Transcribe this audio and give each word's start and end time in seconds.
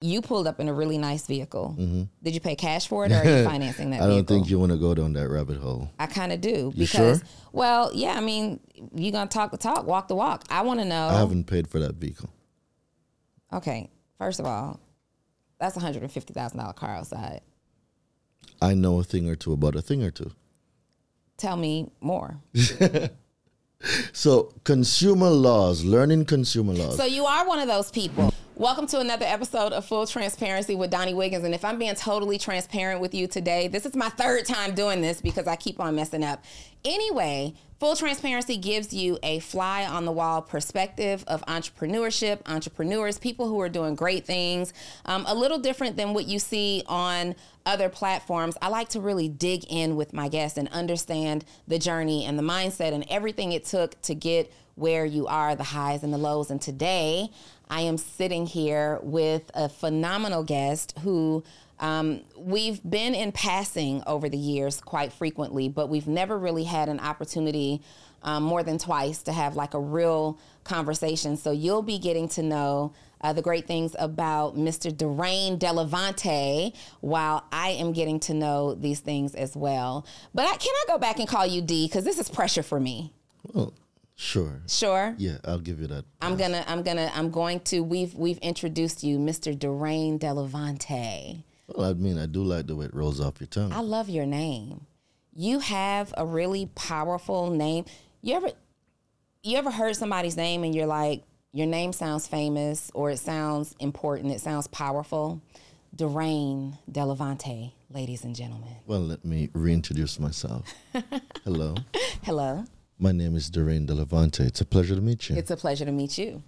You 0.00 0.22
pulled 0.22 0.46
up 0.46 0.60
in 0.60 0.68
a 0.68 0.72
really 0.72 0.96
nice 0.96 1.26
vehicle. 1.26 1.74
Did 2.22 2.32
you 2.34 2.40
pay 2.40 2.54
cash 2.54 2.86
for 2.86 3.04
it 3.04 3.10
or 3.12 3.16
are 3.16 3.24
you 3.24 3.44
financing 3.48 3.90
that 3.90 3.96
Mm-hmm. 3.96 4.04
I 4.04 4.06
don't 4.06 4.16
vehicle? 4.18 4.36
think 4.36 4.50
you 4.50 4.58
want 4.60 4.70
to 4.72 4.78
go 4.78 4.94
down 4.94 5.12
that 5.14 5.28
rabbit 5.28 5.56
hole. 5.56 5.90
I 5.98 6.06
kind 6.06 6.32
of 6.32 6.40
do 6.40 6.48
You 6.48 6.72
because, 6.76 7.18
sure? 7.18 7.28
well, 7.52 7.90
yeah. 7.92 8.14
I 8.16 8.20
mean, 8.20 8.60
you're 8.94 9.10
gonna 9.12 9.28
talk 9.28 9.50
the 9.50 9.56
talk, 9.58 9.86
walk 9.86 10.06
the 10.08 10.14
walk. 10.14 10.44
I 10.50 10.62
want 10.62 10.78
to 10.80 10.84
know. 10.86 11.08
I 11.08 11.18
haven't 11.18 11.44
paid 11.48 11.66
for 11.68 11.80
that 11.80 11.96
vehicle. 11.96 12.30
Okay, 13.52 13.90
first 14.18 14.38
of 14.38 14.46
all, 14.46 14.78
that's 15.58 15.76
a 15.76 15.80
hundred 15.80 16.02
and 16.02 16.12
fifty 16.12 16.32
thousand 16.32 16.58
dollar 16.58 16.74
car 16.74 16.94
outside. 16.94 17.40
I 18.62 18.74
know 18.74 19.00
a 19.00 19.04
thing 19.04 19.28
or 19.28 19.34
two 19.34 19.52
about 19.52 19.74
a 19.74 19.82
thing 19.82 20.04
or 20.04 20.10
two. 20.12 20.30
Tell 21.38 21.56
me 21.56 21.90
more. 22.00 22.38
So, 24.12 24.52
consumer 24.64 25.30
laws, 25.30 25.84
learning 25.84 26.24
consumer 26.24 26.72
laws. 26.72 26.96
So 26.96 27.04
you 27.04 27.24
are 27.26 27.46
one 27.46 27.60
of 27.60 27.68
those 27.68 27.92
people. 27.92 28.34
Welcome 28.58 28.88
to 28.88 28.98
another 28.98 29.24
episode 29.24 29.72
of 29.72 29.84
Full 29.86 30.04
Transparency 30.04 30.74
with 30.74 30.90
Donni 30.90 31.14
Wiggins. 31.14 31.44
And 31.44 31.54
if 31.54 31.64
I'm 31.64 31.78
being 31.78 31.94
totally 31.94 32.38
transparent 32.38 33.00
with 33.00 33.14
you 33.14 33.28
today, 33.28 33.68
this 33.68 33.86
is 33.86 33.94
my 33.94 34.08
third 34.08 34.46
time 34.46 34.74
doing 34.74 35.00
this 35.00 35.20
because 35.20 35.46
I 35.46 35.54
keep 35.54 35.78
on 35.78 35.94
messing 35.94 36.24
up. 36.24 36.42
Anyway, 36.84 37.54
Full 37.78 37.94
Transparency 37.94 38.56
gives 38.56 38.92
you 38.92 39.16
a 39.22 39.38
fly 39.38 39.86
on 39.86 40.06
the 40.06 40.10
wall 40.10 40.42
perspective 40.42 41.22
of 41.28 41.46
entrepreneurship, 41.46 42.40
entrepreneurs, 42.46 43.16
people 43.16 43.46
who 43.46 43.60
are 43.60 43.68
doing 43.68 43.94
great 43.94 44.26
things, 44.26 44.72
um, 45.04 45.24
a 45.28 45.36
little 45.36 45.58
different 45.58 45.96
than 45.96 46.12
what 46.12 46.26
you 46.26 46.40
see 46.40 46.82
on 46.88 47.36
other 47.64 47.88
platforms. 47.88 48.56
I 48.60 48.70
like 48.70 48.88
to 48.88 49.00
really 49.00 49.28
dig 49.28 49.66
in 49.68 49.94
with 49.94 50.12
my 50.12 50.26
guests 50.26 50.58
and 50.58 50.66
understand 50.70 51.44
the 51.68 51.78
journey 51.78 52.24
and 52.24 52.36
the 52.36 52.42
mindset 52.42 52.92
and 52.92 53.06
everything 53.08 53.52
it 53.52 53.66
took 53.66 54.02
to 54.02 54.16
get 54.16 54.52
where 54.74 55.04
you 55.04 55.26
are, 55.26 55.54
the 55.54 55.64
highs 55.64 56.02
and 56.02 56.12
the 56.12 56.18
lows. 56.18 56.50
And 56.50 56.60
today, 56.60 57.30
I 57.70 57.82
am 57.82 57.98
sitting 57.98 58.46
here 58.46 58.98
with 59.02 59.50
a 59.54 59.68
phenomenal 59.68 60.42
guest 60.42 60.98
who 61.00 61.44
um, 61.80 62.22
we've 62.36 62.80
been 62.88 63.14
in 63.14 63.32
passing 63.32 64.02
over 64.06 64.28
the 64.28 64.38
years 64.38 64.80
quite 64.80 65.12
frequently, 65.12 65.68
but 65.68 65.88
we've 65.88 66.08
never 66.08 66.38
really 66.38 66.64
had 66.64 66.88
an 66.88 67.00
opportunity 67.00 67.82
um, 68.22 68.42
more 68.42 68.62
than 68.62 68.78
twice 68.78 69.22
to 69.22 69.32
have 69.32 69.54
like 69.54 69.74
a 69.74 69.80
real 69.80 70.38
conversation. 70.64 71.36
So 71.36 71.50
you'll 71.50 71.82
be 71.82 71.98
getting 71.98 72.28
to 72.30 72.42
know 72.42 72.92
uh, 73.20 73.32
the 73.32 73.42
great 73.42 73.66
things 73.66 73.94
about 73.98 74.56
Mr. 74.56 74.92
Daraine 74.92 75.58
Delevante 75.58 76.72
while 77.00 77.44
I 77.52 77.70
am 77.70 77.92
getting 77.92 78.20
to 78.20 78.34
know 78.34 78.74
these 78.74 79.00
things 79.00 79.34
as 79.34 79.56
well. 79.56 80.06
But 80.34 80.46
I 80.46 80.56
cannot 80.56 80.86
go 80.86 80.98
back 80.98 81.18
and 81.18 81.28
call 81.28 81.46
you 81.46 81.62
D 81.62 81.86
because 81.86 82.04
this 82.04 82.18
is 82.18 82.28
pressure 82.28 82.62
for 82.62 82.78
me. 82.78 83.12
Sure. 84.20 84.60
Sure. 84.66 85.14
Yeah, 85.16 85.38
I'll 85.44 85.60
give 85.60 85.80
you 85.80 85.86
that. 85.86 86.04
I'm 86.20 86.36
gonna, 86.36 86.64
I'm 86.66 86.82
gonna, 86.82 87.08
I'm 87.14 87.30
going 87.30 87.60
to. 87.60 87.80
We've 87.80 88.12
we've 88.14 88.38
introduced 88.38 89.04
you, 89.04 89.16
Mr. 89.16 89.56
Daraine 89.56 90.18
Delevante. 90.18 91.44
Well, 91.68 91.88
I 91.88 91.94
mean, 91.94 92.18
I 92.18 92.26
do 92.26 92.42
like 92.42 92.66
the 92.66 92.74
way 92.74 92.86
it 92.86 92.94
rolls 92.94 93.20
off 93.20 93.40
your 93.40 93.46
tongue. 93.46 93.72
I 93.72 93.78
love 93.80 94.08
your 94.08 94.26
name. 94.26 94.86
You 95.34 95.60
have 95.60 96.12
a 96.16 96.26
really 96.26 96.66
powerful 96.74 97.50
name. 97.50 97.84
You 98.20 98.34
ever, 98.34 98.48
you 99.44 99.56
ever 99.56 99.70
heard 99.70 99.94
somebody's 99.94 100.36
name 100.36 100.64
and 100.64 100.74
you're 100.74 100.86
like, 100.86 101.22
your 101.52 101.68
name 101.68 101.92
sounds 101.92 102.26
famous 102.26 102.90
or 102.94 103.10
it 103.10 103.18
sounds 103.20 103.76
important. 103.78 104.32
It 104.32 104.40
sounds 104.40 104.66
powerful. 104.66 105.40
Daraine 105.94 106.76
Delevante, 106.90 107.72
ladies 107.90 108.24
and 108.24 108.34
gentlemen. 108.34 108.74
well, 108.86 109.00
let 109.00 109.24
me 109.24 109.48
reintroduce 109.52 110.18
myself. 110.18 110.66
Hello. 111.44 111.76
Hello. 112.24 112.64
My 113.00 113.12
name 113.12 113.36
is 113.36 113.48
Daraine 113.48 113.86
Delevante. 113.86 114.42
It's 114.42 114.60
a 114.60 114.64
pleasure 114.64 114.96
to 114.96 115.00
meet 115.00 115.30
you. 115.30 115.36
It's 115.36 115.52
a 115.52 115.56
pleasure 115.56 115.84
to 115.84 115.92
meet 115.92 116.18
you. 116.18 116.42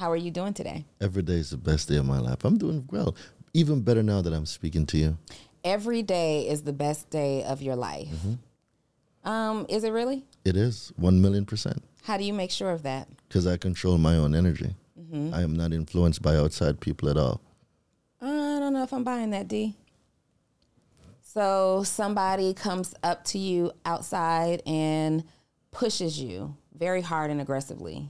How 0.00 0.10
are 0.10 0.16
you 0.16 0.32
doing 0.32 0.52
today? 0.52 0.84
Every 1.00 1.22
day 1.22 1.34
is 1.34 1.50
the 1.50 1.56
best 1.56 1.88
day 1.88 1.96
of 1.96 2.06
my 2.06 2.18
life. 2.18 2.44
I'm 2.44 2.58
doing 2.58 2.88
well. 2.90 3.14
Even 3.54 3.82
better 3.82 4.02
now 4.02 4.20
that 4.20 4.32
I'm 4.32 4.46
speaking 4.46 4.84
to 4.86 4.98
you. 4.98 5.18
Every 5.62 6.02
day 6.02 6.48
is 6.48 6.62
the 6.62 6.72
best 6.72 7.08
day 7.10 7.44
of 7.44 7.62
your 7.62 7.76
life. 7.76 8.08
Um, 9.22 9.64
is 9.68 9.84
it 9.84 9.90
really? 9.90 10.24
It 10.44 10.56
is 10.56 10.92
1 10.96 11.22
million 11.22 11.44
percent. 11.46 11.84
How 12.02 12.16
do 12.16 12.24
you 12.24 12.32
make 12.32 12.50
sure 12.50 12.70
of 12.70 12.82
that? 12.82 13.06
Because 13.28 13.46
I 13.46 13.56
control 13.56 13.96
my 13.96 14.16
own 14.16 14.34
energy. 14.34 14.74
I 15.32 15.42
am 15.42 15.54
not 15.54 15.72
influenced 15.72 16.22
by 16.22 16.34
outside 16.36 16.80
people 16.80 17.10
at 17.10 17.16
all. 17.16 17.40
I 18.20 18.26
don't 18.58 18.72
know 18.72 18.82
if 18.82 18.92
I'm 18.92 19.04
buying 19.04 19.30
that, 19.30 19.46
D. 19.46 19.76
So 21.20 21.82
somebody 21.84 22.54
comes 22.54 22.94
up 23.02 23.22
to 23.26 23.38
you 23.38 23.72
outside 23.84 24.62
and 24.66 25.22
pushes 25.72 26.20
you 26.20 26.56
very 26.78 27.00
hard 27.02 27.30
and 27.30 27.40
aggressively. 27.40 28.08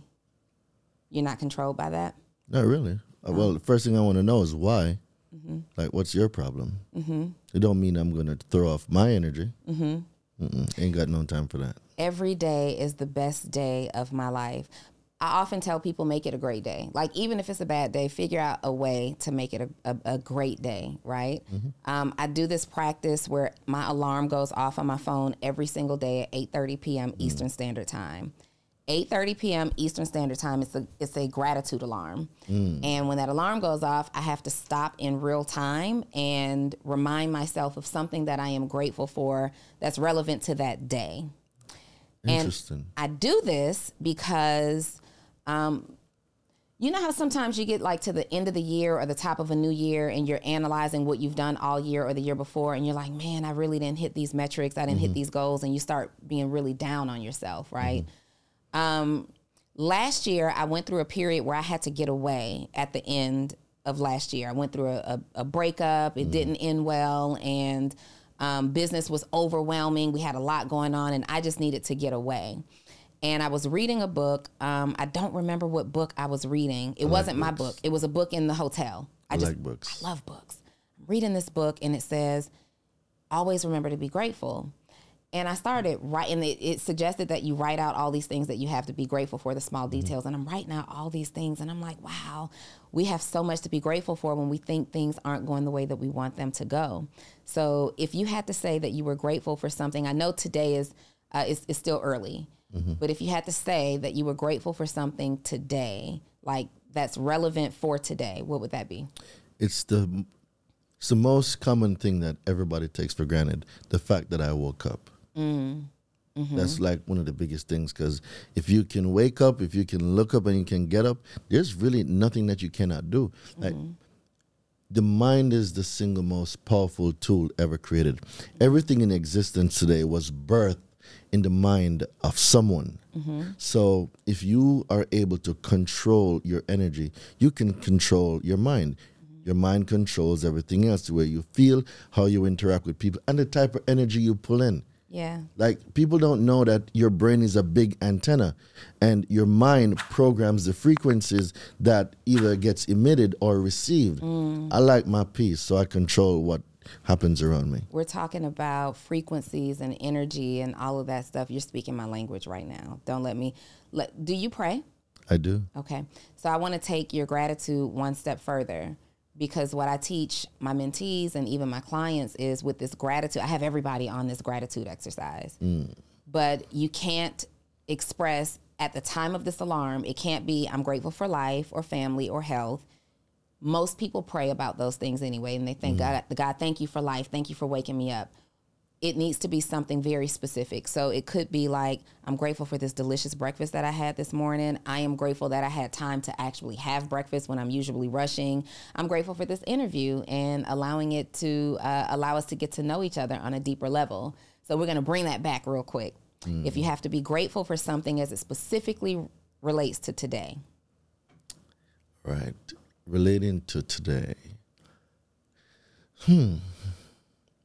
You're 1.10 1.24
not 1.24 1.38
controlled 1.38 1.76
by 1.76 1.90
that? 1.90 2.14
Not 2.48 2.66
really. 2.66 2.98
Uh, 3.26 3.32
Well, 3.32 3.52
the 3.54 3.60
first 3.60 3.84
thing 3.86 3.96
I 3.96 4.00
want 4.02 4.16
to 4.18 4.22
know 4.22 4.42
is 4.42 4.54
why. 4.54 4.98
Like, 5.76 5.94
what's 5.94 6.14
your 6.14 6.28
problem? 6.28 6.80
Mm-hmm. 6.94 7.28
It 7.54 7.60
don't 7.60 7.80
mean 7.80 7.96
I'm 7.96 8.12
going 8.12 8.26
to 8.26 8.36
throw 8.50 8.68
off 8.68 8.86
my 8.90 9.10
energy. 9.12 9.50
Mm-hmm. 9.68 10.62
Ain't 10.78 10.94
got 10.94 11.08
no 11.08 11.24
time 11.24 11.48
for 11.48 11.58
that. 11.58 11.76
Every 11.96 12.34
day 12.34 12.78
is 12.78 12.94
the 12.94 13.06
best 13.06 13.50
day 13.50 13.88
of 13.94 14.12
my 14.12 14.28
life. 14.28 14.66
I 15.22 15.38
often 15.38 15.60
tell 15.60 15.78
people 15.78 16.04
make 16.04 16.26
it 16.26 16.34
a 16.34 16.36
great 16.36 16.64
day. 16.64 16.88
Like 16.92 17.14
even 17.14 17.38
if 17.38 17.48
it's 17.48 17.60
a 17.60 17.66
bad 17.66 17.92
day, 17.92 18.08
figure 18.08 18.40
out 18.40 18.58
a 18.64 18.72
way 18.72 19.14
to 19.20 19.30
make 19.30 19.54
it 19.54 19.70
a, 19.84 19.90
a, 19.90 20.14
a 20.14 20.18
great 20.18 20.60
day, 20.60 20.98
right? 21.04 21.42
Mm-hmm. 21.54 21.68
Um, 21.88 22.12
I 22.18 22.26
do 22.26 22.48
this 22.48 22.64
practice 22.64 23.28
where 23.28 23.52
my 23.64 23.86
alarm 23.86 24.26
goes 24.26 24.50
off 24.50 24.80
on 24.80 24.86
my 24.86 24.96
phone 24.96 25.36
every 25.40 25.66
single 25.66 25.96
day 25.96 26.22
at 26.22 26.32
8:30 26.32 26.80
p.m. 26.80 27.10
Mm. 27.12 27.14
Eastern 27.20 27.48
Standard 27.50 27.86
Time. 27.86 28.32
8:30 28.88 29.38
p.m. 29.38 29.72
Eastern 29.76 30.06
Standard 30.06 30.40
Time. 30.40 30.60
It's 30.60 30.74
a 30.74 30.88
it's 30.98 31.16
a 31.16 31.28
gratitude 31.28 31.82
alarm, 31.82 32.28
mm. 32.50 32.84
and 32.84 33.06
when 33.06 33.18
that 33.18 33.28
alarm 33.28 33.60
goes 33.60 33.84
off, 33.84 34.10
I 34.12 34.22
have 34.22 34.42
to 34.42 34.50
stop 34.50 34.96
in 34.98 35.20
real 35.20 35.44
time 35.44 36.02
and 36.16 36.74
remind 36.82 37.30
myself 37.30 37.76
of 37.76 37.86
something 37.86 38.24
that 38.24 38.40
I 38.40 38.48
am 38.48 38.66
grateful 38.66 39.06
for 39.06 39.52
that's 39.78 40.00
relevant 40.00 40.42
to 40.44 40.56
that 40.56 40.88
day. 40.88 41.26
Interesting. 42.24 42.86
I 42.96 43.08
do 43.08 43.40
this 43.44 43.92
because, 44.00 45.00
um, 45.46 45.96
you 46.78 46.90
know 46.90 47.00
how 47.00 47.12
sometimes 47.12 47.58
you 47.58 47.64
get 47.64 47.80
like 47.80 48.00
to 48.00 48.12
the 48.12 48.32
end 48.34 48.48
of 48.48 48.54
the 48.54 48.60
year 48.60 48.98
or 48.98 49.06
the 49.06 49.14
top 49.14 49.38
of 49.38 49.52
a 49.52 49.54
new 49.54 49.70
year 49.70 50.08
and 50.08 50.26
you're 50.26 50.40
analyzing 50.44 51.04
what 51.04 51.20
you've 51.20 51.36
done 51.36 51.56
all 51.56 51.78
year 51.78 52.04
or 52.04 52.12
the 52.12 52.20
year 52.20 52.34
before, 52.34 52.74
and 52.74 52.84
you're 52.84 52.94
like, 52.94 53.12
man, 53.12 53.44
I 53.44 53.52
really 53.52 53.78
didn't 53.78 53.98
hit 53.98 54.14
these 54.14 54.34
metrics, 54.34 54.76
I 54.76 54.86
didn't 54.86 55.00
hit 55.00 55.14
these 55.14 55.30
goals, 55.30 55.62
and 55.62 55.72
you 55.72 55.78
start 55.78 56.10
being 56.26 56.50
really 56.50 56.74
down 56.74 57.08
on 57.08 57.22
yourself, 57.22 57.72
right? 57.72 58.04
Um, 58.74 59.28
last 59.76 60.26
year, 60.26 60.52
I 60.54 60.64
went 60.64 60.86
through 60.86 61.00
a 61.00 61.04
period 61.04 61.44
where 61.44 61.56
I 61.56 61.60
had 61.60 61.82
to 61.82 61.90
get 61.90 62.08
away 62.08 62.68
at 62.74 62.92
the 62.92 63.04
end 63.06 63.54
of 63.84 64.00
last 64.00 64.32
year. 64.32 64.48
I 64.48 64.52
went 64.52 64.72
through 64.72 64.88
a, 64.88 64.96
a, 64.96 65.20
a 65.36 65.44
breakup, 65.44 66.18
it 66.18 66.30
didn't 66.30 66.56
end 66.56 66.84
well, 66.84 67.38
and 67.42 67.94
um, 68.40 68.72
business 68.72 69.08
was 69.08 69.24
overwhelming. 69.32 70.10
We 70.10 70.20
had 70.20 70.34
a 70.34 70.40
lot 70.40 70.68
going 70.68 70.96
on, 70.96 71.12
and 71.12 71.24
I 71.28 71.40
just 71.40 71.60
needed 71.60 71.84
to 71.84 71.94
get 71.94 72.12
away. 72.12 72.58
And 73.22 73.42
I 73.42 73.48
was 73.48 73.68
reading 73.68 74.02
a 74.02 74.08
book. 74.08 74.48
Um, 74.60 74.96
I 74.98 75.06
don't 75.06 75.32
remember 75.32 75.66
what 75.66 75.92
book 75.92 76.12
I 76.16 76.26
was 76.26 76.44
reading. 76.44 76.94
It 76.96 77.06
wasn't 77.06 77.38
my 77.38 77.52
book. 77.52 77.76
It 77.82 77.90
was 77.90 78.02
a 78.02 78.08
book 78.08 78.32
in 78.32 78.48
the 78.48 78.54
hotel. 78.54 79.08
I, 79.30 79.34
I 79.34 79.38
just 79.38 79.52
like 79.52 79.62
books. 79.62 80.02
I 80.02 80.08
love 80.08 80.26
books. 80.26 80.58
I'm 80.98 81.06
reading 81.06 81.32
this 81.32 81.48
book, 81.48 81.78
and 81.82 81.94
it 81.94 82.02
says, 82.02 82.50
"Always 83.30 83.64
remember 83.64 83.90
to 83.90 83.96
be 83.96 84.08
grateful." 84.08 84.72
And 85.34 85.48
I 85.48 85.54
started 85.54 85.98
writing. 86.02 86.42
It, 86.42 86.58
it 86.60 86.80
suggested 86.80 87.28
that 87.28 87.42
you 87.42 87.54
write 87.54 87.78
out 87.78 87.94
all 87.94 88.10
these 88.10 88.26
things 88.26 88.48
that 88.48 88.56
you 88.56 88.68
have 88.68 88.86
to 88.86 88.92
be 88.92 89.06
grateful 89.06 89.38
for, 89.38 89.54
the 89.54 89.60
small 89.60 89.86
details. 89.88 90.26
And 90.26 90.34
I'm 90.34 90.44
writing 90.44 90.72
out 90.72 90.86
all 90.88 91.08
these 91.08 91.30
things, 91.30 91.60
and 91.60 91.70
I'm 91.70 91.80
like, 91.80 92.02
wow, 92.02 92.50
we 92.90 93.04
have 93.04 93.22
so 93.22 93.42
much 93.44 93.60
to 93.62 93.68
be 93.68 93.80
grateful 93.80 94.16
for 94.16 94.34
when 94.34 94.48
we 94.48 94.58
think 94.58 94.90
things 94.90 95.18
aren't 95.24 95.46
going 95.46 95.64
the 95.64 95.70
way 95.70 95.86
that 95.86 95.96
we 95.96 96.08
want 96.08 96.36
them 96.36 96.50
to 96.52 96.64
go. 96.64 97.06
So 97.44 97.94
if 97.96 98.14
you 98.14 98.26
had 98.26 98.48
to 98.48 98.52
say 98.52 98.80
that 98.80 98.90
you 98.90 99.04
were 99.04 99.14
grateful 99.14 99.56
for 99.56 99.70
something, 99.70 100.06
I 100.08 100.12
know 100.12 100.32
today 100.32 100.74
is 100.74 100.92
uh, 101.32 101.44
is, 101.48 101.64
is 101.66 101.78
still 101.78 102.00
early, 102.02 102.46
Mm-hmm. 102.74 102.94
but 102.94 103.10
if 103.10 103.20
you 103.20 103.30
had 103.30 103.44
to 103.44 103.52
say 103.52 103.98
that 103.98 104.14
you 104.14 104.24
were 104.24 104.34
grateful 104.34 104.72
for 104.72 104.86
something 104.86 105.38
today, 105.42 106.22
like 106.42 106.68
that's 106.92 107.18
relevant 107.18 107.74
for 107.74 107.98
today, 107.98 108.42
what 108.42 108.60
would 108.60 108.70
that 108.70 108.88
be? 108.88 109.08
It's 109.58 109.84
the 109.84 110.24
it's 110.98 111.08
the 111.08 111.16
most 111.16 111.60
common 111.60 111.96
thing 111.96 112.20
that 112.20 112.36
everybody 112.46 112.88
takes 112.88 113.12
for 113.12 113.24
granted. 113.24 113.66
The 113.88 113.98
fact 113.98 114.30
that 114.30 114.40
I 114.40 114.52
woke 114.52 114.86
up. 114.86 115.10
Mm. 115.36 115.86
Mm-hmm. 116.36 116.56
That's 116.56 116.80
like 116.80 117.00
one 117.06 117.18
of 117.18 117.26
the 117.26 117.32
biggest 117.32 117.68
things 117.68 117.92
because 117.92 118.22
if 118.54 118.68
you 118.68 118.84
can 118.84 119.12
wake 119.12 119.40
up, 119.40 119.60
if 119.60 119.74
you 119.74 119.84
can 119.84 120.16
look 120.16 120.32
up 120.32 120.46
and 120.46 120.58
you 120.58 120.64
can 120.64 120.86
get 120.86 121.04
up, 121.04 121.18
there's 121.48 121.74
really 121.74 122.04
nothing 122.04 122.46
that 122.46 122.62
you 122.62 122.70
cannot 122.70 123.10
do. 123.10 123.30
Like 123.58 123.74
mm-hmm. 123.74 123.92
the 124.90 125.02
mind 125.02 125.52
is 125.52 125.74
the 125.74 125.84
single 125.84 126.22
most 126.22 126.64
powerful 126.64 127.12
tool 127.12 127.50
ever 127.58 127.76
created. 127.76 128.20
Everything 128.60 129.02
in 129.02 129.10
existence 129.10 129.78
today 129.78 130.04
was 130.04 130.30
birthed 130.30 130.78
in 131.32 131.42
the 131.42 131.50
mind 131.50 132.06
of 132.22 132.38
someone. 132.38 132.98
Mm-hmm. 133.16 133.42
So 133.58 134.10
if 134.26 134.42
you 134.42 134.86
are 134.90 135.06
able 135.12 135.38
to 135.38 135.54
control 135.54 136.40
your 136.44 136.62
energy, 136.68 137.12
you 137.38 137.50
can 137.50 137.72
control 137.74 138.40
your 138.42 138.58
mind. 138.58 138.96
Mm-hmm. 138.96 139.46
Your 139.46 139.54
mind 139.54 139.88
controls 139.88 140.44
everything 140.44 140.88
else, 140.88 141.06
the 141.06 141.14
way 141.14 141.24
you 141.24 141.42
feel, 141.52 141.84
how 142.12 142.26
you 142.26 142.44
interact 142.44 142.86
with 142.86 142.98
people, 142.98 143.20
and 143.26 143.38
the 143.38 143.44
type 143.44 143.74
of 143.74 143.82
energy 143.88 144.20
you 144.20 144.34
pull 144.34 144.62
in. 144.62 144.84
Yeah. 145.12 145.40
Like 145.58 145.92
people 145.92 146.16
don't 146.16 146.46
know 146.46 146.64
that 146.64 146.90
your 146.94 147.10
brain 147.10 147.42
is 147.42 147.54
a 147.54 147.62
big 147.62 147.98
antenna 148.00 148.56
and 149.02 149.26
your 149.28 149.44
mind 149.44 149.98
programs 149.98 150.64
the 150.64 150.72
frequencies 150.72 151.52
that 151.80 152.16
either 152.24 152.56
gets 152.56 152.86
emitted 152.86 153.34
or 153.38 153.60
received. 153.60 154.22
Mm. 154.22 154.68
I 154.72 154.78
like 154.78 155.06
my 155.06 155.24
peace 155.24 155.60
so 155.60 155.76
I 155.76 155.84
control 155.84 156.42
what 156.42 156.62
happens 157.04 157.42
around 157.42 157.70
me. 157.70 157.82
We're 157.90 158.04
talking 158.04 158.44
about 158.44 158.96
frequencies 158.96 159.80
and 159.80 159.96
energy 160.00 160.60
and 160.60 160.74
all 160.74 161.00
of 161.00 161.06
that 161.06 161.26
stuff. 161.26 161.50
You're 161.50 161.60
speaking 161.60 161.96
my 161.96 162.06
language 162.06 162.46
right 162.46 162.66
now. 162.66 163.00
Don't 163.04 163.22
let 163.22 163.36
me 163.36 163.54
let 163.92 164.24
do 164.24 164.34
you 164.34 164.50
pray? 164.50 164.82
I 165.30 165.36
do. 165.36 165.62
Okay. 165.76 166.04
So 166.36 166.48
I 166.48 166.56
want 166.56 166.74
to 166.74 166.80
take 166.80 167.12
your 167.12 167.26
gratitude 167.26 167.90
one 167.90 168.14
step 168.14 168.40
further 168.40 168.96
because 169.36 169.74
what 169.74 169.88
I 169.88 169.96
teach 169.96 170.46
my 170.60 170.72
mentees 170.72 171.34
and 171.34 171.48
even 171.48 171.68
my 171.68 171.80
clients 171.80 172.34
is 172.36 172.62
with 172.62 172.78
this 172.78 172.94
gratitude. 172.94 173.42
I 173.42 173.46
have 173.46 173.62
everybody 173.62 174.08
on 174.08 174.26
this 174.26 174.42
gratitude 174.42 174.86
exercise. 174.86 175.56
Mm. 175.62 175.94
But 176.26 176.72
you 176.72 176.88
can't 176.88 177.44
express 177.88 178.58
at 178.78 178.92
the 178.92 179.00
time 179.00 179.34
of 179.34 179.44
this 179.44 179.60
alarm, 179.60 180.04
it 180.04 180.16
can't 180.16 180.44
be 180.44 180.68
I'm 180.70 180.82
grateful 180.82 181.10
for 181.10 181.28
life 181.28 181.68
or 181.70 181.82
family 181.82 182.28
or 182.28 182.42
health. 182.42 182.84
Most 183.62 183.96
people 183.96 184.22
pray 184.22 184.50
about 184.50 184.76
those 184.76 184.96
things 184.96 185.22
anyway 185.22 185.56
and 185.56 185.66
they 185.66 185.74
thank 185.74 185.98
God 185.98 186.24
God, 186.34 186.56
thank 186.58 186.80
you 186.80 186.86
for 186.86 187.00
life, 187.00 187.30
thank 187.30 187.48
you 187.48 187.54
for 187.54 187.66
waking 187.66 187.96
me 187.96 188.10
up 188.10 188.28
it 189.02 189.16
needs 189.16 189.38
to 189.40 189.48
be 189.48 189.60
something 189.60 190.00
very 190.00 190.28
specific. 190.28 190.86
So 190.86 191.10
it 191.10 191.26
could 191.26 191.50
be 191.50 191.66
like, 191.66 192.00
I'm 192.24 192.36
grateful 192.36 192.64
for 192.64 192.78
this 192.78 192.92
delicious 192.92 193.34
breakfast 193.34 193.72
that 193.72 193.84
I 193.84 193.90
had 193.90 194.16
this 194.16 194.32
morning. 194.32 194.78
I 194.86 195.00
am 195.00 195.16
grateful 195.16 195.48
that 195.48 195.64
I 195.64 195.68
had 195.68 195.92
time 195.92 196.20
to 196.22 196.40
actually 196.40 196.76
have 196.76 197.08
breakfast 197.08 197.48
when 197.48 197.58
I'm 197.58 197.68
usually 197.68 198.06
rushing. 198.06 198.64
I'm 198.94 199.08
grateful 199.08 199.34
for 199.34 199.44
this 199.44 199.60
interview 199.66 200.22
and 200.28 200.64
allowing 200.68 201.10
it 201.10 201.32
to 201.34 201.78
uh, 201.80 202.06
allow 202.10 202.36
us 202.36 202.44
to 202.46 202.54
get 202.54 202.72
to 202.72 202.84
know 202.84 203.02
each 203.02 203.18
other 203.18 203.34
on 203.34 203.54
a 203.54 203.60
deeper 203.60 203.88
level. 203.88 204.36
So 204.68 204.76
we're 204.76 204.86
going 204.86 204.94
to 204.94 205.02
bring 205.02 205.24
that 205.24 205.42
back 205.42 205.66
real 205.66 205.82
quick. 205.82 206.14
If 206.64 206.76
you 206.76 206.84
have 206.84 207.00
to 207.02 207.08
be 207.08 207.20
grateful 207.20 207.64
for 207.64 207.76
something 207.76 208.20
as 208.20 208.32
it 208.32 208.38
specifically 208.38 209.28
relates 209.62 209.98
to 210.00 210.12
today. 210.12 210.58
Right. 212.24 212.54
Relating 213.06 213.62
to 213.62 213.82
today. 213.82 214.34
Hmm. 216.20 216.56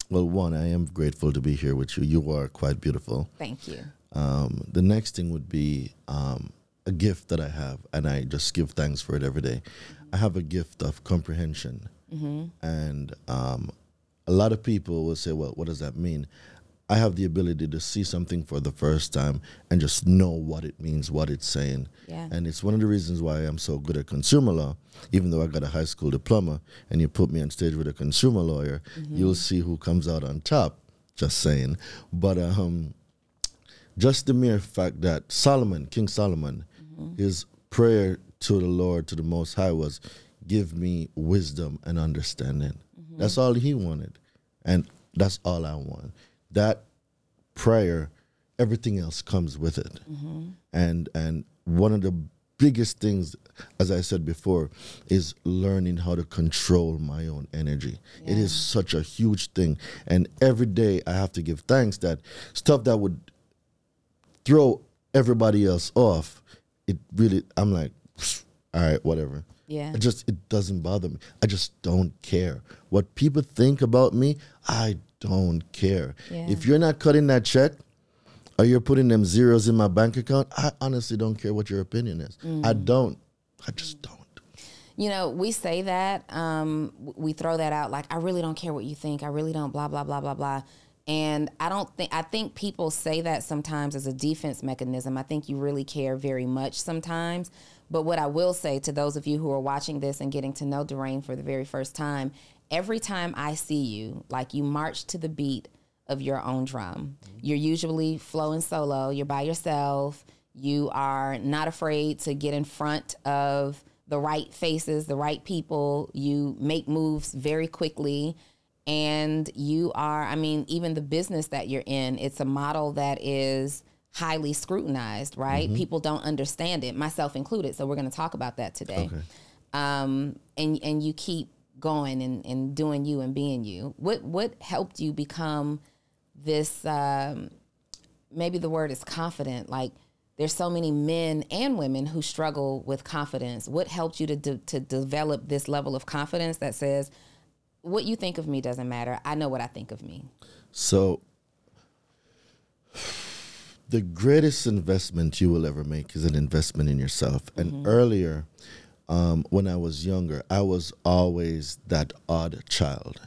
Well, 0.09 0.27
one, 0.27 0.53
I 0.53 0.69
am 0.69 0.85
grateful 0.85 1.31
to 1.33 1.41
be 1.41 1.53
here 1.53 1.75
with 1.75 1.97
you. 1.97 2.03
You 2.03 2.31
are 2.31 2.47
quite 2.47 2.81
beautiful. 2.81 3.29
Thank 3.37 3.67
you. 3.67 3.79
Um, 4.13 4.63
the 4.71 4.81
next 4.81 5.15
thing 5.15 5.29
would 5.31 5.47
be 5.49 5.93
um, 6.07 6.51
a 6.85 6.91
gift 6.91 7.27
that 7.29 7.39
I 7.39 7.49
have, 7.49 7.79
and 7.93 8.07
I 8.07 8.23
just 8.23 8.53
give 8.53 8.71
thanks 8.71 9.01
for 9.01 9.15
it 9.15 9.23
every 9.23 9.41
day. 9.41 9.61
I 10.11 10.17
have 10.17 10.35
a 10.37 10.41
gift 10.41 10.81
of 10.81 11.03
comprehension, 11.03 11.87
and 12.61 13.13
um, 13.27 13.69
a 14.25 14.31
lot 14.31 14.53
of 14.53 14.63
people 14.63 15.05
will 15.05 15.15
say, 15.17 15.33
"Well, 15.33 15.51
what 15.51 15.67
does 15.67 15.79
that 15.79 15.97
mean?" 15.97 16.25
I 16.89 16.95
have 16.95 17.15
the 17.15 17.25
ability 17.25 17.67
to 17.67 17.79
see 17.81 18.03
something 18.03 18.43
for 18.43 18.61
the 18.61 18.71
first 18.71 19.13
time 19.13 19.41
and 19.69 19.81
just 19.81 20.07
know 20.07 20.29
what 20.29 20.63
it 20.63 20.79
means, 20.79 21.11
what 21.11 21.29
it's 21.29 21.45
saying. 21.45 21.89
Yeah. 22.07 22.29
And 22.31 22.47
it's 22.47 22.63
one 22.63 22.73
of 22.73 22.79
the 22.79 22.85
reasons 22.85 23.21
why 23.21 23.39
I'm 23.39 23.57
so 23.57 23.77
good 23.77 23.97
at 23.97 24.07
consumer 24.07 24.53
law, 24.53 24.77
even 25.11 25.29
though 25.29 25.41
I 25.41 25.47
got 25.47 25.63
a 25.63 25.67
high 25.67 25.83
school 25.83 26.11
diploma. 26.11 26.61
And 26.89 27.01
you 27.01 27.09
put 27.09 27.29
me 27.29 27.41
on 27.41 27.49
stage 27.49 27.75
with 27.75 27.89
a 27.89 27.93
consumer 27.93 28.39
lawyer, 28.39 28.81
mm-hmm. 28.97 29.17
you'll 29.17 29.35
see 29.35 29.59
who 29.59 29.77
comes 29.77 30.07
out 30.07 30.23
on 30.23 30.39
top. 30.41 30.79
Just 31.15 31.39
saying. 31.39 31.77
But 32.13 32.37
um, 32.37 32.93
just 33.97 34.27
the 34.27 34.33
mere 34.33 34.59
fact 34.59 35.01
that 35.01 35.31
Solomon, 35.31 35.87
King 35.87 36.07
Solomon, 36.07 36.63
mm-hmm. 36.81 37.21
his 37.21 37.45
prayer 37.69 38.19
to 38.41 38.59
the 38.59 38.67
Lord, 38.67 39.07
to 39.07 39.15
the 39.15 39.23
Most 39.23 39.55
High, 39.55 39.71
was, 39.71 39.99
"Give 40.45 40.75
me 40.75 41.09
wisdom 41.15 41.79
and 41.85 41.97
understanding." 41.97 42.77
Mm-hmm. 42.99 43.17
That's 43.17 43.39
all 43.39 43.55
he 43.55 43.73
wanted, 43.73 44.19
and 44.63 44.87
that's 45.15 45.39
all 45.43 45.65
I 45.65 45.73
want. 45.73 46.13
That 46.51 46.83
prayer, 47.55 48.09
everything 48.59 48.99
else 48.99 49.21
comes 49.21 49.57
with 49.57 49.77
it, 49.77 49.99
mm-hmm. 50.09 50.49
and 50.73 51.09
and 51.13 51.45
one 51.65 51.93
of 51.93 52.01
the 52.01 52.13
biggest 52.57 52.99
things, 52.99 53.35
as 53.79 53.91
I 53.91 54.01
said 54.01 54.25
before, 54.25 54.71
is 55.07 55.35
learning 55.43 55.97
how 55.97 56.15
to 56.15 56.23
control 56.23 56.97
my 56.97 57.27
own 57.27 57.47
energy. 57.53 57.99
It 58.25 58.37
is 58.37 58.51
such 58.51 58.93
a 58.93 59.01
huge 59.01 59.51
thing, 59.51 59.77
and 60.07 60.27
every 60.41 60.65
day 60.65 61.01
I 61.05 61.13
have 61.13 61.31
to 61.33 61.41
give 61.41 61.61
thanks 61.61 61.97
that 61.99 62.21
stuff 62.53 62.83
that 62.85 62.97
would 62.97 63.19
throw 64.45 64.81
everybody 65.13 65.65
else 65.65 65.91
off, 65.95 66.41
it 66.87 66.97
really 67.15 67.43
I'm 67.57 67.73
like, 67.73 67.91
all 68.73 68.81
right, 68.81 69.03
whatever. 69.03 69.43
Yeah. 69.67 69.91
Just 69.97 70.27
it 70.29 70.47
doesn't 70.47 70.81
bother 70.81 71.09
me. 71.09 71.17
I 71.43 71.47
just 71.47 71.79
don't 71.81 72.13
care. 72.21 72.61
What 72.89 73.13
people 73.15 73.41
think 73.41 73.81
about 73.81 74.13
me, 74.13 74.37
I 74.67 74.97
don't 75.19 75.63
care. 75.71 76.15
Yeah. 76.29 76.47
If 76.49 76.65
you're 76.65 76.79
not 76.79 76.99
cutting 76.99 77.27
that 77.27 77.45
check 77.45 77.73
or 78.59 78.65
you're 78.65 78.81
putting 78.81 79.07
them 79.07 79.25
zeros 79.25 79.67
in 79.67 79.75
my 79.75 79.87
bank 79.87 80.17
account, 80.17 80.47
I 80.57 80.71
honestly 80.81 81.17
don't 81.17 81.35
care 81.35 81.53
what 81.53 81.69
your 81.69 81.81
opinion 81.81 82.21
is. 82.21 82.37
I 82.43 82.45
Mm. 82.73 82.85
don't. 82.85 83.17
I 83.67 83.71
just 83.71 84.01
don't. 84.01 84.13
You 84.99 85.09
know, 85.09 85.29
we 85.29 85.51
say 85.51 85.83
that, 85.83 86.23
um, 86.33 86.91
we 87.15 87.33
throw 87.33 87.57
that 87.57 87.71
out 87.71 87.91
like, 87.91 88.05
I 88.11 88.17
really 88.17 88.41
don't 88.41 88.55
care 88.55 88.73
what 88.73 88.83
you 88.83 88.95
think. 88.95 89.21
I 89.21 89.27
really 89.27 89.53
don't, 89.53 89.71
blah, 89.71 89.87
blah, 89.87 90.03
blah, 90.03 90.21
blah, 90.21 90.33
blah. 90.33 90.63
And 91.07 91.49
I 91.59 91.69
don't 91.69 91.87
think, 91.95 92.13
I 92.13 92.23
think 92.23 92.55
people 92.55 92.89
say 92.89 93.21
that 93.21 93.43
sometimes 93.43 93.95
as 93.95 94.07
a 94.07 94.11
defense 94.13 94.63
mechanism. 94.63 95.15
I 95.17 95.21
think 95.23 95.49
you 95.49 95.57
really 95.57 95.83
care 95.83 96.15
very 96.15 96.47
much 96.47 96.81
sometimes. 96.81 97.51
But 97.91 98.01
what 98.01 98.17
I 98.19 98.25
will 98.25 98.53
say 98.55 98.79
to 98.79 98.91
those 98.91 99.15
of 99.15 99.27
you 99.27 99.37
who 99.37 99.49
are 99.51 99.59
watching 99.59 99.99
this 99.99 100.19
and 100.19 100.31
getting 100.31 100.51
to 100.53 100.65
know 100.65 100.83
Daraine 100.83 101.23
for 101.23 101.35
the 101.35 101.43
very 101.43 101.63
first 101.63 101.95
time, 101.95 102.31
every 102.71 102.99
time 102.99 103.33
I 103.37 103.55
see 103.55 103.83
you, 103.83 104.23
like 104.29 104.53
you 104.53 104.63
march 104.63 105.05
to 105.07 105.17
the 105.17 105.29
beat 105.29 105.67
of 106.07 106.21
your 106.21 106.41
own 106.41 106.65
drum. 106.65 107.17
You're 107.41 107.57
usually 107.57 108.17
flowing 108.17 108.61
solo, 108.61 109.09
you're 109.09 109.25
by 109.25 109.41
yourself, 109.41 110.25
you 110.53 110.89
are 110.93 111.37
not 111.37 111.67
afraid 111.67 112.19
to 112.21 112.33
get 112.33 112.53
in 112.53 112.63
front 112.63 113.15
of 113.25 113.83
the 114.07 114.19
right 114.19 114.51
faces, 114.53 115.05
the 115.05 115.15
right 115.15 115.43
people. 115.43 116.09
You 116.13 116.55
make 116.59 116.87
moves 116.87 117.33
very 117.33 117.67
quickly. 117.67 118.35
And 118.87 119.49
you 119.53 119.91
are, 119.95 120.23
I 120.23 120.35
mean, 120.35 120.63
even 120.69 120.93
the 120.93 121.01
business 121.01 121.47
that 121.47 121.67
you're 121.67 121.83
in, 121.85 122.17
it's 122.17 122.39
a 122.39 122.45
model 122.45 122.93
that 122.93 123.21
is 123.21 123.83
highly 124.13 124.53
scrutinized, 124.53 125.37
right? 125.37 125.69
People 125.75 125.99
don't 125.99 126.23
understand 126.23 126.85
it, 126.85 126.95
myself 126.95 127.35
included. 127.35 127.75
So 127.75 127.85
we're 127.85 127.95
going 127.95 128.09
to 128.09 128.15
talk 128.15 128.33
about 128.33 128.57
that 128.57 128.75
today. 128.75 129.09
Um, 129.73 130.39
and 130.55 130.79
and 130.81 131.03
you 131.03 131.11
keep 131.13 131.49
going 131.79 132.21
and, 132.21 132.45
and 132.45 132.75
doing 132.75 133.05
you 133.05 133.21
and 133.21 133.33
being 133.33 133.63
you. 133.63 133.93
What 133.97 134.23
what 134.23 134.53
helped 134.61 134.99
you 134.99 135.13
become 135.13 135.79
this? 136.35 136.85
Um, 136.85 137.51
maybe 138.31 138.57
the 138.57 138.69
word 138.69 138.91
is 138.91 139.03
confident. 139.03 139.69
Like 139.69 139.91
there's 140.37 140.53
so 140.53 140.69
many 140.69 140.91
men 140.91 141.43
and 141.49 141.77
women 141.77 142.05
who 142.05 142.21
struggle 142.21 142.83
with 142.85 143.03
confidence. 143.03 143.67
What 143.67 143.87
helped 143.87 144.19
you 144.19 144.27
to 144.27 144.35
de- 144.35 144.57
to 144.57 144.79
develop 144.79 145.47
this 145.47 145.67
level 145.67 145.95
of 145.95 146.05
confidence 146.05 146.57
that 146.57 146.75
says, 146.75 147.11
"What 147.81 148.03
you 148.03 148.15
think 148.15 148.37
of 148.37 148.47
me 148.47 148.61
doesn't 148.61 148.87
matter. 148.87 149.19
I 149.25 149.35
know 149.35 149.47
what 149.47 149.61
I 149.61 149.67
think 149.67 149.91
of 149.91 150.01
me." 150.01 150.25
So 150.71 151.21
the 153.89 154.01
greatest 154.01 154.67
investment 154.67 155.41
you 155.41 155.49
will 155.49 155.65
ever 155.65 155.83
make 155.83 156.15
is 156.15 156.25
an 156.25 156.35
investment 156.35 156.89
in 156.89 156.99
yourself. 156.99 157.43
And 157.55 157.87
earlier, 157.87 158.45
um, 159.09 159.45
when 159.49 159.67
I 159.67 159.75
was 159.75 160.05
younger, 160.05 160.43
I 160.49 160.61
was 160.61 160.91
always 161.05 161.79
that 161.87 162.13
odd 162.27 162.63
child. 162.69 163.21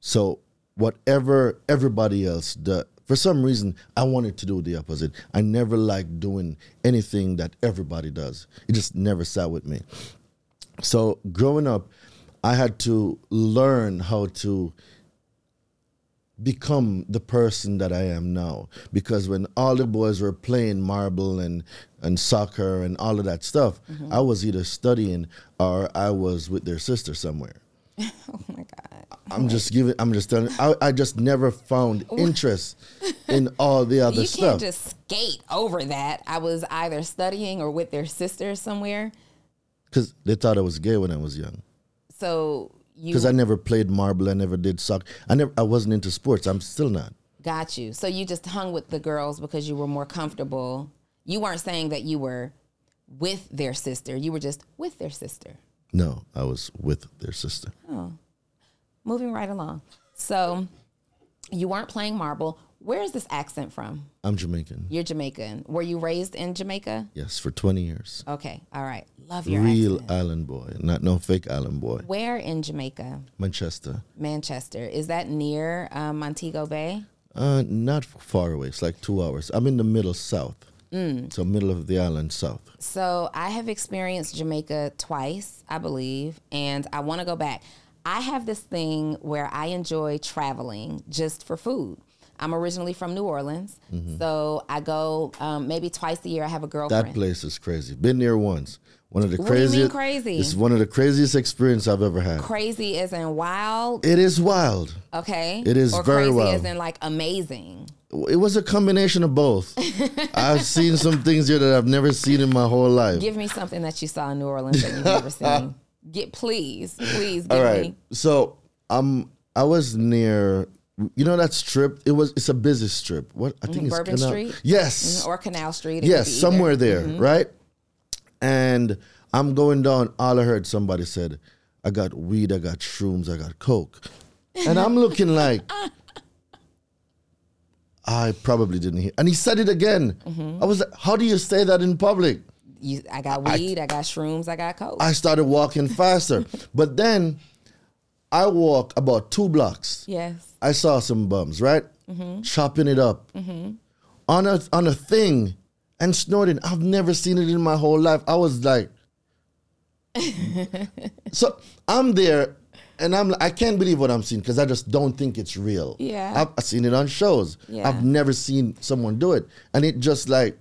So 0.00 0.40
whatever 0.74 1.60
everybody 1.68 2.26
else 2.26 2.54
does, 2.54 2.84
for 3.06 3.16
some 3.16 3.42
reason, 3.42 3.74
I 3.96 4.04
wanted 4.04 4.38
to 4.38 4.46
do 4.46 4.62
the 4.62 4.76
opposite. 4.76 5.12
I 5.34 5.40
never 5.40 5.76
liked 5.76 6.20
doing 6.20 6.56
anything 6.84 7.36
that 7.36 7.56
everybody 7.60 8.10
does. 8.10 8.46
It 8.68 8.72
just 8.72 8.94
never 8.94 9.24
sat 9.24 9.50
with 9.50 9.66
me. 9.66 9.80
So 10.80 11.18
growing 11.32 11.66
up, 11.66 11.88
I 12.44 12.54
had 12.54 12.78
to 12.80 13.18
learn 13.30 13.98
how 14.00 14.26
to 14.26 14.72
become 16.42 17.04
the 17.08 17.20
person 17.20 17.78
that 17.78 17.92
I 17.92 18.04
am 18.04 18.32
now. 18.32 18.68
Because 18.92 19.28
when 19.28 19.46
all 19.56 19.74
the 19.74 19.86
boys 19.86 20.20
were 20.20 20.32
playing 20.32 20.80
marble 20.80 21.40
and, 21.40 21.64
and 22.02 22.18
soccer 22.18 22.82
and 22.82 22.96
all 22.98 23.18
of 23.18 23.24
that 23.26 23.44
stuff, 23.44 23.80
mm-hmm. 23.90 24.12
I 24.12 24.20
was 24.20 24.44
either 24.44 24.64
studying 24.64 25.26
or 25.58 25.90
I 25.94 26.10
was 26.10 26.48
with 26.50 26.64
their 26.64 26.78
sister 26.78 27.14
somewhere. 27.14 27.56
Oh 28.32 28.40
my 28.48 28.64
God. 28.64 28.90
I'm 29.30 29.48
just 29.48 29.72
giving. 29.72 29.94
I'm 29.98 30.12
just 30.12 30.30
telling. 30.30 30.50
I, 30.58 30.74
I 30.80 30.92
just 30.92 31.18
never 31.18 31.50
found 31.50 32.04
interest 32.16 32.78
in 33.28 33.48
all 33.58 33.84
the 33.84 34.00
other 34.00 34.22
You 34.22 34.26
stuff. 34.26 34.40
can't 34.40 34.60
just 34.60 34.90
skate 34.90 35.42
over 35.50 35.84
that. 35.84 36.22
I 36.26 36.38
was 36.38 36.64
either 36.70 37.02
studying 37.02 37.60
or 37.60 37.70
with 37.70 37.90
their 37.90 38.06
sister 38.06 38.54
somewhere. 38.54 39.12
Because 39.84 40.14
they 40.24 40.34
thought 40.34 40.58
I 40.58 40.62
was 40.62 40.78
gay 40.78 40.96
when 40.96 41.10
I 41.10 41.16
was 41.16 41.38
young. 41.38 41.62
So 42.18 42.72
you 42.94 43.08
Because 43.08 43.26
I 43.26 43.32
never 43.32 43.56
played 43.56 43.90
marble. 43.90 44.28
I 44.28 44.34
never 44.34 44.56
did 44.56 44.80
soccer. 44.80 45.06
I 45.28 45.34
never. 45.34 45.52
I 45.56 45.62
wasn't 45.62 45.94
into 45.94 46.10
sports. 46.10 46.46
I'm 46.46 46.60
still 46.60 46.90
not. 46.90 47.12
Got 47.42 47.78
you. 47.78 47.92
So 47.92 48.06
you 48.06 48.24
just 48.24 48.46
hung 48.46 48.72
with 48.72 48.88
the 48.88 49.00
girls 49.00 49.40
because 49.40 49.68
you 49.68 49.76
were 49.76 49.86
more 49.86 50.06
comfortable. 50.06 50.90
You 51.30 51.38
weren't 51.38 51.60
saying 51.60 51.90
that 51.90 52.02
you 52.02 52.18
were 52.18 52.52
with 53.06 53.48
their 53.50 53.72
sister. 53.72 54.16
You 54.16 54.32
were 54.32 54.40
just 54.40 54.64
with 54.76 54.98
their 54.98 55.10
sister. 55.10 55.58
No, 55.92 56.24
I 56.34 56.42
was 56.42 56.72
with 56.76 57.06
their 57.20 57.30
sister. 57.30 57.70
Oh, 57.88 58.14
moving 59.04 59.32
right 59.32 59.48
along. 59.48 59.82
So 60.12 60.66
you 61.52 61.68
weren't 61.68 61.88
playing 61.88 62.16
marble. 62.16 62.58
Where 62.80 63.00
is 63.00 63.12
this 63.12 63.28
accent 63.30 63.72
from? 63.72 64.06
I'm 64.24 64.34
Jamaican. 64.34 64.86
You're 64.88 65.04
Jamaican. 65.04 65.66
Were 65.68 65.82
you 65.82 66.00
raised 66.00 66.34
in 66.34 66.52
Jamaica? 66.54 67.06
Yes, 67.14 67.38
for 67.38 67.52
20 67.52 67.80
years. 67.80 68.24
Okay, 68.26 68.62
all 68.72 68.82
right. 68.82 69.06
Love 69.28 69.46
your 69.46 69.62
Real 69.62 70.00
accent. 70.00 70.10
island 70.10 70.46
boy, 70.48 70.72
not 70.80 71.00
no 71.00 71.18
fake 71.20 71.48
island 71.48 71.80
boy. 71.80 71.98
Where 72.08 72.38
in 72.38 72.62
Jamaica? 72.62 73.20
Manchester. 73.38 74.02
Manchester. 74.16 74.84
Is 74.84 75.06
that 75.06 75.28
near 75.28 75.86
um, 75.92 76.18
Montego 76.18 76.66
Bay? 76.66 77.04
Uh, 77.36 77.62
not 77.68 78.04
far 78.04 78.50
away. 78.50 78.66
It's 78.66 78.82
like 78.82 79.00
two 79.00 79.22
hours. 79.22 79.52
I'm 79.54 79.68
in 79.68 79.76
the 79.76 79.84
middle 79.84 80.14
south. 80.14 80.56
Mm. 80.92 81.32
So 81.32 81.44
middle 81.44 81.70
of 81.70 81.86
the 81.86 81.98
island 81.98 82.32
south. 82.32 82.60
So 82.80 83.30
I 83.34 83.50
have 83.50 83.68
experienced 83.68 84.34
Jamaica 84.36 84.92
twice, 84.98 85.62
I 85.68 85.78
believe, 85.78 86.40
and 86.50 86.86
I 86.92 87.00
want 87.00 87.20
to 87.20 87.24
go 87.24 87.36
back. 87.36 87.62
I 88.04 88.20
have 88.20 88.46
this 88.46 88.60
thing 88.60 89.14
where 89.20 89.48
I 89.52 89.66
enjoy 89.66 90.18
traveling 90.18 91.04
just 91.08 91.46
for 91.46 91.56
food. 91.56 91.98
I'm 92.42 92.54
originally 92.54 92.94
from 92.94 93.14
New 93.14 93.24
Orleans, 93.24 93.78
so 94.18 94.64
I 94.66 94.80
go 94.80 95.30
um, 95.40 95.68
maybe 95.68 95.90
twice 95.90 96.24
a 96.24 96.28
year. 96.30 96.42
I 96.42 96.48
have 96.48 96.62
a 96.64 96.66
girlfriend. 96.66 97.08
That 97.08 97.14
place 97.14 97.44
is 97.44 97.58
crazy. 97.58 97.94
Been 97.94 98.18
there 98.18 98.38
once. 98.38 98.78
One 99.10 99.22
of 99.24 99.30
the 99.30 99.36
What 99.36 99.48
do 99.48 99.54
you 99.54 99.60
mean 99.60 99.68
craziest. 99.90 99.92
crazy? 99.92 100.38
It's 100.38 100.54
one 100.54 100.72
of 100.72 100.78
the 100.78 100.86
craziest 100.86 101.34
experience 101.34 101.86
I've 101.86 102.00
ever 102.00 102.20
had. 102.22 102.40
Crazy 102.40 102.96
is 102.96 103.12
in 103.12 103.36
wild, 103.36 104.06
It 104.06 104.18
is 104.18 104.40
wild. 104.40 104.94
okay? 105.12 105.62
It 105.66 105.76
is 105.76 105.92
or 105.92 106.02
very 106.02 106.22
crazy 106.24 106.32
wild. 106.36 106.54
as 106.54 106.64
in 106.64 106.78
like 106.78 106.96
amazing. 107.02 107.90
It 108.28 108.36
was 108.36 108.56
a 108.56 108.62
combination 108.62 109.22
of 109.22 109.34
both. 109.34 109.74
I've 110.34 110.62
seen 110.62 110.96
some 110.96 111.22
things 111.22 111.46
here 111.48 111.58
that 111.60 111.76
I've 111.76 111.86
never 111.86 112.12
seen 112.12 112.40
in 112.40 112.50
my 112.52 112.66
whole 112.66 112.88
life. 112.90 113.20
Give 113.20 113.36
me 113.36 113.46
something 113.46 113.82
that 113.82 114.02
you 114.02 114.08
saw 114.08 114.30
in 114.30 114.40
New 114.40 114.46
Orleans 114.46 114.82
that 114.82 114.92
you've 114.94 115.04
never 115.04 115.30
seen. 115.30 115.74
Get 116.10 116.32
please, 116.32 116.94
please 116.94 117.46
give 117.46 117.58
All 117.58 117.62
right. 117.62 117.82
me. 117.82 117.94
So 118.10 118.56
um, 118.88 119.30
I 119.54 119.62
was 119.64 119.96
near. 119.96 120.66
You 121.14 121.24
know 121.24 121.36
that 121.36 121.52
strip? 121.52 122.00
It 122.06 122.12
was. 122.12 122.32
It's 122.32 122.48
a 122.48 122.54
busy 122.54 122.88
strip. 122.88 123.30
What 123.34 123.54
I 123.62 123.66
think 123.66 123.84
it's 123.86 123.96
Bourbon 123.96 124.16
Canal- 124.16 124.28
Street? 124.28 124.60
Yes. 124.64 125.24
Or 125.26 125.36
Canal 125.38 125.72
Street. 125.72 126.02
Yes, 126.02 126.30
somewhere 126.32 126.74
there, 126.76 127.02
Mm-hmm. 127.02 127.18
right? 127.22 127.46
And 128.40 128.96
I'm 129.32 129.54
going 129.54 129.82
down. 129.82 130.12
All 130.18 130.40
I 130.40 130.44
heard 130.44 130.66
somebody 130.66 131.04
said, 131.04 131.38
"I 131.84 131.90
got 131.90 132.14
weed, 132.14 132.50
I 132.50 132.58
got 132.58 132.78
shrooms, 132.78 133.32
I 133.32 133.36
got 133.36 133.58
coke," 133.58 134.00
and 134.66 134.78
I'm 134.78 134.96
looking 134.96 135.28
like. 135.28 135.60
I 138.04 138.32
probably 138.42 138.78
didn't 138.78 139.00
hear. 139.00 139.12
And 139.18 139.28
he 139.28 139.34
said 139.34 139.58
it 139.58 139.68
again. 139.68 140.16
Mm-hmm. 140.26 140.62
I 140.62 140.66
was 140.66 140.80
like, 140.80 140.88
how 140.98 141.16
do 141.16 141.24
you 141.24 141.38
say 141.38 141.64
that 141.64 141.82
in 141.82 141.96
public? 141.96 142.40
You, 142.80 143.02
I 143.12 143.20
got 143.20 143.44
weed, 143.44 143.78
I, 143.78 143.86
got 143.86 144.04
shrooms, 144.04 144.48
I 144.48 144.56
got 144.56 144.78
coke. 144.78 144.96
I 145.00 145.12
started 145.12 145.44
walking 145.44 145.86
faster. 145.86 146.46
but 146.74 146.96
then 146.96 147.38
I 148.32 148.46
walk 148.46 148.94
about 148.96 149.30
two 149.30 149.48
blocks. 149.48 150.04
yes. 150.08 150.54
I 150.62 150.72
saw 150.72 151.00
some 151.00 151.28
bums, 151.28 151.60
right? 151.60 151.84
Chopping 152.42 152.88
it 152.88 152.98
up 152.98 153.30
on 154.30 154.46
a 154.46 154.60
on 154.72 154.86
a 154.86 154.94
thing 154.94 155.54
and 156.00 156.14
snorting. 156.14 156.58
I've 156.62 156.80
never 156.80 157.12
seen 157.14 157.36
it 157.38 157.48
in 157.48 157.60
my 157.60 157.76
whole 157.76 158.00
life. 158.00 158.22
I 158.26 158.36
was 158.36 158.64
like, 158.64 158.90
so 161.32 161.58
I'm 161.88 162.12
there, 162.12 162.56
and 163.00 163.14
I'm 163.16 163.34
I 163.40 163.50
can't 163.50 163.78
believe 163.78 163.98
what 163.98 164.10
I'm 164.10 164.22
seeing 164.22 164.40
because 164.40 164.58
I 164.58 164.64
just 164.66 164.90
don't 164.90 165.16
think 165.16 165.38
it's 165.38 165.56
real. 165.56 165.96
Yeah. 165.98 166.32
I've, 166.36 166.48
I've 166.58 166.64
seen 166.64 166.84
it 166.84 166.94
on 166.94 167.06
shows. 167.06 167.56
Yeah. 167.68 167.88
I've 167.88 168.04
never 168.04 168.32
seen 168.32 168.76
someone 168.80 169.18
do 169.18 169.32
it, 169.32 169.46
and 169.74 169.84
it 169.84 169.98
just 170.00 170.28
like, 170.28 170.58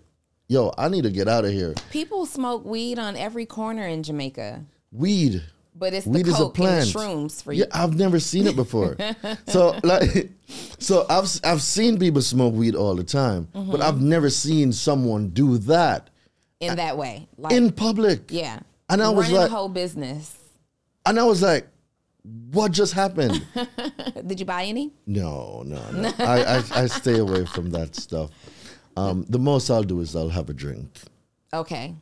yo, 0.48 0.72
I 0.78 0.90
need 0.90 1.04
to 1.04 1.12
get 1.12 1.28
out 1.28 1.46
of 1.46 1.52
here. 1.52 1.76
People 1.92 2.26
smoke 2.26 2.66
weed 2.66 2.98
on 3.00 3.16
every 3.16 3.46
corner 3.46 3.86
in 3.88 4.04
Jamaica, 4.04 4.64
Weed. 4.92 5.44
but 5.76 5.94
it's 5.94 6.08
Weed 6.08 6.26
the 6.26 6.32
is 6.32 6.40
a 6.40 6.50
plant. 6.50 6.90
shrooms 6.90 7.44
for 7.44 7.54
Yeah. 7.54 7.66
I've 7.72 7.96
never 7.96 8.20
seen 8.20 8.48
it 8.48 8.56
before. 8.56 8.96
so 9.48 9.78
like, 9.84 10.32
so 10.80 11.06
I've 11.10 11.30
I've 11.44 11.62
seen 11.62 12.00
people 12.00 12.22
smoke 12.22 12.54
weed 12.54 12.76
all 12.76 12.96
the 12.96 13.04
time, 13.04 13.48
Mm-hmm. 13.54 13.72
but 13.72 13.82
I've 13.82 14.02
never 14.02 14.30
seen 14.30 14.72
someone 14.74 15.30
do 15.30 15.58
that 15.60 16.10
in 16.60 16.76
that 16.76 16.98
way. 16.98 17.28
Like, 17.38 17.54
in 17.54 17.72
public. 17.72 18.32
yeah. 18.32 18.60
And 18.90 19.02
I 19.04 19.10
was 19.10 19.32
like- 19.32 19.52
whole 19.52 19.70
business. 19.70 20.36
And 21.06 21.18
I 21.20 21.24
was 21.24 21.42
like, 21.42 21.68
what 22.52 22.72
just 22.72 22.94
happened? 22.94 23.46
Did 24.28 24.40
you 24.40 24.46
buy 24.46 24.64
any? 24.66 24.92
no, 25.06 25.64
no, 25.66 25.82
no. 25.92 26.12
I, 26.20 26.44
I 26.58 26.64
I 26.84 26.86
stay 26.88 27.18
away 27.20 27.46
from 27.46 27.70
that 27.72 27.96
stuff. 27.96 28.30
Um, 28.98 29.26
the 29.30 29.40
most 29.40 29.70
I'll 29.70 29.84
do 29.84 30.00
is 30.02 30.16
I'll 30.16 30.30
have 30.30 30.50
a 30.50 30.54
drink. 30.54 30.90
Okay. 31.54 31.96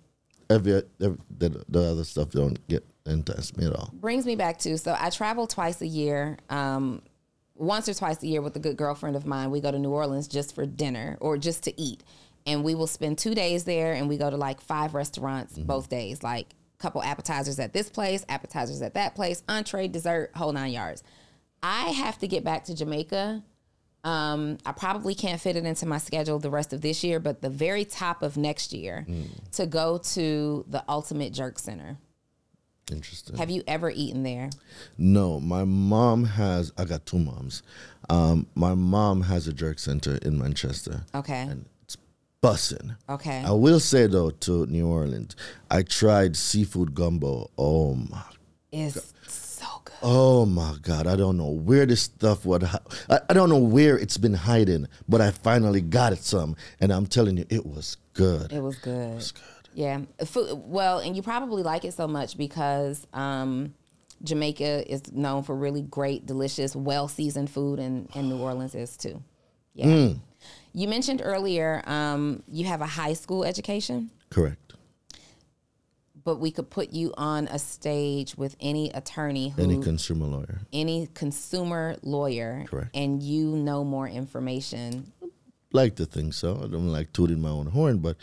Every, 0.50 0.82
every 1.02 1.18
the, 1.38 1.64
the 1.70 1.82
other 1.92 2.04
stuff 2.04 2.32
don't 2.32 2.66
get 2.68 2.86
entice 3.06 3.56
me 3.58 3.66
at 3.66 3.74
all. 3.74 3.90
Brings 3.94 4.26
me 4.26 4.36
back 4.36 4.58
to 4.60 4.78
so 4.78 4.96
I 5.00 5.10
travel 5.10 5.48
twice 5.48 5.82
a 5.82 5.88
year. 5.88 6.38
Um, 6.50 7.02
once 7.56 7.90
or 7.90 7.94
twice 7.94 8.22
a 8.24 8.28
year 8.28 8.42
with 8.42 8.56
a 8.56 8.60
good 8.60 8.78
girlfriend 8.78 9.16
of 9.16 9.26
mine. 9.26 9.50
We 9.52 9.62
go 9.62 9.72
to 9.72 9.80
New 9.80 9.90
Orleans 9.92 10.28
just 10.28 10.54
for 10.54 10.66
dinner 10.66 11.18
or 11.20 11.38
just 11.38 11.64
to 11.64 11.82
eat. 11.82 12.04
And 12.46 12.64
we 12.64 12.76
will 12.76 12.88
spend 12.88 13.18
two 13.18 13.34
days 13.36 13.64
there 13.66 13.94
and 13.94 14.08
we 14.08 14.16
go 14.18 14.30
to 14.30 14.38
like 14.38 14.62
five 14.62 14.94
restaurants 14.94 15.54
Mm-hmm. 15.54 15.66
both 15.68 15.90
days, 15.90 16.22
like 16.24 16.54
couple 16.80 17.02
appetizers 17.02 17.60
at 17.60 17.74
this 17.74 17.90
place, 17.90 18.26
appetizers 18.30 18.82
at 18.82 18.94
that 18.94 19.16
place, 19.16 19.44
entree, 19.50 19.88
dessert, 19.88 20.32
whole 20.36 20.52
nine 20.54 20.72
yards. 20.72 21.04
I 21.64 21.90
have 21.90 22.20
to 22.20 22.28
get 22.28 22.44
back 22.44 22.66
to 22.66 22.76
Jamaica. 22.76 23.44
Um, 24.04 24.58
I 24.66 24.72
probably 24.74 25.16
can't 25.16 25.42
fit 25.42 25.56
it 25.56 25.66
into 25.66 25.86
my 25.86 25.98
schedule 25.98 26.40
the 26.40 26.52
rest 26.52 26.72
of 26.72 26.82
this 26.82 27.04
year, 27.04 27.20
but 27.20 27.42
the 27.42 27.50
very 27.50 27.84
top 27.84 28.22
of 28.22 28.38
next 28.38 28.72
year 28.74 29.06
Mm. 29.10 29.26
to 29.54 29.66
go 29.66 29.98
to 29.98 30.66
the 30.70 30.84
Ultimate 30.88 31.34
Jerk 31.34 31.58
Center. 31.60 31.98
Interesting. 32.92 33.36
Have 33.38 33.50
you 33.50 33.64
ever 33.68 33.90
eaten 33.90 34.24
there? 34.24 34.50
No, 34.98 35.42
my 35.42 35.66
mom 35.66 36.24
has. 36.24 36.72
I 36.78 36.86
got 36.86 37.06
two 37.06 37.20
moms. 37.20 37.62
Um, 38.10 38.48
my 38.56 38.76
mom 38.76 39.24
has 39.24 39.46
a 39.48 39.52
jerk 39.52 39.80
center 39.80 40.16
in 40.18 40.38
Manchester, 40.38 41.04
Okay. 41.14 41.42
and 41.42 41.66
it's 42.54 42.74
bussin'. 42.74 42.96
Okay. 43.10 43.44
I 43.46 43.52
will 43.52 43.80
say 43.80 44.08
though, 44.08 44.30
to 44.32 44.66
New 44.68 44.88
Orleans, 44.88 45.36
I 45.72 45.84
tried 45.84 46.36
seafood 46.36 46.94
gumbo. 46.96 47.50
Oh 47.58 47.96
my, 47.96 48.24
It's 48.72 49.14
so 49.28 49.66
good. 49.86 49.96
oh 50.02 50.46
my 50.46 50.76
God! 50.82 51.08
I 51.08 51.16
don't 51.16 51.38
know 51.38 51.50
where 51.52 51.86
this 51.86 52.02
stuff 52.04 52.46
would. 52.46 52.64
Hi- 52.64 52.80
I, 53.10 53.20
I 53.30 53.34
don't 53.34 53.50
know 53.50 53.58
where 53.58 53.98
it's 53.98 54.18
been 54.18 54.34
hiding, 54.34 54.88
but 55.08 55.22
I 55.22 55.32
finally 55.32 55.82
got 55.82 56.14
it 56.14 56.24
some, 56.24 56.56
and 56.80 56.92
I'm 56.92 57.06
telling 57.08 57.38
you, 57.38 57.46
it 57.50 57.66
was 57.66 57.98
good. 58.14 58.52
It 58.52 58.62
was 58.62 58.76
good. 58.78 59.12
It 59.12 59.16
was 59.16 59.32
good. 59.32 59.42
Yeah. 59.74 60.02
Food, 60.26 60.62
well, 60.66 60.98
and 61.00 61.16
you 61.16 61.22
probably 61.22 61.62
like 61.62 61.86
it 61.86 61.94
so 61.94 62.08
much 62.08 62.36
because 62.36 63.06
um, 63.14 63.76
Jamaica 64.24 64.92
is 64.92 65.12
known 65.14 65.44
for 65.44 65.56
really 65.56 65.84
great, 65.84 66.26
delicious, 66.26 66.76
well 66.76 67.08
seasoned 67.08 67.52
food, 67.52 67.78
and, 67.80 68.10
and 68.16 68.28
New 68.30 68.40
Orleans 68.40 68.74
is 68.74 68.98
too. 68.98 69.22
Yeah. 69.76 69.86
Mm. 69.86 70.20
You 70.74 70.88
mentioned 70.88 71.22
earlier 71.24 71.82
um, 71.88 72.44
you 72.48 72.66
have 72.66 72.82
a 72.82 72.86
high 72.86 73.14
school 73.14 73.44
education, 73.44 74.10
Correct. 74.30 74.74
but 76.24 76.38
we 76.40 76.52
could 76.52 76.70
put 76.70 76.92
you 76.92 77.14
on 77.18 77.48
a 77.48 77.58
stage 77.60 78.36
with 78.38 78.56
any 78.60 78.90
attorney 78.92 79.50
who 79.50 79.62
Any 79.64 79.82
consumer 79.82 80.26
lawyer. 80.28 80.60
any 80.74 81.08
consumer 81.14 81.96
lawyer 82.04 82.66
Correct. 82.68 82.90
and 82.96 83.24
you 83.24 83.56
know 83.56 83.84
more 83.84 84.08
information 84.08 85.12
like 85.74 85.96
to 85.98 86.06
think 86.06 86.34
so. 86.34 86.56
I 86.64 86.68
don't 86.68 86.88
like 86.88 87.12
tooting 87.12 87.42
my 87.42 87.50
own 87.50 87.68
horn, 87.68 87.98
but 87.98 88.18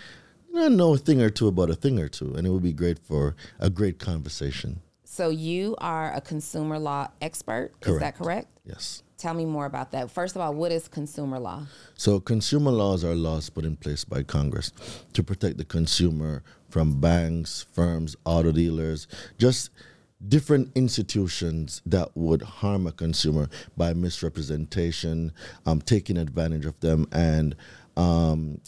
I 0.56 0.68
know 0.68 0.94
a 0.94 0.98
thing 0.98 1.20
or 1.20 1.28
two 1.30 1.46
about 1.48 1.68
a 1.70 1.74
thing 1.74 1.98
or 2.00 2.08
two, 2.08 2.34
and 2.34 2.46
it 2.46 2.50
would 2.50 2.62
be 2.62 2.72
great 2.72 2.98
for 2.98 3.36
a 3.60 3.68
great 3.68 3.98
conversation. 3.98 4.80
so 5.04 5.28
you 5.28 5.74
are 5.78 6.12
a 6.14 6.20
consumer 6.20 6.78
law 6.78 7.08
expert 7.20 7.72
is 7.82 7.98
that 7.98 8.16
Correct. 8.16 8.18
correct 8.18 8.48
Yes. 8.64 9.02
Tell 9.24 9.34
me 9.34 9.46
more 9.46 9.64
about 9.64 9.90
that. 9.92 10.10
First 10.10 10.36
of 10.36 10.42
all 10.42 10.52
what 10.52 10.70
is 10.70 10.86
consumer 10.86 11.38
law? 11.38 11.66
So, 11.96 12.20
consumer 12.20 12.70
laws 12.70 13.04
are 13.04 13.14
laws 13.14 13.48
put 13.48 13.64
in 13.64 13.76
place 13.76 14.04
by 14.04 14.22
Congress 14.22 14.70
to 15.14 15.22
protect 15.22 15.56
the 15.56 15.64
consumer 15.64 16.42
from 16.68 17.00
banks, 17.00 17.64
firms, 17.72 18.16
auto 18.26 18.52
dealers, 18.52 19.08
just 19.38 19.70
different 20.28 20.70
institutions 20.74 21.80
that 21.86 22.14
would 22.14 22.42
harm 22.42 22.86
a 22.86 22.92
consumer 22.92 23.48
by 23.78 23.94
misrepresentation, 23.94 25.32
um, 25.64 25.80
taking 25.80 26.18
advantage 26.18 26.66
of 26.66 26.78
them, 26.80 27.08
and 27.10 27.56
um, 27.96 28.60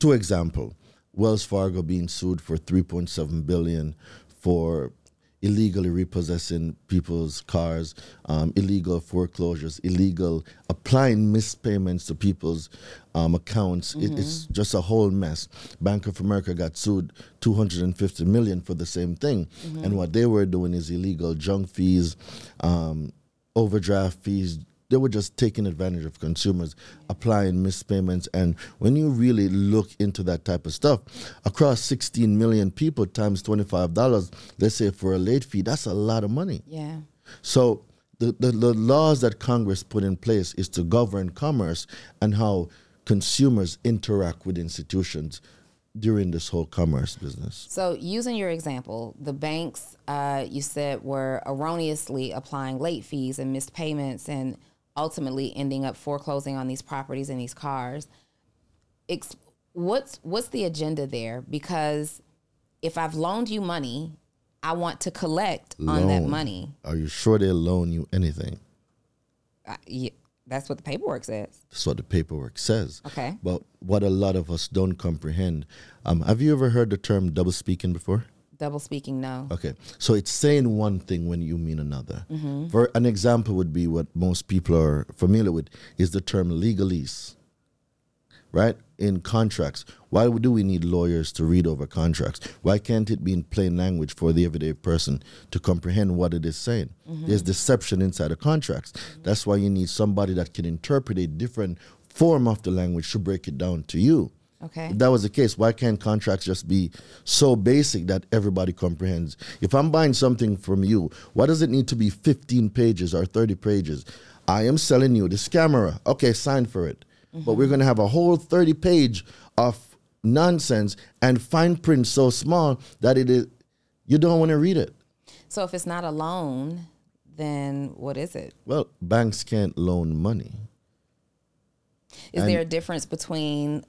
to 0.00 0.10
example, 0.10 0.74
Wells 1.12 1.44
Fargo 1.44 1.82
being 1.82 2.08
sued 2.08 2.40
for 2.40 2.56
3.7 2.56 3.46
billion 3.46 3.94
for 4.40 4.92
illegally 5.42 5.90
repossessing 5.90 6.76
people's 6.86 7.40
cars, 7.42 7.94
um, 8.26 8.52
illegal 8.56 9.00
foreclosures, 9.00 9.78
illegal 9.80 10.44
applying 10.70 11.32
mispayments 11.32 12.06
to 12.06 12.14
people's 12.14 12.70
um, 13.14 13.34
accounts. 13.34 13.94
It, 13.96 14.18
it's 14.18 14.46
just 14.46 14.72
a 14.74 14.80
whole 14.80 15.10
mess. 15.10 15.48
Bank 15.80 16.06
of 16.06 16.20
America 16.20 16.54
got 16.54 16.76
sued 16.76 17.12
250 17.40 18.24
million 18.24 18.60
for 18.60 18.74
the 18.74 18.86
same 18.86 19.14
thing, 19.16 19.48
and 19.84 19.96
what 19.96 20.12
they 20.12 20.26
were 20.26 20.46
doing 20.46 20.72
is 20.74 20.90
illegal 20.90 21.34
junk 21.34 21.68
fees, 21.68 22.16
um, 22.60 23.12
overdraft 23.56 24.18
fees. 24.22 24.58
They 24.92 24.98
were 24.98 25.08
just 25.08 25.38
taking 25.38 25.66
advantage 25.66 26.04
of 26.04 26.20
consumers, 26.20 26.76
applying 27.08 27.54
mispayments. 27.54 28.28
And 28.34 28.56
when 28.78 28.94
you 28.94 29.08
really 29.08 29.48
look 29.48 29.88
into 29.98 30.22
that 30.24 30.44
type 30.44 30.66
of 30.66 30.74
stuff, 30.74 31.00
across 31.46 31.80
16 31.80 32.38
million 32.38 32.70
people 32.70 33.06
times 33.06 33.42
$25, 33.42 34.30
let's 34.60 34.74
say 34.74 34.90
for 34.90 35.14
a 35.14 35.18
late 35.18 35.44
fee, 35.44 35.62
that's 35.62 35.86
a 35.86 35.94
lot 35.94 36.24
of 36.24 36.30
money. 36.30 36.60
yeah 36.66 36.96
So 37.40 37.86
the, 38.18 38.36
the, 38.38 38.52
the 38.52 38.74
laws 38.74 39.22
that 39.22 39.38
Congress 39.38 39.82
put 39.82 40.04
in 40.04 40.14
place 40.14 40.52
is 40.54 40.68
to 40.68 40.84
govern 40.84 41.30
commerce 41.30 41.86
and 42.20 42.34
how 42.34 42.68
consumers 43.06 43.78
interact 43.84 44.44
with 44.44 44.58
institutions 44.58 45.40
during 45.98 46.32
this 46.32 46.48
whole 46.48 46.66
commerce 46.66 47.16
business. 47.16 47.66
So, 47.70 47.96
using 47.98 48.36
your 48.36 48.50
example, 48.50 49.14
the 49.18 49.32
banks 49.32 49.96
uh, 50.06 50.44
you 50.48 50.62
said 50.62 51.02
were 51.02 51.42
erroneously 51.46 52.32
applying 52.32 52.78
late 52.78 53.04
fees 53.04 53.38
and 53.38 53.52
missed 53.52 53.72
payments, 53.72 54.28
and 54.28 54.56
ultimately 54.96 55.52
ending 55.56 55.84
up 55.84 55.96
foreclosing 55.96 56.56
on 56.56 56.68
these 56.68 56.82
properties 56.82 57.30
and 57.30 57.40
these 57.40 57.54
cars. 57.54 58.08
Ex- 59.08 59.36
what's 59.72 60.18
what's 60.22 60.48
the 60.48 60.64
agenda 60.64 61.06
there? 61.06 61.42
Because 61.42 62.22
if 62.82 62.98
I've 62.98 63.14
loaned 63.14 63.48
you 63.48 63.60
money, 63.60 64.12
I 64.62 64.72
want 64.72 65.00
to 65.02 65.10
collect 65.10 65.76
on 65.86 66.08
that 66.08 66.22
money. 66.22 66.70
Are 66.84 66.96
you 66.96 67.08
sure 67.08 67.38
they'll 67.38 67.54
loan 67.54 67.92
you 67.92 68.08
anything? 68.12 68.60
Uh, 69.66 69.76
yeah, 69.86 70.10
that's 70.46 70.68
what 70.68 70.78
the 70.78 70.84
paperwork 70.84 71.24
says. 71.24 71.64
That's 71.70 71.86
what 71.86 71.96
the 71.96 72.02
paperwork 72.02 72.58
says. 72.58 73.00
Okay. 73.06 73.36
But 73.42 73.62
what 73.80 74.02
a 74.02 74.10
lot 74.10 74.36
of 74.36 74.50
us 74.50 74.68
don't 74.68 74.94
comprehend. 74.94 75.66
Um, 76.04 76.20
have 76.22 76.40
you 76.40 76.52
ever 76.52 76.70
heard 76.70 76.90
the 76.90 76.96
term 76.96 77.32
double 77.32 77.52
speaking 77.52 77.92
before? 77.92 78.26
Double 78.62 78.78
speaking, 78.78 79.20
no. 79.20 79.48
Okay, 79.50 79.74
so 79.98 80.14
it's 80.14 80.30
saying 80.30 80.76
one 80.78 81.00
thing 81.00 81.26
when 81.26 81.42
you 81.42 81.58
mean 81.58 81.80
another. 81.80 82.24
Mm-hmm. 82.30 82.68
For 82.68 82.92
an 82.94 83.04
example, 83.06 83.56
would 83.56 83.72
be 83.72 83.88
what 83.88 84.06
most 84.14 84.46
people 84.46 84.76
are 84.80 85.04
familiar 85.16 85.50
with 85.50 85.66
is 85.98 86.12
the 86.12 86.20
term 86.20 86.48
legalese. 86.48 87.34
Right 88.52 88.76
in 88.98 89.18
contracts, 89.20 89.84
why 90.10 90.28
do 90.28 90.52
we 90.52 90.62
need 90.62 90.84
lawyers 90.84 91.32
to 91.32 91.44
read 91.44 91.66
over 91.66 91.88
contracts? 91.88 92.38
Why 92.62 92.78
can't 92.78 93.10
it 93.10 93.24
be 93.24 93.32
in 93.32 93.42
plain 93.42 93.76
language 93.76 94.14
for 94.14 94.32
the 94.32 94.44
everyday 94.44 94.74
person 94.74 95.24
to 95.50 95.58
comprehend 95.58 96.16
what 96.16 96.32
it 96.32 96.46
is 96.46 96.56
saying? 96.56 96.90
Mm-hmm. 97.10 97.26
There's 97.26 97.42
deception 97.42 98.00
inside 98.00 98.30
of 98.30 98.38
contracts. 98.38 98.92
Mm-hmm. 98.92 99.22
That's 99.24 99.44
why 99.44 99.56
you 99.56 99.70
need 99.70 99.88
somebody 99.88 100.34
that 100.34 100.54
can 100.54 100.66
interpret 100.66 101.18
a 101.18 101.26
different 101.26 101.78
form 102.08 102.46
of 102.46 102.62
the 102.62 102.70
language 102.70 103.10
to 103.10 103.18
break 103.18 103.48
it 103.48 103.58
down 103.58 103.82
to 103.88 103.98
you. 103.98 104.30
Okay. 104.64 104.86
If 104.86 104.98
that 104.98 105.08
was 105.08 105.22
the 105.22 105.28
case, 105.28 105.58
why 105.58 105.72
can't 105.72 105.98
contracts 106.00 106.44
just 106.44 106.68
be 106.68 106.90
so 107.24 107.56
basic 107.56 108.06
that 108.06 108.24
everybody 108.32 108.72
comprehends? 108.72 109.36
If 109.60 109.74
I'm 109.74 109.90
buying 109.90 110.12
something 110.12 110.56
from 110.56 110.84
you, 110.84 111.10
why 111.32 111.46
does 111.46 111.62
it 111.62 111.70
need 111.70 111.88
to 111.88 111.96
be 111.96 112.10
15 112.10 112.70
pages 112.70 113.14
or 113.14 113.24
30 113.26 113.56
pages? 113.56 114.04
I 114.46 114.66
am 114.66 114.78
selling 114.78 115.14
you 115.16 115.28
this 115.28 115.48
camera. 115.48 116.00
Okay, 116.06 116.32
sign 116.32 116.66
for 116.66 116.86
it. 116.86 117.04
But 117.34 117.54
we're 117.54 117.66
going 117.68 117.80
to 117.80 117.86
have 117.86 117.98
a 117.98 118.06
whole 118.06 118.36
30 118.36 118.74
page 118.74 119.24
of 119.56 119.78
nonsense 120.22 120.96
and 121.22 121.40
fine 121.40 121.76
print 121.76 122.06
so 122.06 122.28
small 122.30 122.78
that 123.00 123.16
it 123.16 123.30
is 123.30 123.46
you 124.06 124.18
don't 124.18 124.38
want 124.38 124.50
to 124.50 124.58
read 124.58 124.76
it. 124.76 124.94
So 125.48 125.64
if 125.64 125.72
it's 125.72 125.86
not 125.86 126.04
a 126.04 126.10
loan, 126.10 126.86
then 127.36 127.92
what 127.96 128.18
is 128.18 128.36
it? 128.36 128.52
Well, 128.66 128.88
banks 129.00 129.44
can't 129.44 129.76
loan 129.78 130.14
money. 130.16 130.52
Is 132.34 132.42
And- 132.42 132.50
there 132.50 132.60
a 132.60 132.64
difference 132.66 133.06
between 133.06 133.84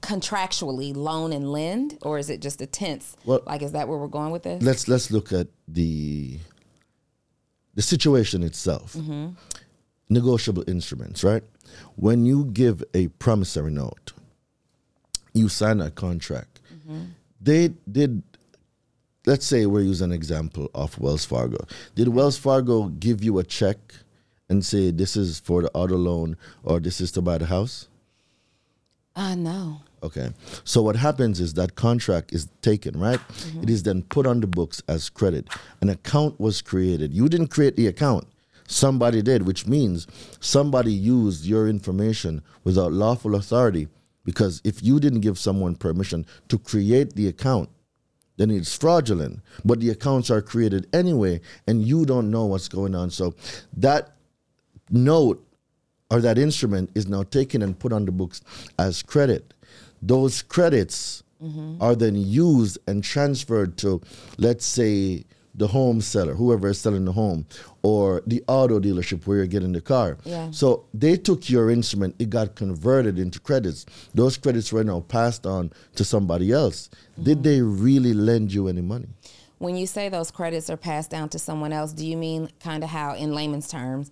contractually 0.00 0.94
loan 0.94 1.32
and 1.32 1.50
lend, 1.50 1.98
or 2.02 2.18
is 2.18 2.30
it 2.30 2.40
just 2.40 2.60
a 2.60 2.66
tense? 2.66 3.16
Well- 3.24 3.42
like, 3.46 3.62
is 3.62 3.72
that 3.72 3.88
where 3.88 3.98
we're 3.98 4.08
going 4.08 4.30
with 4.30 4.42
this? 4.42 4.62
let's 4.62 4.88
let's 4.88 5.10
look 5.10 5.32
at 5.32 5.48
the 5.68 6.38
the 7.74 7.82
situation 7.82 8.42
itself. 8.42 8.94
Mm-hmm. 8.94 9.30
Negotiable 10.08 10.64
instruments, 10.68 11.24
right? 11.24 11.42
When 11.96 12.26
you 12.26 12.44
give 12.46 12.84
a 12.92 13.08
promissory 13.08 13.70
note, 13.70 14.12
you 15.32 15.48
sign 15.48 15.80
a 15.80 15.90
contract. 15.90 16.60
Mm-hmm. 16.74 17.04
They 17.40 17.68
did. 17.90 18.22
Let's 19.24 19.46
say 19.46 19.66
we're 19.66 19.82
using 19.82 20.06
an 20.06 20.12
example 20.12 20.68
of 20.74 20.98
Wells 20.98 21.24
Fargo. 21.24 21.64
Did 21.94 22.08
Wells 22.08 22.36
Fargo 22.36 22.88
give 22.88 23.22
you 23.22 23.38
a 23.38 23.44
check 23.44 23.78
and 24.48 24.64
say 24.64 24.90
this 24.90 25.16
is 25.16 25.38
for 25.38 25.62
the 25.62 25.70
auto 25.72 25.96
loan 25.96 26.36
or 26.64 26.80
this 26.80 27.00
is 27.00 27.12
to 27.12 27.22
buy 27.22 27.38
the 27.38 27.46
house? 27.46 27.88
Uh, 29.16 29.34
no. 29.34 29.80
Okay. 30.02 30.30
So 30.64 30.82
what 30.82 30.96
happens 30.96 31.40
is 31.40 31.54
that 31.54 31.76
contract 31.76 32.32
is 32.32 32.48
taken, 32.60 32.98
right? 32.98 33.20
It 33.62 33.70
is 33.70 33.82
then 33.84 34.02
put 34.02 34.26
on 34.26 34.40
the 34.40 34.46
books 34.46 34.82
as 34.88 35.08
credit. 35.08 35.48
An 35.80 35.88
account 35.88 36.40
was 36.40 36.60
created. 36.60 37.12
You 37.12 37.28
didn't 37.28 37.48
create 37.48 37.76
the 37.76 37.86
account. 37.86 38.26
Somebody 38.66 39.22
did, 39.22 39.46
which 39.46 39.66
means 39.66 40.06
somebody 40.40 40.92
used 40.92 41.44
your 41.44 41.68
information 41.68 42.42
without 42.64 42.92
lawful 42.92 43.34
authority 43.34 43.88
because 44.24 44.60
if 44.64 44.82
you 44.82 44.98
didn't 44.98 45.20
give 45.20 45.38
someone 45.38 45.74
permission 45.76 46.26
to 46.48 46.58
create 46.58 47.14
the 47.14 47.28
account, 47.28 47.68
then 48.38 48.50
it's 48.50 48.76
fraudulent. 48.76 49.40
But 49.64 49.80
the 49.80 49.90
accounts 49.90 50.30
are 50.30 50.40
created 50.42 50.88
anyway 50.92 51.40
and 51.66 51.82
you 51.86 52.06
don't 52.06 52.30
know 52.30 52.46
what's 52.46 52.68
going 52.68 52.94
on. 52.94 53.10
So 53.10 53.34
that 53.76 54.16
note 54.90 55.44
or 56.12 56.20
that 56.20 56.36
instrument 56.36 56.90
is 56.94 57.08
now 57.08 57.22
taken 57.22 57.62
and 57.62 57.78
put 57.78 57.92
on 57.92 58.04
the 58.04 58.12
books 58.12 58.42
as 58.78 59.02
credit. 59.02 59.54
Those 60.02 60.42
credits 60.42 61.22
mm-hmm. 61.42 61.82
are 61.82 61.96
then 61.96 62.16
used 62.16 62.78
and 62.86 63.02
transferred 63.02 63.78
to, 63.78 64.02
let's 64.36 64.66
say, 64.66 65.24
the 65.54 65.66
home 65.66 66.00
seller, 66.00 66.34
whoever 66.34 66.68
is 66.68 66.80
selling 66.80 67.04
the 67.04 67.12
home, 67.12 67.46
or 67.82 68.22
the 68.26 68.42
auto 68.46 68.78
dealership 68.80 69.26
where 69.26 69.38
you're 69.38 69.46
getting 69.46 69.72
the 69.72 69.80
car. 69.80 70.18
Yeah. 70.24 70.50
So 70.50 70.84
they 70.94 71.16
took 71.16 71.48
your 71.48 71.70
instrument, 71.70 72.16
it 72.18 72.30
got 72.30 72.54
converted 72.54 73.18
into 73.18 73.40
credits. 73.40 73.86
Those 74.14 74.36
credits 74.36 74.72
were 74.72 74.84
now 74.84 75.00
passed 75.00 75.46
on 75.46 75.72
to 75.96 76.04
somebody 76.04 76.52
else. 76.52 76.90
Did 77.22 77.38
mm-hmm. 77.38 77.42
they 77.42 77.62
really 77.62 78.14
lend 78.14 78.52
you 78.52 78.68
any 78.68 78.80
money? 78.82 79.08
When 79.58 79.76
you 79.76 79.86
say 79.86 80.08
those 80.08 80.30
credits 80.30 80.68
are 80.70 80.76
passed 80.76 81.10
down 81.10 81.28
to 81.30 81.38
someone 81.38 81.72
else, 81.72 81.92
do 81.92 82.04
you 82.04 82.16
mean 82.16 82.50
kind 82.60 82.82
of 82.82 82.90
how, 82.90 83.14
in 83.14 83.32
layman's 83.34 83.68
terms, 83.68 84.10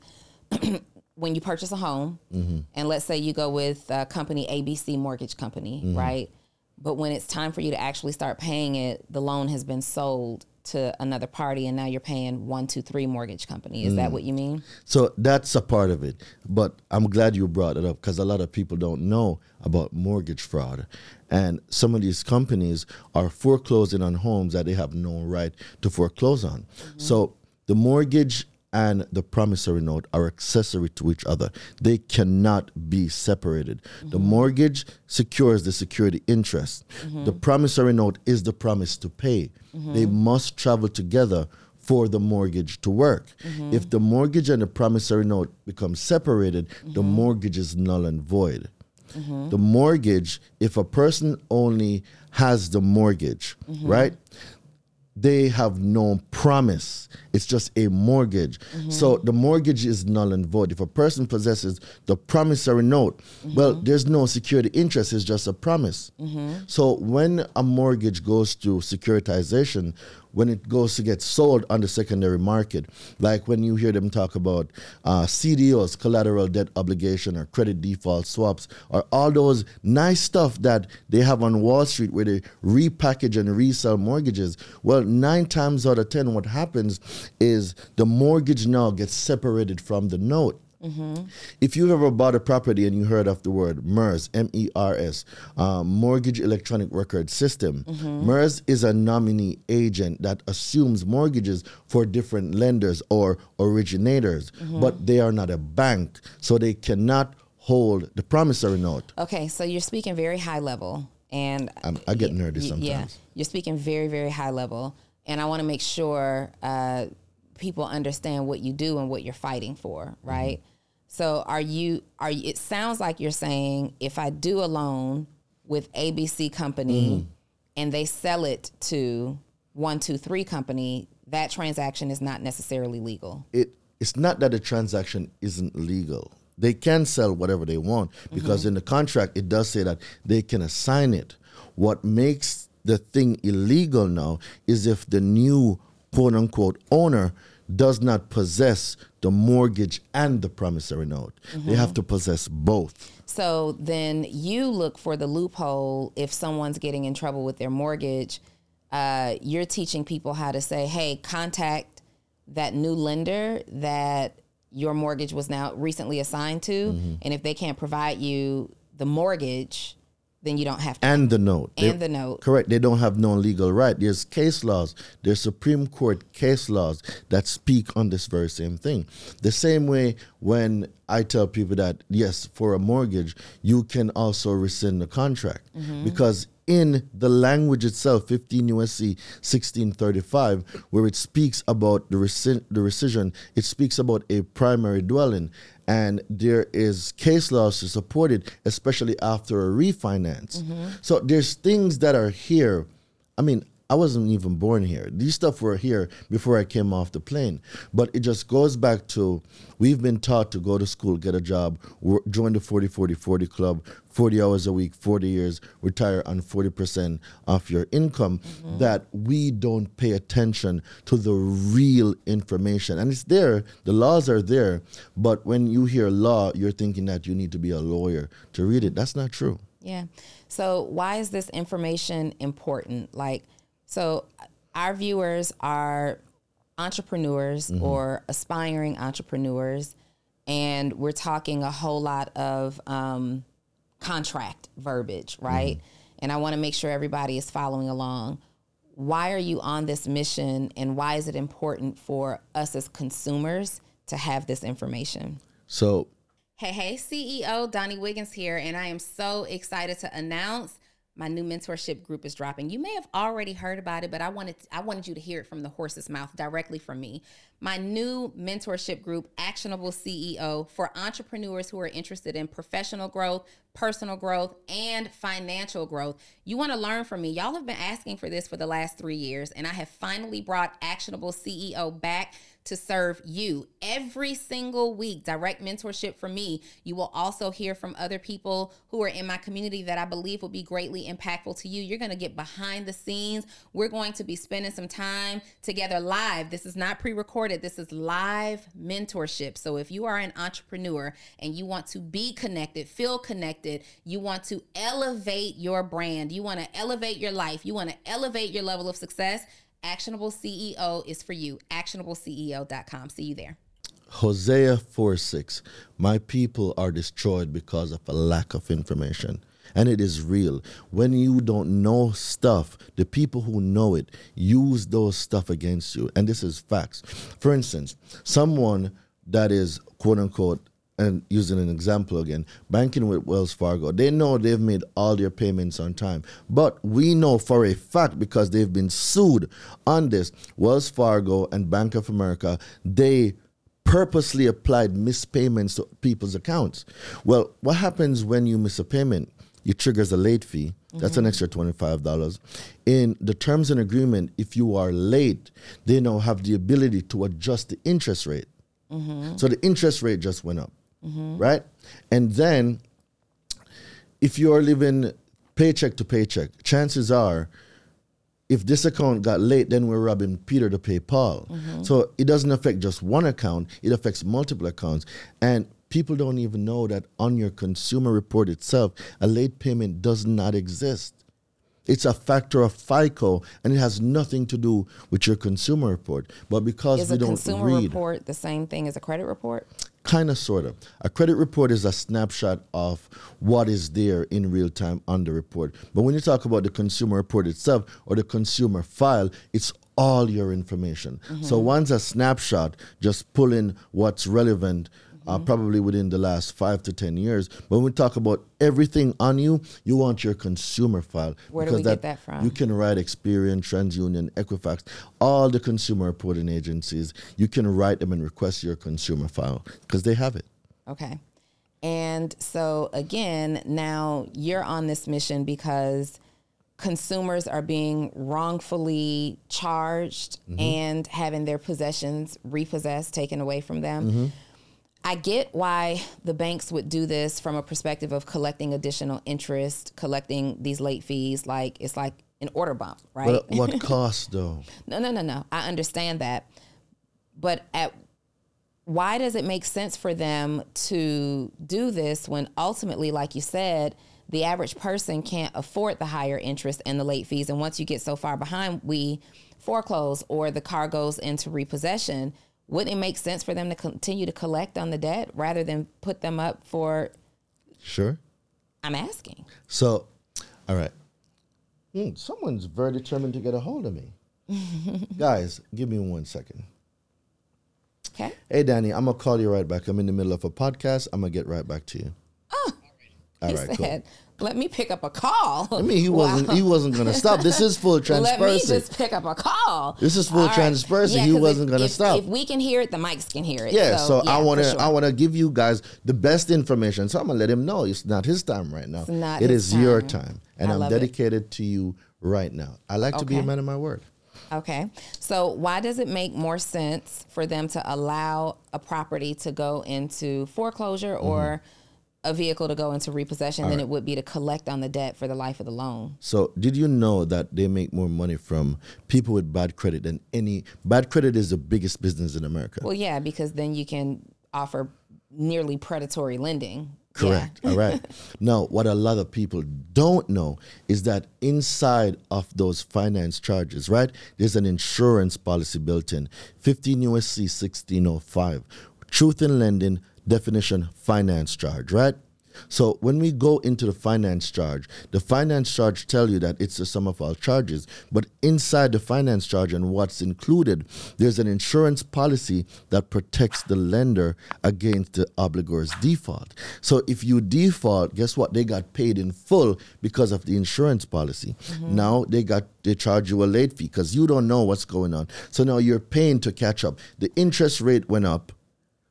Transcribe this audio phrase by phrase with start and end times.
[1.20, 2.61] when you purchase a home, mm-hmm.
[2.74, 5.96] and let's say you go with uh, company ABC Mortgage Company, mm-hmm.
[5.96, 6.30] right?
[6.78, 9.83] But when it's time for you to actually start paying it, the loan has been
[9.83, 13.85] sold to another party, and now you're paying one, two, three mortgage company.
[13.85, 14.12] Is that mm.
[14.12, 14.62] what you mean?
[14.87, 16.22] So that's a part of it.
[16.48, 19.92] But I'm glad you brought it up because a lot of people don't know about
[19.92, 20.87] mortgage fraud.
[21.30, 25.52] And some of these companies are foreclosing on homes that they have no right
[25.83, 26.61] to foreclose on.
[26.62, 26.98] Mm-hmm.
[26.98, 27.35] So
[27.66, 31.50] the mortgage and the promissory note are accessory to each other.
[31.83, 33.83] They cannot be separated.
[34.02, 34.26] The mm-hmm.
[34.26, 36.85] mortgage secures the security interest.
[37.02, 37.24] Mm-hmm.
[37.24, 39.50] The promissory note is the promise to pay.
[39.74, 39.94] Mm-hmm.
[39.94, 43.26] They must travel together for the mortgage to work.
[43.74, 48.68] If the mortgage and the promissory note become separated, the mortgage is null and void.
[49.50, 54.14] The mortgage, if a person only has the mortgage, right?
[55.16, 57.09] They have no promise.
[57.33, 58.59] It's just a mortgage.
[58.59, 58.90] Mm-hmm.
[58.90, 60.73] So the mortgage is null and void.
[60.73, 63.20] If a person possesses the promissory note,
[63.55, 63.85] well, mm-hmm.
[63.85, 66.12] there's no security interest, it's just a promise.
[66.20, 66.64] Mm-hmm.
[66.66, 69.94] So when a mortgage goes to securitization,
[70.33, 72.87] when it goes to get sold on the secondary market,
[73.19, 74.71] like when you hear them talk about
[75.05, 80.87] uh, CDOs, collateral debt obligation, or credit default swaps, or all those nice stuff that
[81.09, 84.57] they have on Wall Street where they repackage and resell mortgages.
[84.83, 87.01] Well, nine times out of ten, what happens
[87.40, 90.61] is the mortgage now gets separated from the note.
[91.61, 94.69] If you've ever bought a property and you heard of the word MERS, M E
[94.75, 95.25] R S,
[95.57, 97.85] um, Mortgage Electronic Record System,
[98.25, 105.21] MERS is a nominee agent that assumes mortgages for different lenders or originators, but they
[105.21, 109.12] are not a bank, so they cannot hold the promissory note.
[109.19, 113.19] Okay, so you're speaking very high level, and I'm- I get nerdy y- Yeah, sometimes.
[113.35, 114.95] you're speaking very, very high level,
[115.27, 117.07] and I want to make sure uh,
[117.59, 120.59] people understand what you do and what you're fighting for, right?
[120.61, 120.69] Mm-hmm.
[121.12, 125.27] So are you are you, it sounds like you're saying if I do a loan
[125.66, 127.29] with ABC company mm-hmm.
[127.77, 129.37] and they sell it to
[129.73, 133.44] one two three company, that transaction is not necessarily legal.
[133.53, 136.31] It it's not that the transaction isn't legal.
[136.57, 138.68] They can sell whatever they want because mm-hmm.
[138.68, 141.35] in the contract it does say that they can assign it.
[141.75, 145.81] What makes the thing illegal now is if the new
[146.14, 147.33] quote unquote owner
[147.76, 151.35] does not possess the mortgage and the promissory note.
[151.52, 151.70] Mm-hmm.
[151.70, 153.12] They have to possess both.
[153.26, 158.40] So then you look for the loophole if someone's getting in trouble with their mortgage.
[158.90, 162.02] Uh, you're teaching people how to say, hey, contact
[162.48, 166.92] that new lender that your mortgage was now recently assigned to.
[166.92, 167.14] Mm-hmm.
[167.22, 169.96] And if they can't provide you the mortgage,
[170.42, 171.07] then you don't have to.
[171.07, 171.72] And the note.
[171.76, 172.40] And they, the note.
[172.40, 172.68] Correct.
[172.68, 173.98] They don't have no legal right.
[173.98, 179.07] There's case laws, there's Supreme Court case laws that speak on this very same thing.
[179.42, 184.53] The same way when I tell people that, yes, for a mortgage, you can also
[184.53, 185.70] rescind the contract.
[185.76, 186.05] Mm-hmm.
[186.05, 192.81] Because in the language itself, 15 USC 1635, where it speaks about the, rescind, the
[192.81, 195.50] rescission, it speaks about a primary dwelling
[195.90, 200.62] and there is case laws to support it, especially after a refinance.
[200.62, 200.90] Mm-hmm.
[201.03, 202.87] So there's things that are here.
[203.37, 205.09] I mean, I wasn't even born here.
[205.11, 207.61] These stuff were here before I came off the plane.
[207.92, 209.42] But it just goes back to
[209.81, 211.81] we've been taught to go to school, get a job,
[212.31, 217.20] join the 40 40 40 club, 40 hours a week, 40 years, retire on 40%
[217.46, 218.79] of your income, mm-hmm.
[218.79, 222.99] that we don't pay attention to the real information.
[222.99, 224.83] And it's there, the laws are there,
[225.16, 228.66] but when you hear law, you're thinking that you need to be a lawyer to
[228.66, 228.94] read it.
[228.94, 229.59] That's not true.
[229.83, 230.05] Yeah.
[230.49, 233.14] So, why is this information important?
[233.14, 233.44] Like,
[233.87, 234.27] so
[234.75, 236.18] our viewers are
[236.79, 237.83] entrepreneurs mm-hmm.
[237.83, 239.96] or aspiring entrepreneurs,
[240.46, 243.44] and we're talking a whole lot of um,
[244.01, 245.77] contract verbiage, right?
[245.77, 246.17] Mm-hmm.
[246.21, 248.39] And I want to make sure everybody is following along.
[248.95, 253.81] Why are you on this mission, and why is it important for us as consumers
[254.09, 255.41] to have this information?
[255.67, 256.09] So,
[256.57, 260.79] hey, hey, CEO Donni Wiggins here, and I am so excited to announce
[261.20, 262.70] my new mentorship group is dropping.
[262.70, 265.40] You may have already heard about it, but I wanted I wanted you to hear
[265.40, 267.22] it from the horse's mouth directly from me.
[267.61, 274.16] My new mentorship group, Actionable CEO, for entrepreneurs who are interested in professional growth, personal
[274.16, 276.18] growth, and financial growth.
[276.44, 277.33] You want to learn from me.
[277.33, 280.40] Y'all have been asking for this for the last 3 years, and I have finally
[280.40, 282.33] brought Actionable CEO back
[282.70, 285.24] to serve you every single week.
[285.24, 286.62] Direct mentorship from me.
[286.85, 290.40] You will also hear from other people who are in my community that I believe
[290.40, 291.83] will be greatly impactful to you.
[291.83, 293.44] You're going to get behind the scenes.
[293.72, 296.50] We're going to be spending some time together live.
[296.50, 299.59] This is not pre recorded, this is live mentorship.
[299.59, 304.20] So if you are an entrepreneur and you want to be connected, feel connected, you
[304.20, 308.52] want to elevate your brand, you want to elevate your life, you want to elevate
[308.52, 309.44] your level of success
[309.83, 311.59] Actionable CEO is for you.
[311.71, 313.09] ActionableCEO.com.
[313.11, 313.57] See you there.
[314.09, 315.62] Hosea 4 6.
[315.97, 319.43] My people are destroyed because of a lack of information.
[319.75, 320.64] And it is real.
[320.90, 326.11] When you don't know stuff, the people who know it use those stuff against you.
[326.16, 327.03] And this is facts.
[327.38, 328.90] For instance, someone
[329.29, 330.69] that is quote unquote
[331.01, 335.31] and using an example again, banking with Wells Fargo, they know they've made all their
[335.31, 336.23] payments on time.
[336.51, 339.51] But we know for a fact because they've been sued
[339.87, 343.33] on this, Wells Fargo and Bank of America, they
[343.85, 346.85] purposely applied mispayments to people's accounts.
[347.25, 349.33] Well, what happens when you miss a payment?
[349.65, 350.75] It triggers a late fee.
[350.93, 351.21] That's mm-hmm.
[351.21, 352.39] an extra $25.
[352.85, 355.51] In the terms and agreement, if you are late,
[355.87, 358.47] they now have the ability to adjust the interest rate.
[358.91, 359.37] Mm-hmm.
[359.37, 360.73] So the interest rate just went up
[361.05, 361.39] mm-hmm.
[361.39, 361.63] right?
[362.11, 362.81] And then
[364.21, 365.13] if you are living
[365.55, 367.49] paycheck to paycheck, chances are
[368.51, 371.47] if this account got late, then we're robbing Peter to pay Paul.
[371.49, 371.85] Mm-hmm.
[371.85, 375.07] So it doesn't affect just one account, it affects multiple accounts.
[375.41, 380.27] And people don't even know that on your consumer report itself, a late payment does
[380.27, 381.15] not exist.
[381.87, 386.33] It's a factor of FICO, and it has nothing to do with your consumer report.
[386.49, 389.01] But because is we don't read, is a consumer report the same thing as a
[389.01, 389.67] credit report?
[390.11, 390.75] Kind of, sort of.
[391.03, 395.31] A credit report is a snapshot of what is there in real time on the
[395.31, 395.77] report.
[395.94, 400.29] But when you talk about the consumer report itself or the consumer file, it's all
[400.29, 401.20] your information.
[401.29, 401.44] Mm-hmm.
[401.44, 404.88] So one's a snapshot, just pulling what's relevant
[405.31, 407.49] uh, probably within the last five to 10 years.
[407.49, 411.35] But when we talk about everything on you, you want your consumer file.
[411.51, 412.45] Where do we get that from?
[412.45, 414.83] You can write Experian, TransUnion, Equifax,
[415.21, 417.14] all the consumer reporting agencies.
[417.37, 420.47] You can write them and request your consumer file because they have it.
[420.88, 421.19] Okay.
[421.83, 426.19] And so again, now you're on this mission because
[426.77, 430.61] consumers are being wrongfully charged Mm-hmm.
[430.61, 434.09] and having their possessions repossessed, taken away from them.
[434.11, 434.27] Mm-hmm.
[435.03, 439.95] I get why the banks would do this from a perspective of collecting additional interest,
[439.97, 441.47] collecting these late fees.
[441.47, 443.27] Like it's like an order bump, right?
[443.27, 444.63] But what cost though?
[444.87, 445.47] No, no, no, no.
[445.51, 446.47] I understand that.
[447.39, 447.95] But at
[448.85, 453.95] why does it make sense for them to do this when ultimately, like you said,
[454.29, 457.49] the average person can't afford the higher interest and the late fees?
[457.49, 459.21] And once you get so far behind, we
[459.59, 462.33] foreclose or the car goes into repossession.
[462.70, 465.88] Wouldn't it make sense for them to continue to collect on the debt rather than
[466.00, 467.11] put them up for?
[467.83, 468.18] Sure.
[468.83, 469.44] I'm asking.
[469.66, 470.06] So,
[470.68, 470.92] all right.
[471.92, 474.12] Hmm, someone's very determined to get a hold of me.
[475.18, 476.62] Guys, give me one second.
[478.14, 478.33] Okay.
[478.48, 479.88] Hey, Danny, I'm going to call you right back.
[479.88, 481.09] I'm in the middle of a podcast.
[481.12, 482.14] I'm going to get right back to you.
[483.42, 484.02] All he right, cool.
[484.40, 487.40] "Let me pick up a call." I mean, he wasn't he wasn't going to stop.
[487.40, 489.96] This is full Let me just pick up a call.
[490.00, 490.55] This is full All right.
[490.55, 491.18] transparency.
[491.18, 492.18] He 'cause if- wasn't gonna stop.
[492.18, 493.72] If we can hear it, the mics can hear it.
[493.72, 494.81] Yeah, so, yeah, I want to sure.
[494.81, 497.09] I want to give you guys the best information.
[497.09, 499.00] So I'm gonna let him know it's not his time right now.
[499.00, 500.11] It's not It is your time.
[500.22, 500.98] time, and I I'm love it.
[501.00, 502.76] dedicated to you right now.
[502.88, 504.03] I like to be a man of my word.
[504.53, 504.90] Okay.
[505.20, 509.83] So why does it make more sense for them to allow a property to go
[509.87, 511.26] into foreclosure Mm-hmm.
[512.22, 515.16] A vehicle to go into repossession than it would be to collect on the debt
[515.16, 516.16] for the life of the loan?
[516.20, 518.78] So, did you know that they make more money from
[519.09, 522.80] people with bad credit than any bad credit is the biggest business in America?
[522.83, 524.90] Well, yeah, because then you can offer
[525.30, 526.90] nearly predatory lending.
[527.12, 527.61] Correct.
[527.64, 528.00] All right.
[528.40, 533.88] Now, what a lot of people don't know is that inside of those finance charges,
[533.88, 536.28] right, there's an insurance policy built in
[536.61, 538.64] 15 USC 1605.
[539.11, 540.00] Truth in lending,
[540.31, 542.14] definition, finance charge, right?
[542.69, 546.77] So when we go into the finance charge, the finance charge tell you that it's
[546.77, 551.47] the sum of all charges, but inside the finance charge and what's included, there's an
[551.47, 556.55] insurance policy that protects the lender against the obligor's default.
[556.81, 558.53] So if you default, guess what?
[558.53, 561.55] They got paid in full because of the insurance policy.
[561.61, 561.95] Mm-hmm.
[561.95, 565.12] Now they got they charge you a late fee because you don't know what's going
[565.12, 565.29] on.
[565.51, 566.99] So now you're paying to catch up.
[567.19, 568.53] The interest rate went up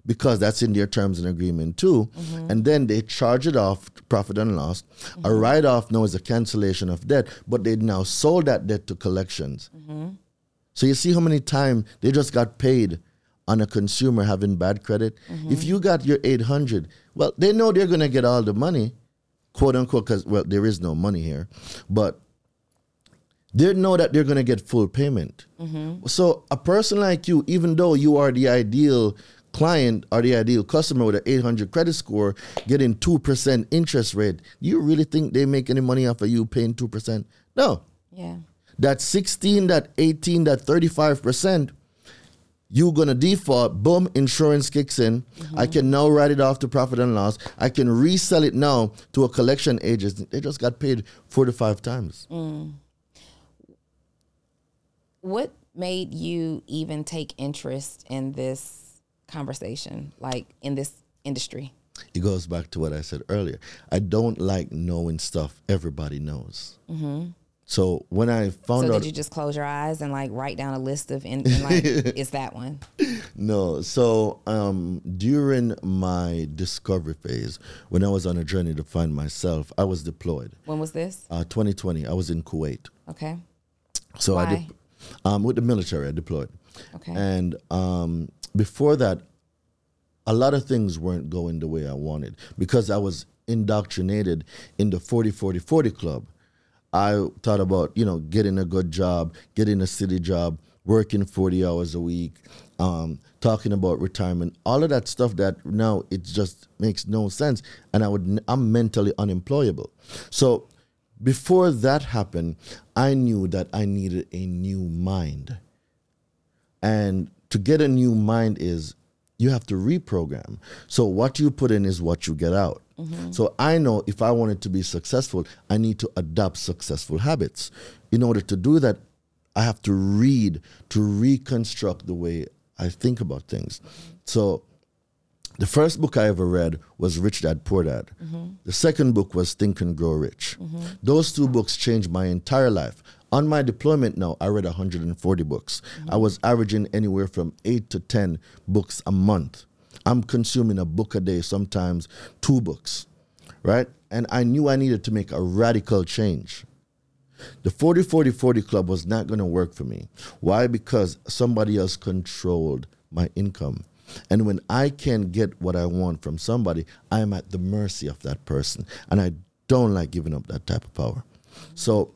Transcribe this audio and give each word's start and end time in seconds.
because 0.09 0.39
that's 0.39 0.63
in 0.63 0.73
their 0.73 0.87
terms 0.87 1.19
and 1.19 1.27
agreement 1.27 1.77
too. 1.77 2.09
Mm-hmm. 2.17 2.49
And 2.49 2.65
then 2.65 2.87
they 2.87 3.03
charge 3.03 3.45
it 3.45 3.55
off 3.55 3.91
profit 4.09 4.39
and 4.39 4.57
loss. 4.57 4.81
A 4.81 5.03
mm-hmm. 5.03 5.39
write 5.39 5.65
off 5.65 5.91
now 5.91 6.03
is 6.03 6.15
a 6.15 6.19
cancellation 6.19 6.89
of 6.89 7.05
debt, 7.05 7.27
but 7.47 7.63
they 7.63 7.75
now 7.75 8.01
sold 8.01 8.47
that 8.47 8.65
debt 8.65 8.87
to 8.87 8.95
collections. 8.95 9.69
Mm-hmm. 9.77 10.09
So 10.73 10.87
you 10.87 10.95
see 10.95 11.13
how 11.13 11.19
many 11.19 11.39
times 11.39 11.85
they 12.01 12.11
just 12.11 12.33
got 12.33 12.57
paid 12.57 12.99
on 13.47 13.61
a 13.61 13.67
consumer 13.67 14.23
having 14.23 14.55
bad 14.55 14.83
credit. 14.83 15.19
If 15.47 15.63
you 15.63 15.79
got 15.79 16.03
your 16.05 16.17
800, 16.23 16.87
well, 17.13 17.31
they 17.37 17.53
know 17.53 17.71
they're 17.71 17.85
going 17.85 17.99
to 17.99 18.09
get 18.09 18.25
all 18.25 18.41
the 18.41 18.55
money, 18.55 18.95
quote 19.53 19.75
unquote, 19.75 20.07
because, 20.07 20.25
well, 20.25 20.43
there 20.43 20.65
is 20.65 20.81
no 20.81 20.95
money 20.95 21.21
here. 21.21 21.47
But 21.87 22.19
they 23.53 23.73
know 23.73 23.97
that 23.97 24.13
they're 24.13 24.23
going 24.23 24.37
to 24.37 24.43
get 24.43 24.61
full 24.61 24.87
payment. 24.87 25.45
So 26.07 26.45
a 26.49 26.57
person 26.57 26.99
like 26.99 27.27
you, 27.27 27.43
even 27.47 27.75
though 27.75 27.93
you 27.95 28.17
are 28.17 28.31
the 28.31 28.47
ideal 28.47 29.17
client 29.59 30.05
or 30.11 30.21
the 30.21 30.35
ideal 30.37 30.63
customer 30.63 31.03
with 31.03 31.15
an 31.15 31.21
800 31.25 31.71
credit 31.71 31.93
score, 31.93 32.33
getting 32.65 32.95
2% 32.95 33.67
interest 33.71 34.13
rate, 34.13 34.41
do 34.61 34.69
you 34.69 34.79
really 34.79 35.03
think 35.03 35.33
they 35.33 35.45
make 35.45 35.69
any 35.69 35.81
money 35.81 36.07
off 36.07 36.21
of 36.21 36.29
you 36.29 36.45
paying 36.45 36.73
2%? 36.73 37.25
No. 37.57 37.81
Yeah. 38.09 38.37
That 38.79 39.01
16, 39.01 39.67
that 39.67 39.89
18, 39.97 40.45
that 40.45 40.61
35%, 40.61 41.71
you're 42.69 42.93
going 42.93 43.09
to 43.09 43.13
default, 43.13 43.83
boom, 43.83 44.07
insurance 44.15 44.69
kicks 44.69 44.97
in. 44.97 45.25
I 45.39 45.41
mm-hmm. 45.41 45.71
can 45.73 45.89
now 45.89 46.07
write 46.07 46.31
it 46.31 46.39
off 46.39 46.59
to 46.59 46.69
profit 46.69 46.99
and 46.99 47.13
loss. 47.13 47.37
I 47.57 47.69
can 47.69 47.89
resell 47.89 48.43
it 48.43 48.53
now 48.53 48.93
to 49.11 49.25
a 49.25 49.29
collection 49.29 49.77
agent. 49.81 50.31
They 50.31 50.39
just 50.39 50.59
got 50.59 50.79
paid 50.79 51.03
four 51.27 51.45
to 51.45 51.51
five 51.51 51.81
times. 51.81 52.27
Mm. 52.31 52.75
What 55.19 55.51
made 55.75 56.13
you 56.13 56.63
even 56.67 57.03
take 57.03 57.33
interest 57.37 58.05
in 58.09 58.31
this 58.31 58.78
conversation, 59.31 60.13
like 60.19 60.47
in 60.61 60.75
this 60.75 60.93
industry? 61.23 61.73
it 62.13 62.21
goes 62.21 62.47
back 62.47 62.71
to 62.71 62.79
what 62.79 62.93
I 62.93 63.01
said 63.01 63.23
earlier. 63.27 63.59
I 63.91 63.99
don't 63.99 64.39
like 64.39 64.71
knowing 64.71 65.19
stuff 65.19 65.61
everybody 65.67 66.17
knows. 66.19 66.77
So 67.65 68.05
when 68.09 68.29
I 68.31 68.49
found 68.49 68.87
So 68.87 68.95
out, 68.95 69.01
did 69.01 69.05
you 69.05 69.11
just 69.11 69.29
close 69.31 69.55
your 69.55 69.65
eyes 69.65 70.01
and 70.01 70.11
like 70.11 70.31
write 70.33 70.57
down 70.57 70.73
a 70.73 70.79
list 70.79 71.11
of 71.11 71.23
in, 71.25 71.45
and 71.45 71.61
like 71.63 71.83
it's 71.85 72.31
that 72.31 72.55
one? 72.55 72.79
no, 73.35 73.81
so 73.81 74.39
um, 74.47 75.01
during 75.17 75.75
my 75.83 76.47
discovery 76.55 77.13
phase, 77.13 77.59
when 77.89 78.03
I 78.03 78.07
was 78.09 78.25
on 78.25 78.37
a 78.37 78.43
journey 78.43 78.73
to 78.73 78.83
find 78.83 79.13
myself, 79.13 79.71
I 79.77 79.83
was 79.83 80.01
deployed. 80.03 80.53
When 80.65 80.79
was 80.79 80.93
this? 80.93 81.27
Uh, 81.29 81.43
2020, 81.43 82.07
I 82.07 82.13
was 82.13 82.29
in 82.31 82.41
Kuwait. 82.43 82.87
Okay. 83.09 83.37
So 84.17 84.37
I 84.37 84.45
Why? 84.45 84.67
um, 85.25 85.43
with 85.43 85.55
the 85.57 85.61
military, 85.61 86.07
I 86.07 86.11
deployed. 86.11 86.49
Okay. 86.95 87.13
And 87.15 87.55
um, 87.69 88.29
before 88.55 88.95
that, 88.97 89.21
a 90.25 90.33
lot 90.33 90.53
of 90.53 90.65
things 90.65 90.99
weren't 90.99 91.29
going 91.29 91.59
the 91.59 91.67
way 91.67 91.87
I 91.87 91.93
wanted 91.93 92.35
because 92.57 92.89
I 92.89 92.97
was 92.97 93.25
indoctrinated 93.47 94.45
in 94.77 94.91
the 94.91 94.99
40 94.99 95.31
40 95.31 95.59
40 95.59 95.91
club. 95.91 96.27
I 96.93 97.27
thought 97.43 97.59
about, 97.59 97.91
you 97.95 98.05
know, 98.05 98.19
getting 98.19 98.57
a 98.57 98.65
good 98.65 98.91
job, 98.91 99.35
getting 99.55 99.81
a 99.81 99.87
city 99.87 100.19
job, 100.19 100.59
working 100.85 101.25
40 101.25 101.65
hours 101.65 101.93
a 101.93 101.99
week, 101.99 102.33
um, 102.79 103.19
talking 103.41 103.71
about 103.71 103.99
retirement, 103.99 104.55
all 104.65 104.83
of 104.83 104.89
that 104.89 105.07
stuff 105.07 105.35
that 105.35 105.63
now 105.65 106.03
it 106.09 106.23
just 106.23 106.67
makes 106.79 107.07
no 107.07 107.29
sense. 107.29 107.61
And 107.93 108.03
I 108.03 108.07
would, 108.07 108.43
I'm 108.47 108.71
mentally 108.71 109.13
unemployable. 109.17 109.91
So 110.29 110.67
before 111.21 111.71
that 111.71 112.03
happened, 112.03 112.55
I 112.95 113.13
knew 113.13 113.47
that 113.49 113.67
I 113.73 113.85
needed 113.85 114.27
a 114.31 114.45
new 114.45 114.79
mind. 114.79 115.57
And 116.81 117.29
to 117.49 117.57
get 117.57 117.81
a 117.81 117.87
new 117.87 118.15
mind 118.15 118.57
is 118.59 118.95
you 119.37 119.49
have 119.49 119.65
to 119.67 119.75
reprogram. 119.75 120.59
So 120.87 121.05
what 121.05 121.39
you 121.39 121.49
put 121.49 121.71
in 121.71 121.85
is 121.85 122.01
what 122.01 122.27
you 122.27 122.35
get 122.35 122.53
out. 122.53 122.81
Mm-hmm. 122.99 123.31
So 123.31 123.55
I 123.57 123.77
know 123.77 124.03
if 124.05 124.21
I 124.21 124.31
wanted 124.31 124.61
to 124.61 124.69
be 124.69 124.81
successful, 124.81 125.47
I 125.69 125.77
need 125.77 125.99
to 125.99 126.11
adopt 126.17 126.57
successful 126.57 127.19
habits. 127.19 127.71
In 128.11 128.21
order 128.21 128.41
to 128.41 128.57
do 128.57 128.79
that, 128.79 128.97
I 129.55 129.63
have 129.63 129.81
to 129.83 129.93
read 129.93 130.61
to 130.89 131.01
reconstruct 131.01 132.05
the 132.05 132.13
way 132.13 132.47
I 132.77 132.89
think 132.89 133.21
about 133.21 133.43
things. 133.43 133.81
So 134.25 134.63
The 135.59 135.67
first 135.67 135.99
book 135.99 136.15
I 136.15 136.27
ever 136.27 136.47
read 136.47 136.79
was 136.97 137.19
Rich 137.19 137.41
Dad 137.41 137.65
Poor 137.65 137.83
Dad. 137.83 138.11
Mm-hmm. 138.23 138.51
The 138.63 138.71
second 138.71 139.13
book 139.13 139.35
was 139.35 139.53
Think 139.53 139.81
and 139.81 139.93
Grow 139.95 140.13
Rich. 140.13 140.57
Mm-hmm. 140.57 140.81
Those 141.03 141.33
two 141.33 141.49
books 141.49 141.75
changed 141.75 142.09
my 142.09 142.27
entire 142.27 142.69
life. 142.69 143.03
On 143.31 143.47
my 143.47 143.61
deployment 143.61 144.17
now, 144.17 144.37
I 144.41 144.47
read 144.47 144.65
140 144.65 145.43
books. 145.43 145.81
I 146.09 146.17
was 146.17 146.39
averaging 146.43 146.87
anywhere 146.93 147.27
from 147.27 147.53
8 147.63 147.89
to 147.91 147.99
10 147.99 148.39
books 148.67 149.01
a 149.05 149.11
month. 149.11 149.65
I'm 150.05 150.23
consuming 150.23 150.79
a 150.79 150.85
book 150.85 151.13
a 151.15 151.19
day, 151.19 151.41
sometimes 151.41 152.07
two 152.41 152.61
books, 152.61 153.05
right? 153.63 153.87
And 154.09 154.25
I 154.31 154.43
knew 154.43 154.69
I 154.69 154.75
needed 154.75 155.03
to 155.03 155.11
make 155.11 155.31
a 155.31 155.41
radical 155.41 156.03
change. 156.03 156.65
The 157.63 157.69
40 157.69 158.03
40 158.03 158.31
40 158.31 158.61
club 158.63 158.89
was 158.89 159.05
not 159.05 159.27
going 159.27 159.39
to 159.39 159.45
work 159.45 159.73
for 159.73 159.83
me. 159.83 160.07
Why? 160.39 160.67
Because 160.67 161.17
somebody 161.27 161.77
else 161.77 161.95
controlled 161.95 162.87
my 163.11 163.29
income. 163.35 163.85
And 164.29 164.45
when 164.45 164.59
I 164.69 164.89
can't 164.89 165.31
get 165.31 165.61
what 165.61 165.75
I 165.75 165.85
want 165.85 166.23
from 166.23 166.37
somebody, 166.37 166.85
I 167.11 167.19
am 167.19 167.33
at 167.33 167.51
the 167.51 167.59
mercy 167.59 168.07
of 168.07 168.19
that 168.19 168.43
person. 168.45 168.85
And 169.09 169.21
I 169.21 169.33
don't 169.67 169.93
like 169.93 170.11
giving 170.11 170.33
up 170.33 170.47
that 170.47 170.65
type 170.65 170.83
of 170.83 170.93
power. 170.93 171.23
So 171.75 172.13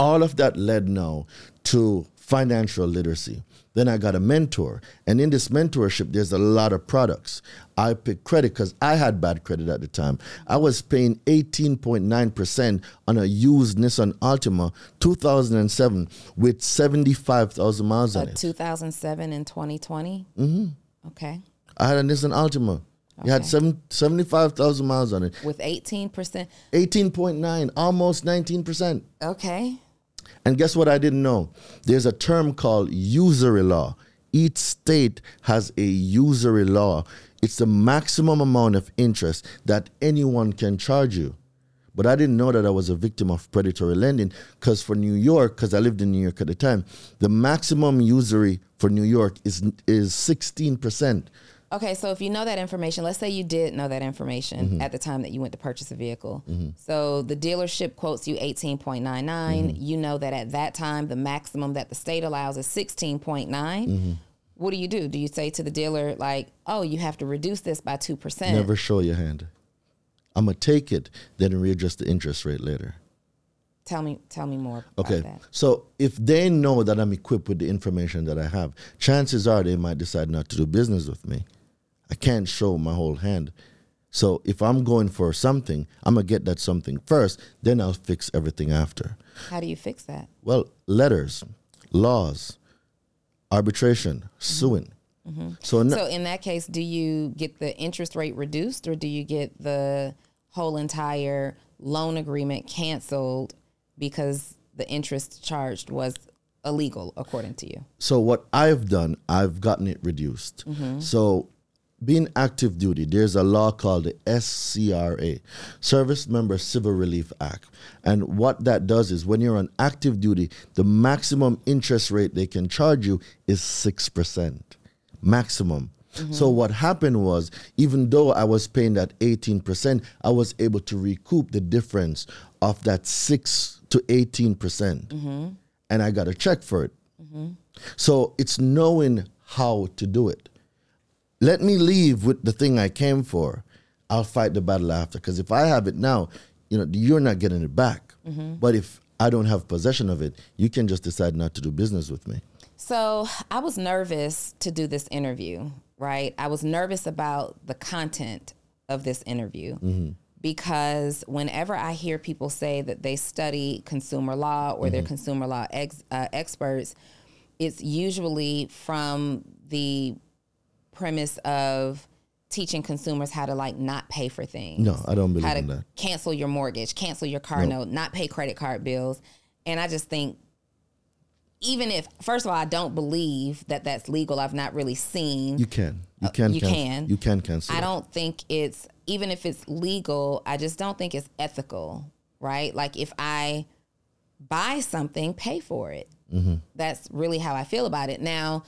all 0.00 0.22
of 0.22 0.36
that 0.36 0.56
led 0.56 0.88
now 0.88 1.26
to 1.64 2.06
financial 2.16 2.86
literacy. 2.86 3.42
Then 3.74 3.86
I 3.86 3.98
got 3.98 4.14
a 4.16 4.20
mentor. 4.20 4.80
And 5.06 5.20
in 5.20 5.30
this 5.30 5.48
mentorship, 5.48 6.12
there's 6.12 6.32
a 6.32 6.38
lot 6.38 6.72
of 6.72 6.86
products. 6.86 7.40
I 7.78 7.94
picked 7.94 8.24
credit 8.24 8.52
because 8.52 8.74
I 8.82 8.96
had 8.96 9.20
bad 9.20 9.44
credit 9.44 9.68
at 9.68 9.80
the 9.80 9.86
time. 9.86 10.18
I 10.48 10.56
was 10.56 10.82
paying 10.82 11.16
18.9% 11.26 12.82
on 13.06 13.18
a 13.18 13.24
used 13.24 13.78
Nissan 13.78 14.12
Altima 14.18 14.72
2007 15.00 16.08
with 16.36 16.62
75,000 16.62 17.86
miles 17.86 18.16
on 18.16 18.28
it. 18.28 18.36
2007 18.36 19.32
and 19.32 19.46
2020. 19.46 20.26
Mm-hmm. 20.38 20.66
Okay. 21.08 21.40
I 21.76 21.88
had 21.88 21.96
a 21.98 22.02
Nissan 22.02 22.32
Altima. 22.32 22.80
You 23.24 23.30
had 23.32 23.42
Okay. 23.42 23.48
seven, 23.50 23.82
75,000 23.90 24.86
miles 24.86 25.12
on 25.12 25.24
it. 25.24 25.34
With 25.44 25.58
18%. 25.58 26.10
18.9, 26.72 27.70
almost 27.76 28.24
19%. 28.24 29.02
Okay. 29.22 29.78
And 30.44 30.58
guess 30.58 30.76
what 30.76 30.88
I 30.88 30.98
didn't 30.98 31.22
know? 31.22 31.50
There's 31.84 32.06
a 32.06 32.12
term 32.12 32.54
called 32.54 32.92
usury 32.92 33.62
law. 33.62 33.96
Each 34.32 34.58
state 34.58 35.20
has 35.42 35.72
a 35.76 35.82
usury 35.82 36.64
law. 36.64 37.04
It's 37.42 37.56
the 37.56 37.66
maximum 37.66 38.40
amount 38.40 38.76
of 38.76 38.90
interest 38.96 39.46
that 39.64 39.90
anyone 40.00 40.52
can 40.52 40.78
charge 40.78 41.16
you. 41.16 41.36
But 41.94 42.06
I 42.06 42.14
didn't 42.16 42.36
know 42.36 42.52
that 42.52 42.64
I 42.64 42.70
was 42.70 42.88
a 42.88 42.94
victim 42.94 43.30
of 43.30 43.50
predatory 43.50 43.94
lending 43.94 44.32
because 44.58 44.82
for 44.82 44.94
New 44.94 45.14
York, 45.14 45.56
because 45.56 45.74
I 45.74 45.80
lived 45.80 46.00
in 46.00 46.12
New 46.12 46.22
York 46.22 46.40
at 46.40 46.46
the 46.46 46.54
time, 46.54 46.84
the 47.18 47.28
maximum 47.28 48.00
usury 48.00 48.60
for 48.78 48.88
New 48.88 49.02
York 49.02 49.36
is 49.44 49.62
is 49.86 50.12
16%. 50.12 51.26
Okay, 51.72 51.94
so 51.94 52.10
if 52.10 52.20
you 52.20 52.30
know 52.30 52.44
that 52.44 52.58
information, 52.58 53.04
let's 53.04 53.18
say 53.18 53.28
you 53.28 53.44
did 53.44 53.74
know 53.74 53.86
that 53.86 54.02
information 54.02 54.66
Mm-hmm. 54.70 54.80
at 54.82 54.90
the 54.90 54.98
time 54.98 55.22
that 55.22 55.30
you 55.30 55.40
went 55.40 55.52
to 55.52 55.58
purchase 55.58 55.90
a 55.92 55.94
vehicle. 55.94 56.42
So 56.76 57.22
the 57.22 57.36
dealership 57.36 57.94
quotes 57.94 58.26
you 58.26 58.34
18.99. 58.36 59.02
Mm-hmm. 59.02 59.76
You 59.76 59.96
know 59.96 60.18
that 60.18 60.32
at 60.32 60.50
that 60.50 60.74
time, 60.74 61.06
the 61.08 61.14
maximum 61.16 61.74
that 61.74 61.88
the 61.88 61.94
state 61.94 62.24
allows 62.24 62.56
is 62.56 62.66
16.9. 62.66 63.48
Mm-hmm. 63.48 64.12
What 64.56 64.72
do 64.72 64.76
you 64.76 64.88
do? 64.88 65.06
Do 65.08 65.18
you 65.18 65.28
say 65.28 65.48
to 65.50 65.62
the 65.62 65.70
dealer, 65.70 66.16
like, 66.16 66.48
oh, 66.66 66.82
you 66.82 66.98
have 66.98 67.16
to 67.18 67.26
reduce 67.26 67.60
this 67.60 67.80
by 67.80 67.96
2%? 67.96 68.52
Never 68.52 68.74
show 68.76 68.98
your 68.98 69.14
hand. 69.14 69.46
I'm 70.36 70.44
going 70.46 70.56
to 70.56 70.60
take 70.60 70.90
it, 70.92 71.08
then 71.38 71.58
readjust 71.60 72.00
the 72.00 72.06
interest 72.06 72.44
rate 72.44 72.60
later. 72.60 72.96
Tell 73.84 74.02
me, 74.02 74.18
tell 74.28 74.46
me 74.46 74.56
more 74.56 74.84
Okay. 74.98 75.18
about 75.20 75.40
that. 75.40 75.48
So 75.50 75.86
if 75.98 76.14
they 76.16 76.50
know 76.50 76.82
that 76.82 76.98
I'm 77.00 77.12
equipped 77.12 77.48
with 77.48 77.58
the 77.60 77.68
information 77.68 78.24
that 78.26 78.38
I 78.38 78.46
have, 78.48 78.72
chances 78.98 79.48
are 79.48 79.62
they 79.62 79.76
might 79.76 79.98
decide 79.98 80.28
not 80.30 80.48
to 80.50 80.56
do 80.56 80.66
business 80.66 81.08
with 81.08 81.26
me. 81.26 81.44
I 82.10 82.14
can't 82.14 82.48
show 82.48 82.76
my 82.78 82.94
whole 82.94 83.16
hand. 83.16 83.52
So 84.10 84.42
if 84.44 84.60
I'm 84.60 84.82
going 84.82 85.08
for 85.08 85.32
something, 85.32 85.86
I'm 86.02 86.14
going 86.14 86.26
to 86.26 86.28
get 86.28 86.44
that 86.46 86.58
something 86.58 86.98
first, 87.06 87.40
then 87.62 87.80
I'll 87.80 87.92
fix 87.92 88.30
everything 88.34 88.72
after. 88.72 89.16
How 89.48 89.60
do 89.60 89.66
you 89.66 89.76
fix 89.76 90.02
that? 90.04 90.28
Well, 90.42 90.68
letters, 90.86 91.44
laws, 91.92 92.58
arbitration, 93.52 94.28
suing. 94.38 94.92
Mm-hmm. 95.28 95.50
So, 95.62 95.82
no, 95.82 95.96
So 95.96 96.06
in 96.06 96.24
that 96.24 96.42
case, 96.42 96.66
do 96.66 96.82
you 96.82 97.32
get 97.36 97.60
the 97.60 97.76
interest 97.76 98.16
rate 98.16 98.34
reduced 98.34 98.88
or 98.88 98.96
do 98.96 99.06
you 99.06 99.22
get 99.22 99.56
the 99.62 100.14
whole 100.50 100.76
entire 100.76 101.56
loan 101.78 102.16
agreement 102.16 102.66
canceled 102.66 103.54
because 103.96 104.56
the 104.74 104.88
interest 104.88 105.44
charged 105.44 105.90
was 105.90 106.16
illegal 106.64 107.12
according 107.16 107.54
to 107.54 107.66
you? 107.66 107.84
so 107.98 108.18
what 108.18 108.46
I've 108.52 108.88
done, 108.88 109.16
I've 109.28 109.60
gotten 109.60 109.86
it 109.86 109.98
reduced. 110.02 110.66
Mm-hmm. 110.66 111.00
So 111.00 111.48
being 112.04 112.28
active 112.36 112.78
duty, 112.78 113.04
there's 113.04 113.36
a 113.36 113.42
law 113.42 113.70
called 113.70 114.04
the 114.04 114.14
SCRA, 114.26 115.40
Service 115.80 116.26
Member 116.26 116.56
Civil 116.58 116.92
Relief 116.92 117.32
Act. 117.40 117.66
And 118.04 118.38
what 118.38 118.64
that 118.64 118.86
does 118.86 119.10
is 119.10 119.26
when 119.26 119.40
you're 119.40 119.58
on 119.58 119.68
active 119.78 120.20
duty, 120.20 120.50
the 120.74 120.84
maximum 120.84 121.60
interest 121.66 122.10
rate 122.10 122.34
they 122.34 122.46
can 122.46 122.68
charge 122.68 123.06
you 123.06 123.20
is 123.46 123.60
6%. 123.60 124.60
Maximum. 125.22 125.90
Mm-hmm. 126.14 126.32
So 126.32 126.48
what 126.48 126.70
happened 126.70 127.22
was, 127.22 127.50
even 127.76 128.10
though 128.10 128.32
I 128.32 128.44
was 128.44 128.66
paying 128.66 128.94
that 128.94 129.16
18%, 129.20 130.04
I 130.22 130.30
was 130.30 130.54
able 130.58 130.80
to 130.80 130.96
recoup 130.98 131.50
the 131.50 131.60
difference 131.60 132.26
of 132.62 132.82
that 132.84 133.06
6 133.06 133.80
to 133.90 133.98
18%. 133.98 134.58
percent 134.58 135.08
mm-hmm. 135.08 135.48
And 135.90 136.02
I 136.02 136.10
got 136.10 136.28
a 136.28 136.34
check 136.34 136.62
for 136.62 136.84
it. 136.84 136.92
Mm-hmm. 137.22 137.50
So 137.96 138.34
it's 138.38 138.58
knowing 138.58 139.26
how 139.44 139.88
to 139.96 140.06
do 140.06 140.28
it. 140.28 140.49
Let 141.40 141.62
me 141.62 141.78
leave 141.78 142.24
with 142.24 142.44
the 142.44 142.52
thing 142.52 142.78
I 142.78 142.88
came 142.88 143.22
for. 143.22 143.64
I'll 144.10 144.24
fight 144.24 144.54
the 144.54 144.60
battle 144.60 144.92
after. 144.92 145.18
Because 145.18 145.38
if 145.38 145.50
I 145.52 145.62
have 145.62 145.86
it 145.86 145.96
now, 145.96 146.28
you 146.68 146.78
know, 146.78 146.86
you're 146.90 147.20
not 147.20 147.38
getting 147.38 147.62
it 147.62 147.74
back. 147.74 148.14
Mm-hmm. 148.28 148.54
But 148.54 148.74
if 148.74 149.00
I 149.18 149.30
don't 149.30 149.46
have 149.46 149.68
possession 149.68 150.10
of 150.10 150.22
it, 150.22 150.34
you 150.56 150.68
can 150.70 150.88
just 150.88 151.02
decide 151.02 151.36
not 151.36 151.54
to 151.54 151.60
do 151.60 151.70
business 151.70 152.10
with 152.10 152.26
me. 152.26 152.40
So 152.76 153.28
I 153.50 153.58
was 153.60 153.76
nervous 153.76 154.54
to 154.60 154.70
do 154.70 154.86
this 154.86 155.06
interview, 155.10 155.70
right? 155.98 156.34
I 156.38 156.46
was 156.48 156.64
nervous 156.64 157.06
about 157.06 157.56
the 157.66 157.74
content 157.74 158.54
of 158.88 159.04
this 159.04 159.22
interview 159.26 159.74
mm-hmm. 159.74 160.10
because 160.40 161.22
whenever 161.28 161.76
I 161.76 161.92
hear 161.92 162.18
people 162.18 162.48
say 162.48 162.80
that 162.80 163.02
they 163.02 163.16
study 163.16 163.82
consumer 163.84 164.34
law 164.34 164.72
or 164.72 164.88
they're 164.88 165.02
mm-hmm. 165.02 165.08
consumer 165.08 165.46
law 165.46 165.66
ex, 165.70 166.02
uh, 166.10 166.28
experts, 166.32 166.94
it's 167.58 167.82
usually 167.82 168.68
from 168.70 169.44
the 169.68 170.16
premise 171.00 171.38
of 171.38 172.06
teaching 172.50 172.82
consumers 172.82 173.30
how 173.30 173.46
to 173.46 173.54
like 173.54 173.76
not 173.76 174.08
pay 174.10 174.28
for 174.28 174.44
things 174.44 174.80
No, 174.84 174.96
I 175.08 175.14
don't 175.14 175.32
believe 175.32 175.46
how 175.46 175.54
to 175.54 175.60
in 175.60 175.66
that. 175.68 175.84
cancel 175.96 176.34
your 176.34 176.48
mortgage, 176.48 176.94
cancel 176.94 177.26
your 177.26 177.40
car 177.40 177.64
note, 177.64 177.88
not 177.88 178.12
pay 178.12 178.28
credit 178.28 178.56
card 178.56 178.84
bills. 178.84 179.22
And 179.64 179.80
I 179.80 179.88
just 179.88 180.08
think, 180.10 180.36
even 181.60 181.90
if, 181.90 182.06
first 182.22 182.44
of 182.44 182.50
all, 182.50 182.56
I 182.56 182.64
don't 182.64 182.94
believe 182.94 183.66
that 183.68 183.84
that's 183.84 184.08
legal. 184.08 184.40
I've 184.40 184.54
not 184.54 184.74
really 184.74 184.94
seen. 184.94 185.58
You 185.58 185.66
can. 185.66 186.00
You 186.20 186.28
uh, 186.28 186.30
can. 186.30 186.52
you 186.52 186.60
cancel- 186.60 186.76
can. 186.76 187.08
You 187.08 187.16
can 187.16 187.40
cancel. 187.40 187.76
I 187.76 187.80
don't 187.80 188.10
think 188.12 188.42
it's, 188.48 188.88
even 189.06 189.30
if 189.30 189.46
it's 189.46 189.66
legal, 189.68 190.42
I 190.44 190.56
just 190.56 190.78
don't 190.78 190.98
think 190.98 191.14
it's 191.14 191.28
ethical, 191.38 192.04
right? 192.40 192.74
Like 192.74 192.96
if 192.96 193.12
I 193.18 193.66
buy 194.48 194.80
something, 194.80 195.34
pay 195.34 195.60
for 195.60 195.92
it. 195.92 196.08
Mm-hmm. 196.32 196.56
That's 196.74 197.08
really 197.12 197.38
how 197.38 197.54
I 197.54 197.64
feel 197.64 197.86
about 197.86 198.08
it. 198.10 198.20
Now, 198.20 198.64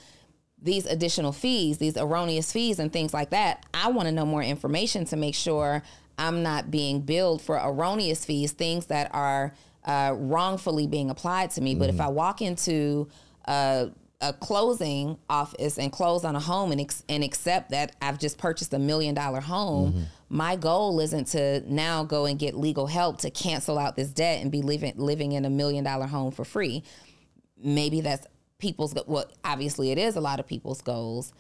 these 0.63 0.87
additional 0.87 1.33
fees, 1.33 1.79
these 1.79 1.97
erroneous 1.97 2.53
fees 2.53 2.79
and 2.79 2.93
things 2.93 3.13
like 3.13 3.31
that, 3.31 3.67
I 3.75 3.91
want 3.91 4.07
to 4.09 4.13
know 4.13 4.25
more 4.25 4.43
information 4.43 5.05
to 5.07 5.17
make 5.17 5.35
sure 5.35 5.83
I'm 6.19 6.43
not 6.43 6.71
being 6.71 7.01
billed 7.01 7.43
for 7.43 7.57
erroneous 7.57 8.25
fees, 8.25 8.53
things 8.53 8.87
that 8.87 9.11
are 9.13 9.55
uh, 9.85 10.15
wrongfully 10.17 10.87
being 10.87 11.11
applied 11.11 11.51
to 11.53 11.61
me. 11.61 11.75
But 11.75 11.91
if 11.91 12.01
I 12.01 12.09
walk 12.09 12.41
into 12.41 13.09
a, 13.47 13.91
a 14.21 14.33
closing 14.35 15.19
office 15.29 15.79
and 15.79 15.91
close 15.91 16.25
on 16.25 16.37
a 16.37 16.41
home 16.41 16.71
and, 16.71 16.81
ex- 16.81 17.03
and 17.09 17.25
accept 17.25 17.71
that 17.71 17.97
I've 18.01 18.19
just 18.21 18.39
purchased 18.39 18.73
a 18.73 18.79
million 18.79 19.15
dollar 19.17 19.41
home, 19.41 20.07
my 20.29 20.55
goal 20.55 21.01
isn't 21.01 21.27
to 21.29 21.61
now 21.73 22.05
go 22.05 22.27
and 22.27 22.39
get 22.39 22.55
legal 22.55 22.87
help 22.87 23.19
to 23.19 23.31
cancel 23.31 23.79
out 23.79 23.97
this 23.97 24.11
debt 24.11 24.41
and 24.41 24.53
be 24.53 24.63
living 24.63 24.95
living 24.97 25.33
in 25.33 25.45
a 25.45 25.51
million 25.51 25.83
dollar 25.83 26.07
home 26.07 26.31
for 26.31 26.45
free. 26.45 26.85
Maybe 27.63 28.01
that's 28.01 28.27
people's 28.63 28.95
well 29.07 29.27
obviously 29.45 29.91
it 29.91 29.99
is 29.99 30.17
a 30.17 30.21
lot 30.21 30.41
of 30.41 30.47
people's 30.47 30.81
goals 30.81 31.33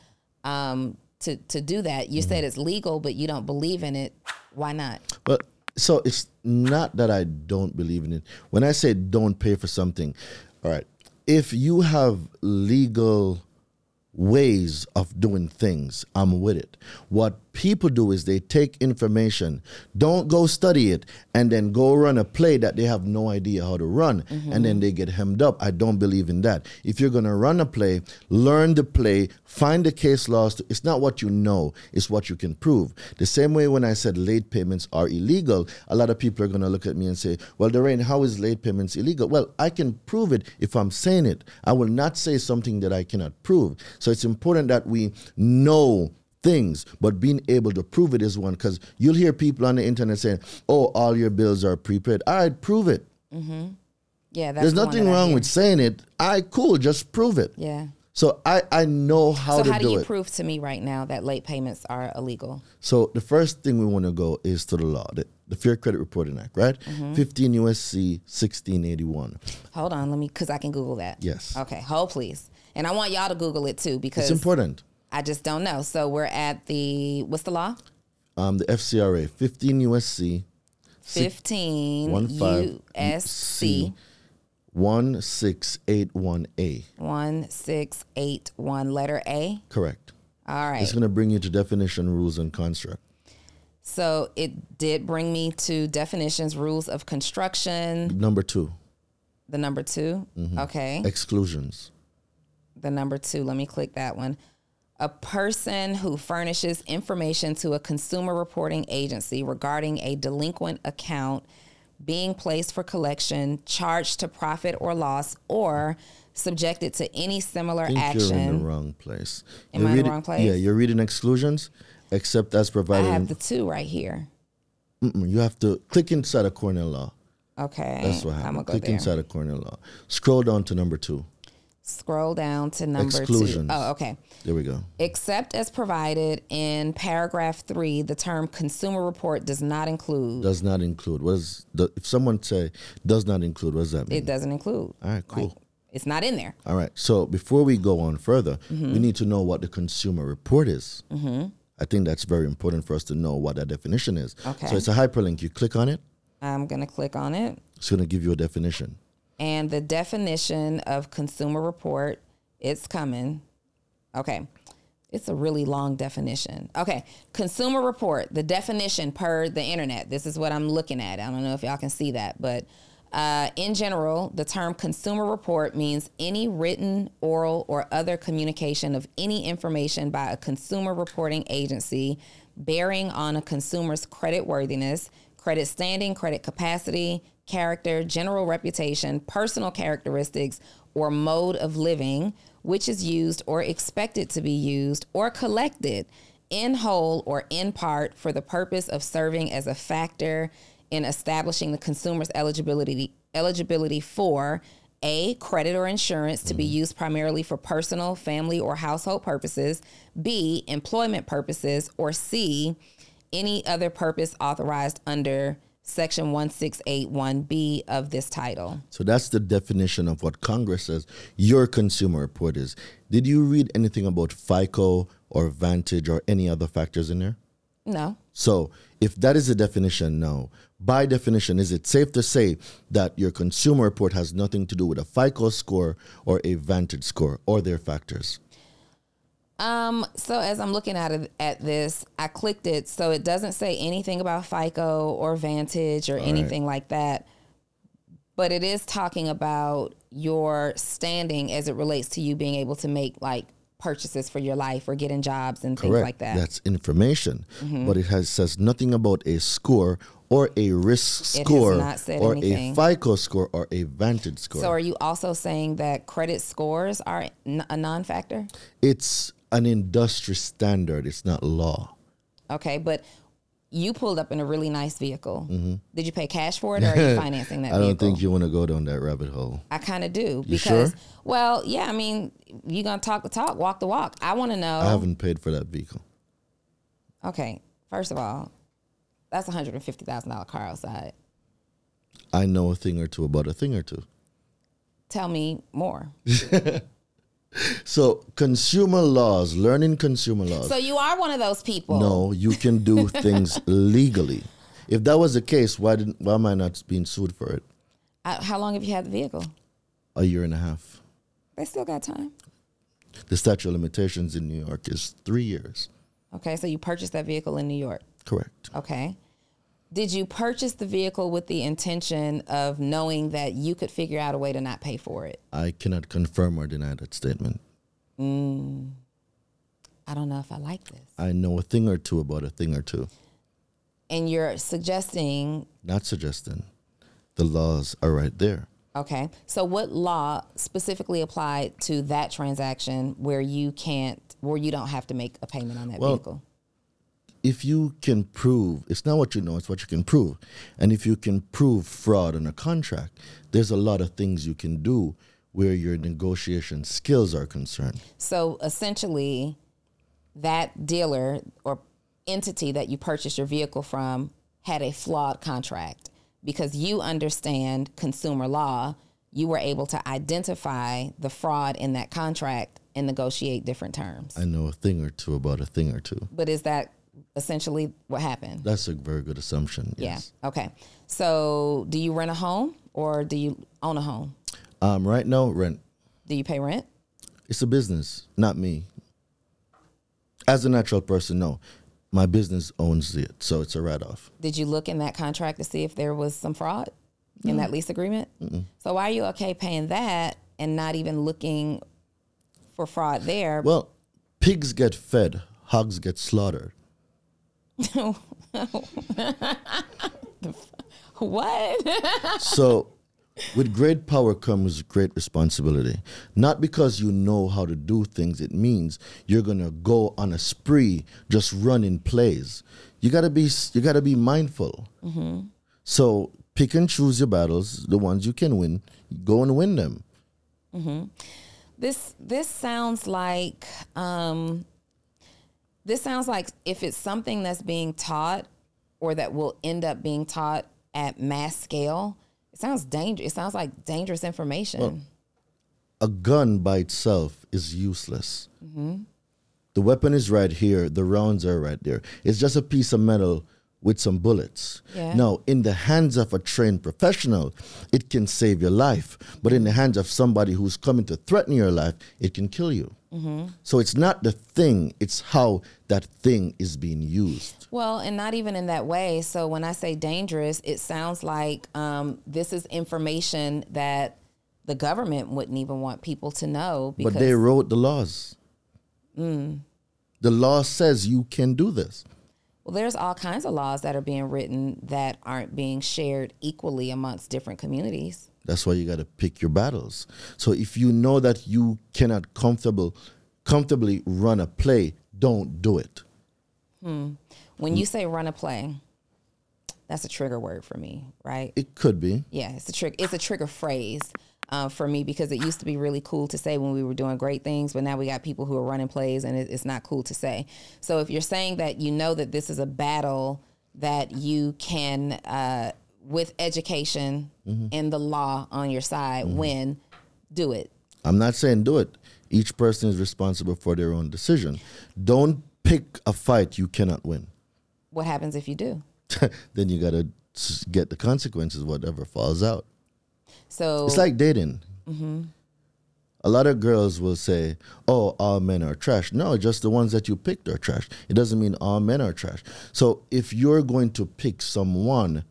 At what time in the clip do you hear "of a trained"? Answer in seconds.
456.16-456.83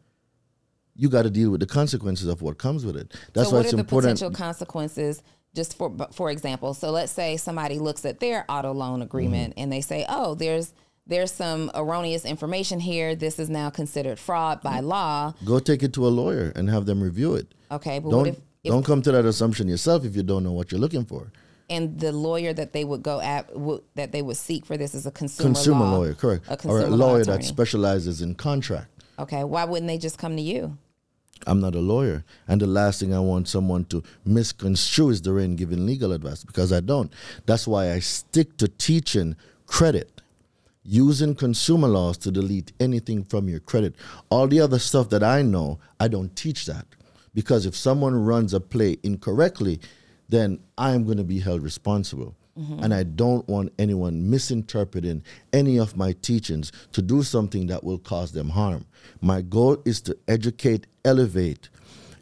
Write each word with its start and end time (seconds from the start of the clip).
you 1.01 1.09
got 1.09 1.23
to 1.23 1.29
deal 1.31 1.49
with 1.49 1.59
the 1.59 1.65
consequences 1.65 2.27
of 2.27 2.41
what 2.41 2.57
comes 2.59 2.85
with 2.85 2.95
it. 2.95 3.11
That's 3.33 3.49
so 3.49 3.55
why 3.55 3.59
what 3.59 3.65
it's 3.65 3.73
are 3.73 3.77
the 3.77 3.81
important. 3.81 4.13
potential 4.19 4.31
consequences? 4.31 5.23
Just 5.53 5.75
for 5.77 5.89
for 6.13 6.29
example, 6.31 6.73
so 6.73 6.91
let's 6.91 7.11
say 7.11 7.35
somebody 7.37 7.77
looks 7.79 8.05
at 8.05 8.19
their 8.19 8.45
auto 8.47 8.71
loan 8.71 9.01
agreement 9.01 9.53
Mm-hmm. 9.53 9.61
and 9.63 9.71
they 9.73 9.81
say, 9.81 10.05
"Oh, 10.07 10.35
there's 10.35 10.73
there's 11.07 11.31
some 11.31 11.71
erroneous 11.73 12.23
information 12.23 12.79
here. 12.79 13.15
This 13.15 13.39
is 13.39 13.49
now 13.49 13.69
considered 13.71 14.17
fraud 14.19 14.61
by 14.61 14.79
law." 14.79 15.33
Go 15.43 15.57
take 15.59 15.81
it 15.83 15.91
to 15.93 16.05
a 16.07 16.11
lawyer 16.21 16.53
and 16.55 16.69
have 16.69 16.85
them 16.85 17.01
review 17.01 17.35
it. 17.35 17.47
Okay, 17.71 17.97
but 17.99 18.09
Don't 18.11 18.19
what 18.19 18.27
if, 18.27 18.35
if 18.63 18.71
don't 18.71 18.85
come 18.85 19.01
to 19.01 19.11
that 19.11 19.25
assumption 19.25 19.67
yourself 19.67 20.05
if 20.05 20.15
you 20.15 20.23
don't 20.23 20.43
know 20.43 20.53
what 20.53 20.71
you're 20.71 20.79
looking 20.85 21.05
for. 21.05 21.23
and 21.69 21.99
the 21.99 22.11
lawyer 22.11 22.53
that 22.53 22.71
they 22.73 22.83
would 22.85 23.01
go 23.01 23.19
at 23.21 23.43
would, 23.57 23.81
that 23.95 24.11
they 24.13 24.21
would 24.21 24.37
seek 24.37 24.65
for 24.65 24.75
this 24.77 24.93
is 24.93 25.05
a 25.05 25.11
consumer 25.11 25.47
Consumer 25.49 25.85
law- 25.85 25.97
lawyer, 25.97 26.13
correct, 26.13 26.43
a 26.47 26.53
or 26.53 26.57
consumer 26.57 26.85
a 26.85 26.89
law 27.03 27.11
lawyer 27.13 27.23
that 27.31 27.43
specializes 27.43 28.21
in 28.21 28.35
contract. 28.35 28.87
Okay, 29.19 29.43
why 29.43 29.63
wouldn't 29.65 29.87
they 29.87 29.97
just 29.97 30.17
come 30.17 30.35
to 30.35 30.41
you? 30.41 30.77
I'm 31.47 31.59
not 31.59 31.75
a 31.75 31.79
lawyer. 31.79 32.23
And 32.47 32.61
the 32.61 32.67
last 32.67 32.99
thing 32.99 33.13
I 33.13 33.19
want 33.19 33.47
someone 33.47 33.85
to 33.85 34.03
misconstrue 34.25 35.09
is 35.09 35.21
the 35.21 35.33
rain 35.33 35.55
giving 35.55 35.85
legal 35.85 36.11
advice 36.11 36.43
because 36.43 36.71
I 36.71 36.79
don't. 36.79 37.11
That's 37.45 37.67
why 37.67 37.91
I 37.91 37.99
stick 37.99 38.57
to 38.57 38.67
teaching 38.67 39.35
credit, 39.65 40.21
using 40.83 41.35
consumer 41.35 41.87
laws 41.87 42.17
to 42.19 42.31
delete 42.31 42.71
anything 42.79 43.23
from 43.23 43.47
your 43.47 43.59
credit. 43.59 43.95
All 44.29 44.47
the 44.47 44.59
other 44.61 44.79
stuff 44.79 45.09
that 45.09 45.23
I 45.23 45.41
know, 45.41 45.79
I 45.99 46.07
don't 46.07 46.35
teach 46.35 46.65
that. 46.65 46.85
Because 47.33 47.65
if 47.65 47.75
someone 47.75 48.25
runs 48.25 48.53
a 48.53 48.59
play 48.59 48.97
incorrectly, 49.03 49.79
then 50.27 50.59
I'm 50.77 51.05
going 51.05 51.17
to 51.17 51.23
be 51.23 51.39
held 51.39 51.61
responsible. 51.63 52.35
And 52.55 52.93
I 52.93 53.03
don't 53.03 53.47
want 53.47 53.73
anyone 53.79 54.29
misinterpreting 54.29 55.23
any 55.53 55.79
of 55.79 55.95
my 55.95 56.11
teachings 56.21 56.71
to 56.91 57.01
do 57.01 57.23
something 57.23 57.67
that 57.67 57.83
will 57.83 57.97
cause 57.97 58.33
them 58.33 58.49
harm. 58.49 58.85
My 59.21 59.41
goal 59.41 59.81
is 59.85 60.01
to 60.01 60.17
educate, 60.27 60.85
elevate, 61.05 61.69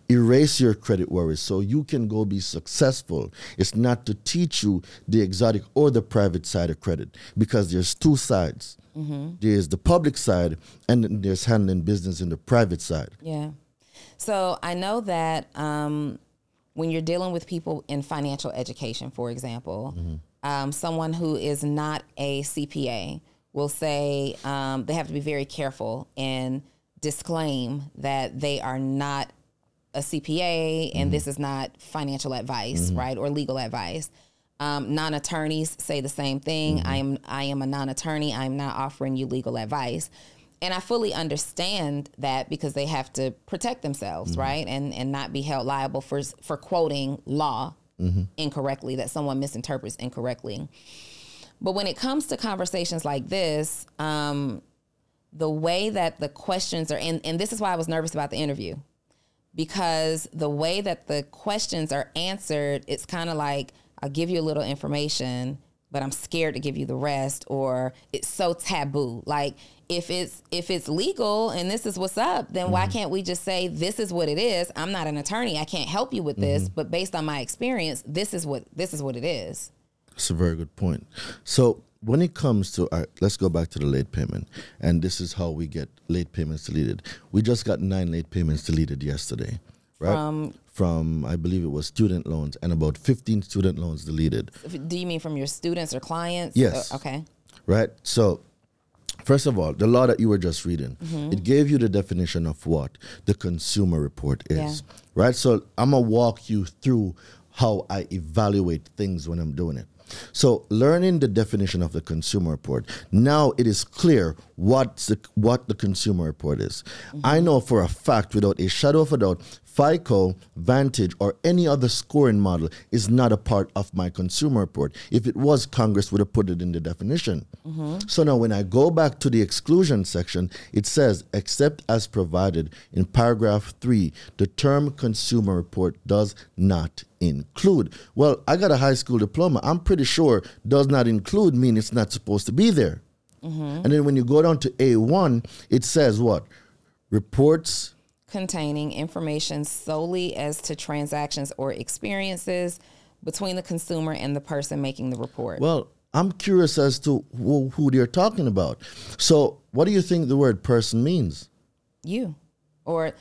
erase 0.10 0.60
your 0.60 0.74
credit 0.74 1.12
worries 1.12 1.40
so 1.40 1.60
you 1.60 1.84
can 1.84 2.08
go 2.08 2.26
be 2.26 2.40
successful. 2.40 3.34
It's 3.58 3.76
not 3.76 4.06
to 4.06 4.14
teach 4.14 4.64
you 4.64 4.82
the 5.08 5.22
exotic 5.22 5.64
or 5.74 5.92
the 5.92 6.02
private 6.02 6.46
side 6.46 6.70
of 6.70 6.80
credit 6.80 7.18
because 7.38 7.72
there's 7.72 7.94
two 7.96 8.16
sides. 8.16 8.78
There's 9.40 9.68
the 9.70 9.78
public 9.78 10.18
side 10.18 10.58
and 10.90 11.24
there's 11.24 11.46
handling 11.46 11.82
business 11.82 12.22
in 12.22 12.30
the 12.30 12.38
private 12.38 12.82
side. 12.82 13.10
Yeah. 13.22 13.52
So 14.18 14.60
I 14.62 14.74
know 14.74 15.00
that 15.02 15.48
um, 15.56 16.20
when 16.80 16.90
you're 16.90 17.02
dealing 17.02 17.34
with 17.34 17.46
people 17.46 17.84
in 17.90 18.02
financial 18.02 18.52
education, 18.52 19.12
for 19.12 19.30
example, 19.30 19.94
um, 20.44 20.72
someone 20.72 21.12
who 21.12 21.36
is 21.36 21.62
not 21.62 22.04
a 22.18 22.42
CPA 22.42 23.20
will 23.52 23.68
say 23.68 24.38
um, 24.46 24.86
they 24.86 24.94
have 24.94 25.08
to 25.08 25.14
be 25.14 25.20
very 25.20 25.44
careful 25.44 26.08
and 26.16 26.62
disclaim 27.02 27.84
that 27.98 28.40
they 28.40 28.62
are 28.62 28.80
not 28.80 29.30
a 29.94 30.00
CPA 30.00 30.92
and 30.96 31.12
this 31.12 31.28
is 31.28 31.38
not 31.38 31.72
financial 31.82 32.34
advice, 32.34 32.92
right, 32.92 33.18
or 33.18 33.30
legal 33.30 33.60
advice. 33.60 34.10
Um, 34.62 34.96
non-attorneys 34.96 35.76
say 35.80 36.00
the 36.00 36.10
same 36.10 36.40
thing. 36.40 36.82
I 36.86 36.98
am 36.98 37.18
I 37.26 37.44
am 37.46 37.62
a 37.62 37.68
non-attorney. 37.68 38.34
I 38.34 38.46
am 38.46 38.56
not 38.56 38.76
offering 38.78 39.18
you 39.18 39.26
legal 39.26 39.58
advice, 39.58 40.10
and 40.62 40.74
I 40.74 40.80
fully 40.80 41.14
understand 41.14 42.10
that 42.18 42.50
because 42.50 42.74
they 42.74 42.86
have 42.86 43.12
to 43.14 43.32
protect 43.46 43.82
themselves, 43.82 44.38
right, 44.38 44.68
and 44.68 44.94
and 44.94 45.12
not 45.12 45.32
be 45.32 45.42
held 45.42 45.66
liable 45.66 46.02
for 46.02 46.22
for 46.42 46.58
quoting 46.58 47.22
law 47.26 47.76
incorrectly 48.38 48.96
that 48.96 49.10
someone 49.10 49.40
misinterprets 49.40 49.96
incorrectly. 49.98 50.68
But 51.62 51.74
when 51.74 51.88
it 51.88 51.98
comes 51.98 52.28
to 52.28 52.38
conversations 52.38 53.04
like 53.04 53.28
this, 53.28 53.86
um, 54.00 54.62
the 55.34 55.50
way 55.50 55.90
that 55.90 56.20
the 56.20 56.30
questions 56.30 56.92
are, 56.92 56.98
and, 56.98 57.20
and 57.26 57.38
this 57.38 57.52
is 57.52 57.60
why 57.60 57.74
I 57.74 57.76
was 57.76 57.90
nervous 57.90 58.14
about 58.14 58.32
the 58.32 58.38
interview, 58.38 58.78
because 59.54 60.30
the 60.32 60.50
way 60.50 60.80
that 60.82 61.08
the 61.08 61.24
questions 61.24 61.92
are 61.92 62.10
answered, 62.16 62.86
it's 62.88 63.06
kind 63.06 63.30
of 63.30 63.36
like 63.36 63.74
I'll 64.02 64.10
give 64.10 64.30
you 64.30 64.40
a 64.40 64.42
little 64.42 64.64
information, 64.64 65.58
but 65.92 66.02
I'm 66.02 66.12
scared 66.12 66.54
to 66.54 66.62
give 66.62 66.78
you 66.78 66.86
the 66.86 66.96
rest, 66.96 67.44
or 67.48 67.94
it's 68.14 68.28
so 68.28 68.54
taboo. 68.54 69.24
Like 69.26 69.56
if 69.90 70.12
it's 70.12 70.44
if 70.52 70.70
it's 70.70 70.88
legal 70.88 71.50
and 71.50 71.70
this 71.70 71.86
is 71.88 71.98
what's 71.98 72.18
up, 72.18 72.54
then 72.54 72.70
why 72.70 72.84
mm-hmm. 72.84 72.92
can't 72.92 73.10
we 73.10 73.24
just 73.24 73.44
say 73.44 73.68
this 73.68 74.00
is 74.00 74.14
what 74.14 74.30
it 74.30 74.38
is? 74.38 74.72
I'm 74.76 74.92
not 74.92 75.08
an 75.08 75.18
attorney, 75.18 75.58
I 75.58 75.66
can't 75.66 75.90
help 75.90 76.14
you 76.14 76.22
with 76.22 76.38
this, 76.38 76.66
mm-hmm. 76.66 76.74
but 76.76 76.92
based 76.92 77.16
on 77.16 77.26
my 77.26 77.40
experience, 77.40 78.04
this 78.08 78.34
is 78.36 78.46
what 78.46 78.64
this 78.76 78.94
is 78.94 79.02
what 79.02 79.16
it 79.16 79.26
is. 79.26 79.72
That's 80.12 80.30
a 80.30 80.36
very 80.36 80.56
good 80.56 80.76
point. 80.76 81.08
So 81.44 81.84
when 82.02 82.22
it 82.22 82.34
comes 82.34 82.72
to, 82.74 82.88
right, 82.92 83.08
let's 83.20 83.36
go 83.36 83.50
back 83.50 83.70
to 83.70 83.80
the 83.80 83.86
late 83.86 84.12
payment, 84.12 84.48
and 84.80 85.02
this 85.02 85.20
is 85.20 85.34
how 85.34 85.50
we 85.50 85.66
get 85.66 85.90
late 86.08 86.32
payments 86.32 86.66
deleted. 86.66 87.02
We 87.32 87.42
just 87.42 87.66
got 87.66 87.80
nine 87.82 88.12
late 88.12 88.30
payments 88.30 88.64
deleted 88.64 89.04
yesterday, 89.04 89.60
right? 90.00 90.14
From- 90.14 90.54
From 90.72 91.26
I 91.26 91.36
believe 91.36 91.64
it 91.64 91.72
was 91.72 91.88
student 91.88 92.26
loans, 92.26 92.56
and 92.62 92.72
about 92.72 92.98
fifteen 92.98 93.42
student 93.42 93.80
loans 93.80 94.06
deleted. 94.06 94.52
Do 94.88 94.98
you 94.98 95.06
mean 95.06 95.20
from 95.20 95.36
your 95.36 95.48
students 95.48 95.94
or 95.94 96.00
clients? 96.00 96.56
Yes. 96.56 96.94
Okay. 96.94 97.26
right? 97.66 97.90
So, 98.04 98.40
first 99.26 99.46
of 99.46 99.58
all, 99.60 99.74
the 99.74 99.88
law 99.88 100.08
that 100.08 100.20
you 100.20 100.30
were 100.30 100.38
just 100.38 100.66
reading, 100.66 100.98
Mm-hmm. 101.04 101.34
it 101.34 101.44
gave 101.44 101.70
you 101.70 101.78
the 101.78 101.90
definition 101.90 102.46
of 102.48 102.66
what 102.66 102.98
the 103.26 103.34
consumer 103.34 104.00
report 104.00 104.44
is, 104.50 104.84
Yeah. 104.86 104.94
right? 105.16 105.36
So, 105.36 105.64
I'm 105.78 105.92
gonna 105.92 106.02
walk 106.08 106.50
you 106.50 106.66
through 106.66 107.16
how 107.52 107.86
I 107.90 108.08
evaluate 108.12 108.90
things 108.98 109.28
when 109.28 109.40
I'm 109.40 109.54
doing 109.54 109.78
it. 109.78 109.86
So, 110.32 110.66
learning 110.70 111.20
the 111.20 111.28
definition 111.28 111.82
of 111.84 111.92
the 111.92 112.02
consumer 112.02 112.52
report, 112.52 112.88
now 113.12 113.54
it 113.58 113.68
is 113.68 113.84
clear 113.84 114.36
what's 114.56 115.06
the, 115.08 115.20
what 115.36 115.68
the 115.68 115.76
consumer 115.76 116.26
report 116.26 116.62
is. 116.62 116.84
I 117.24 117.40
know 117.40 117.60
for 117.60 117.84
a 117.84 117.88
fact, 117.88 118.34
without 118.34 118.60
a 118.60 118.68
shadow 118.70 119.02
of 119.02 119.14
a 119.14 119.18
doubt, 119.18 119.42
FICO, 119.80 120.36
Vantage, 120.58 121.14
or 121.20 121.38
any 121.46 121.66
other 121.66 121.88
scoring 121.88 122.38
model 122.38 122.68
is 122.92 123.08
not 123.08 123.32
a 123.32 123.38
part 123.38 123.72
of 123.78 123.94
my 123.94 124.10
consumer 124.10 124.60
report. 124.60 124.94
If 125.10 125.26
it 125.26 125.38
was, 125.38 125.66
Congress 125.66 126.12
would 126.12 126.20
have 126.20 126.34
put 126.34 126.50
it 126.50 126.62
in 126.62 126.74
the 126.74 126.82
definition. 126.82 127.46
Mm-hmm. 127.66 128.00
So 128.10 128.24
now, 128.24 128.36
when 128.36 128.52
I 128.52 128.64
go 128.64 128.92
back 128.92 129.20
to 129.20 129.30
the 129.30 129.42
exclusion 129.42 130.04
section, 130.04 130.52
it 130.74 130.86
says, 130.86 131.24
except 131.34 131.84
as 131.88 132.08
provided 132.08 132.74
in 132.92 133.06
paragraph 133.06 133.74
three, 133.80 134.12
the 134.36 134.48
term 134.48 134.92
consumer 134.92 135.56
report 135.56 135.96
does 136.06 136.36
not 136.58 137.06
include. 137.22 137.94
Well, 138.16 138.44
I 138.50 138.58
got 138.58 138.72
a 138.72 138.78
high 138.78 138.96
school 138.96 139.18
diploma. 139.18 139.62
I'm 139.64 139.80
pretty 139.80 140.04
sure 140.04 140.44
does 140.68 140.88
not 140.88 141.08
include 141.08 141.56
mean 141.56 141.78
it's 141.78 141.94
not 141.94 142.12
supposed 142.12 142.46
to 142.48 142.52
be 142.52 142.70
there. 142.70 143.02
Mm-hmm. 143.42 143.86
And 143.86 143.86
then 143.86 144.04
when 144.04 144.18
you 144.18 144.26
go 144.26 144.42
down 144.42 144.60
to 144.60 144.70
A1, 144.72 145.46
it 145.70 145.86
says 145.86 146.20
what? 146.20 146.46
Reports 147.12 147.96
containing 148.32 148.92
information 148.92 149.64
solely 149.66 150.36
as 150.36 150.62
to 150.64 150.76
transactions 150.76 151.52
or 151.58 151.74
experiences 151.74 152.80
between 153.24 153.56
the 153.56 153.62
consumer 153.62 154.14
and 154.14 154.36
the 154.36 154.42
person 154.42 154.82
making 154.82 155.10
the 155.10 155.18
report. 155.18 155.60
Well, 155.60 155.90
I'm 156.14 156.32
curious 156.32 156.78
as 156.78 157.00
to 157.00 157.24
who, 157.38 157.70
who 157.70 157.92
they're 157.92 158.08
talking 158.08 158.48
about. 158.48 158.80
So, 159.18 159.60
what 159.72 159.86
do 159.86 159.92
you 159.92 160.02
think 160.02 160.28
the 160.28 160.38
word 160.38 160.64
person 160.64 161.04
means? 161.04 161.50
you 162.04 162.36
or 162.86 163.14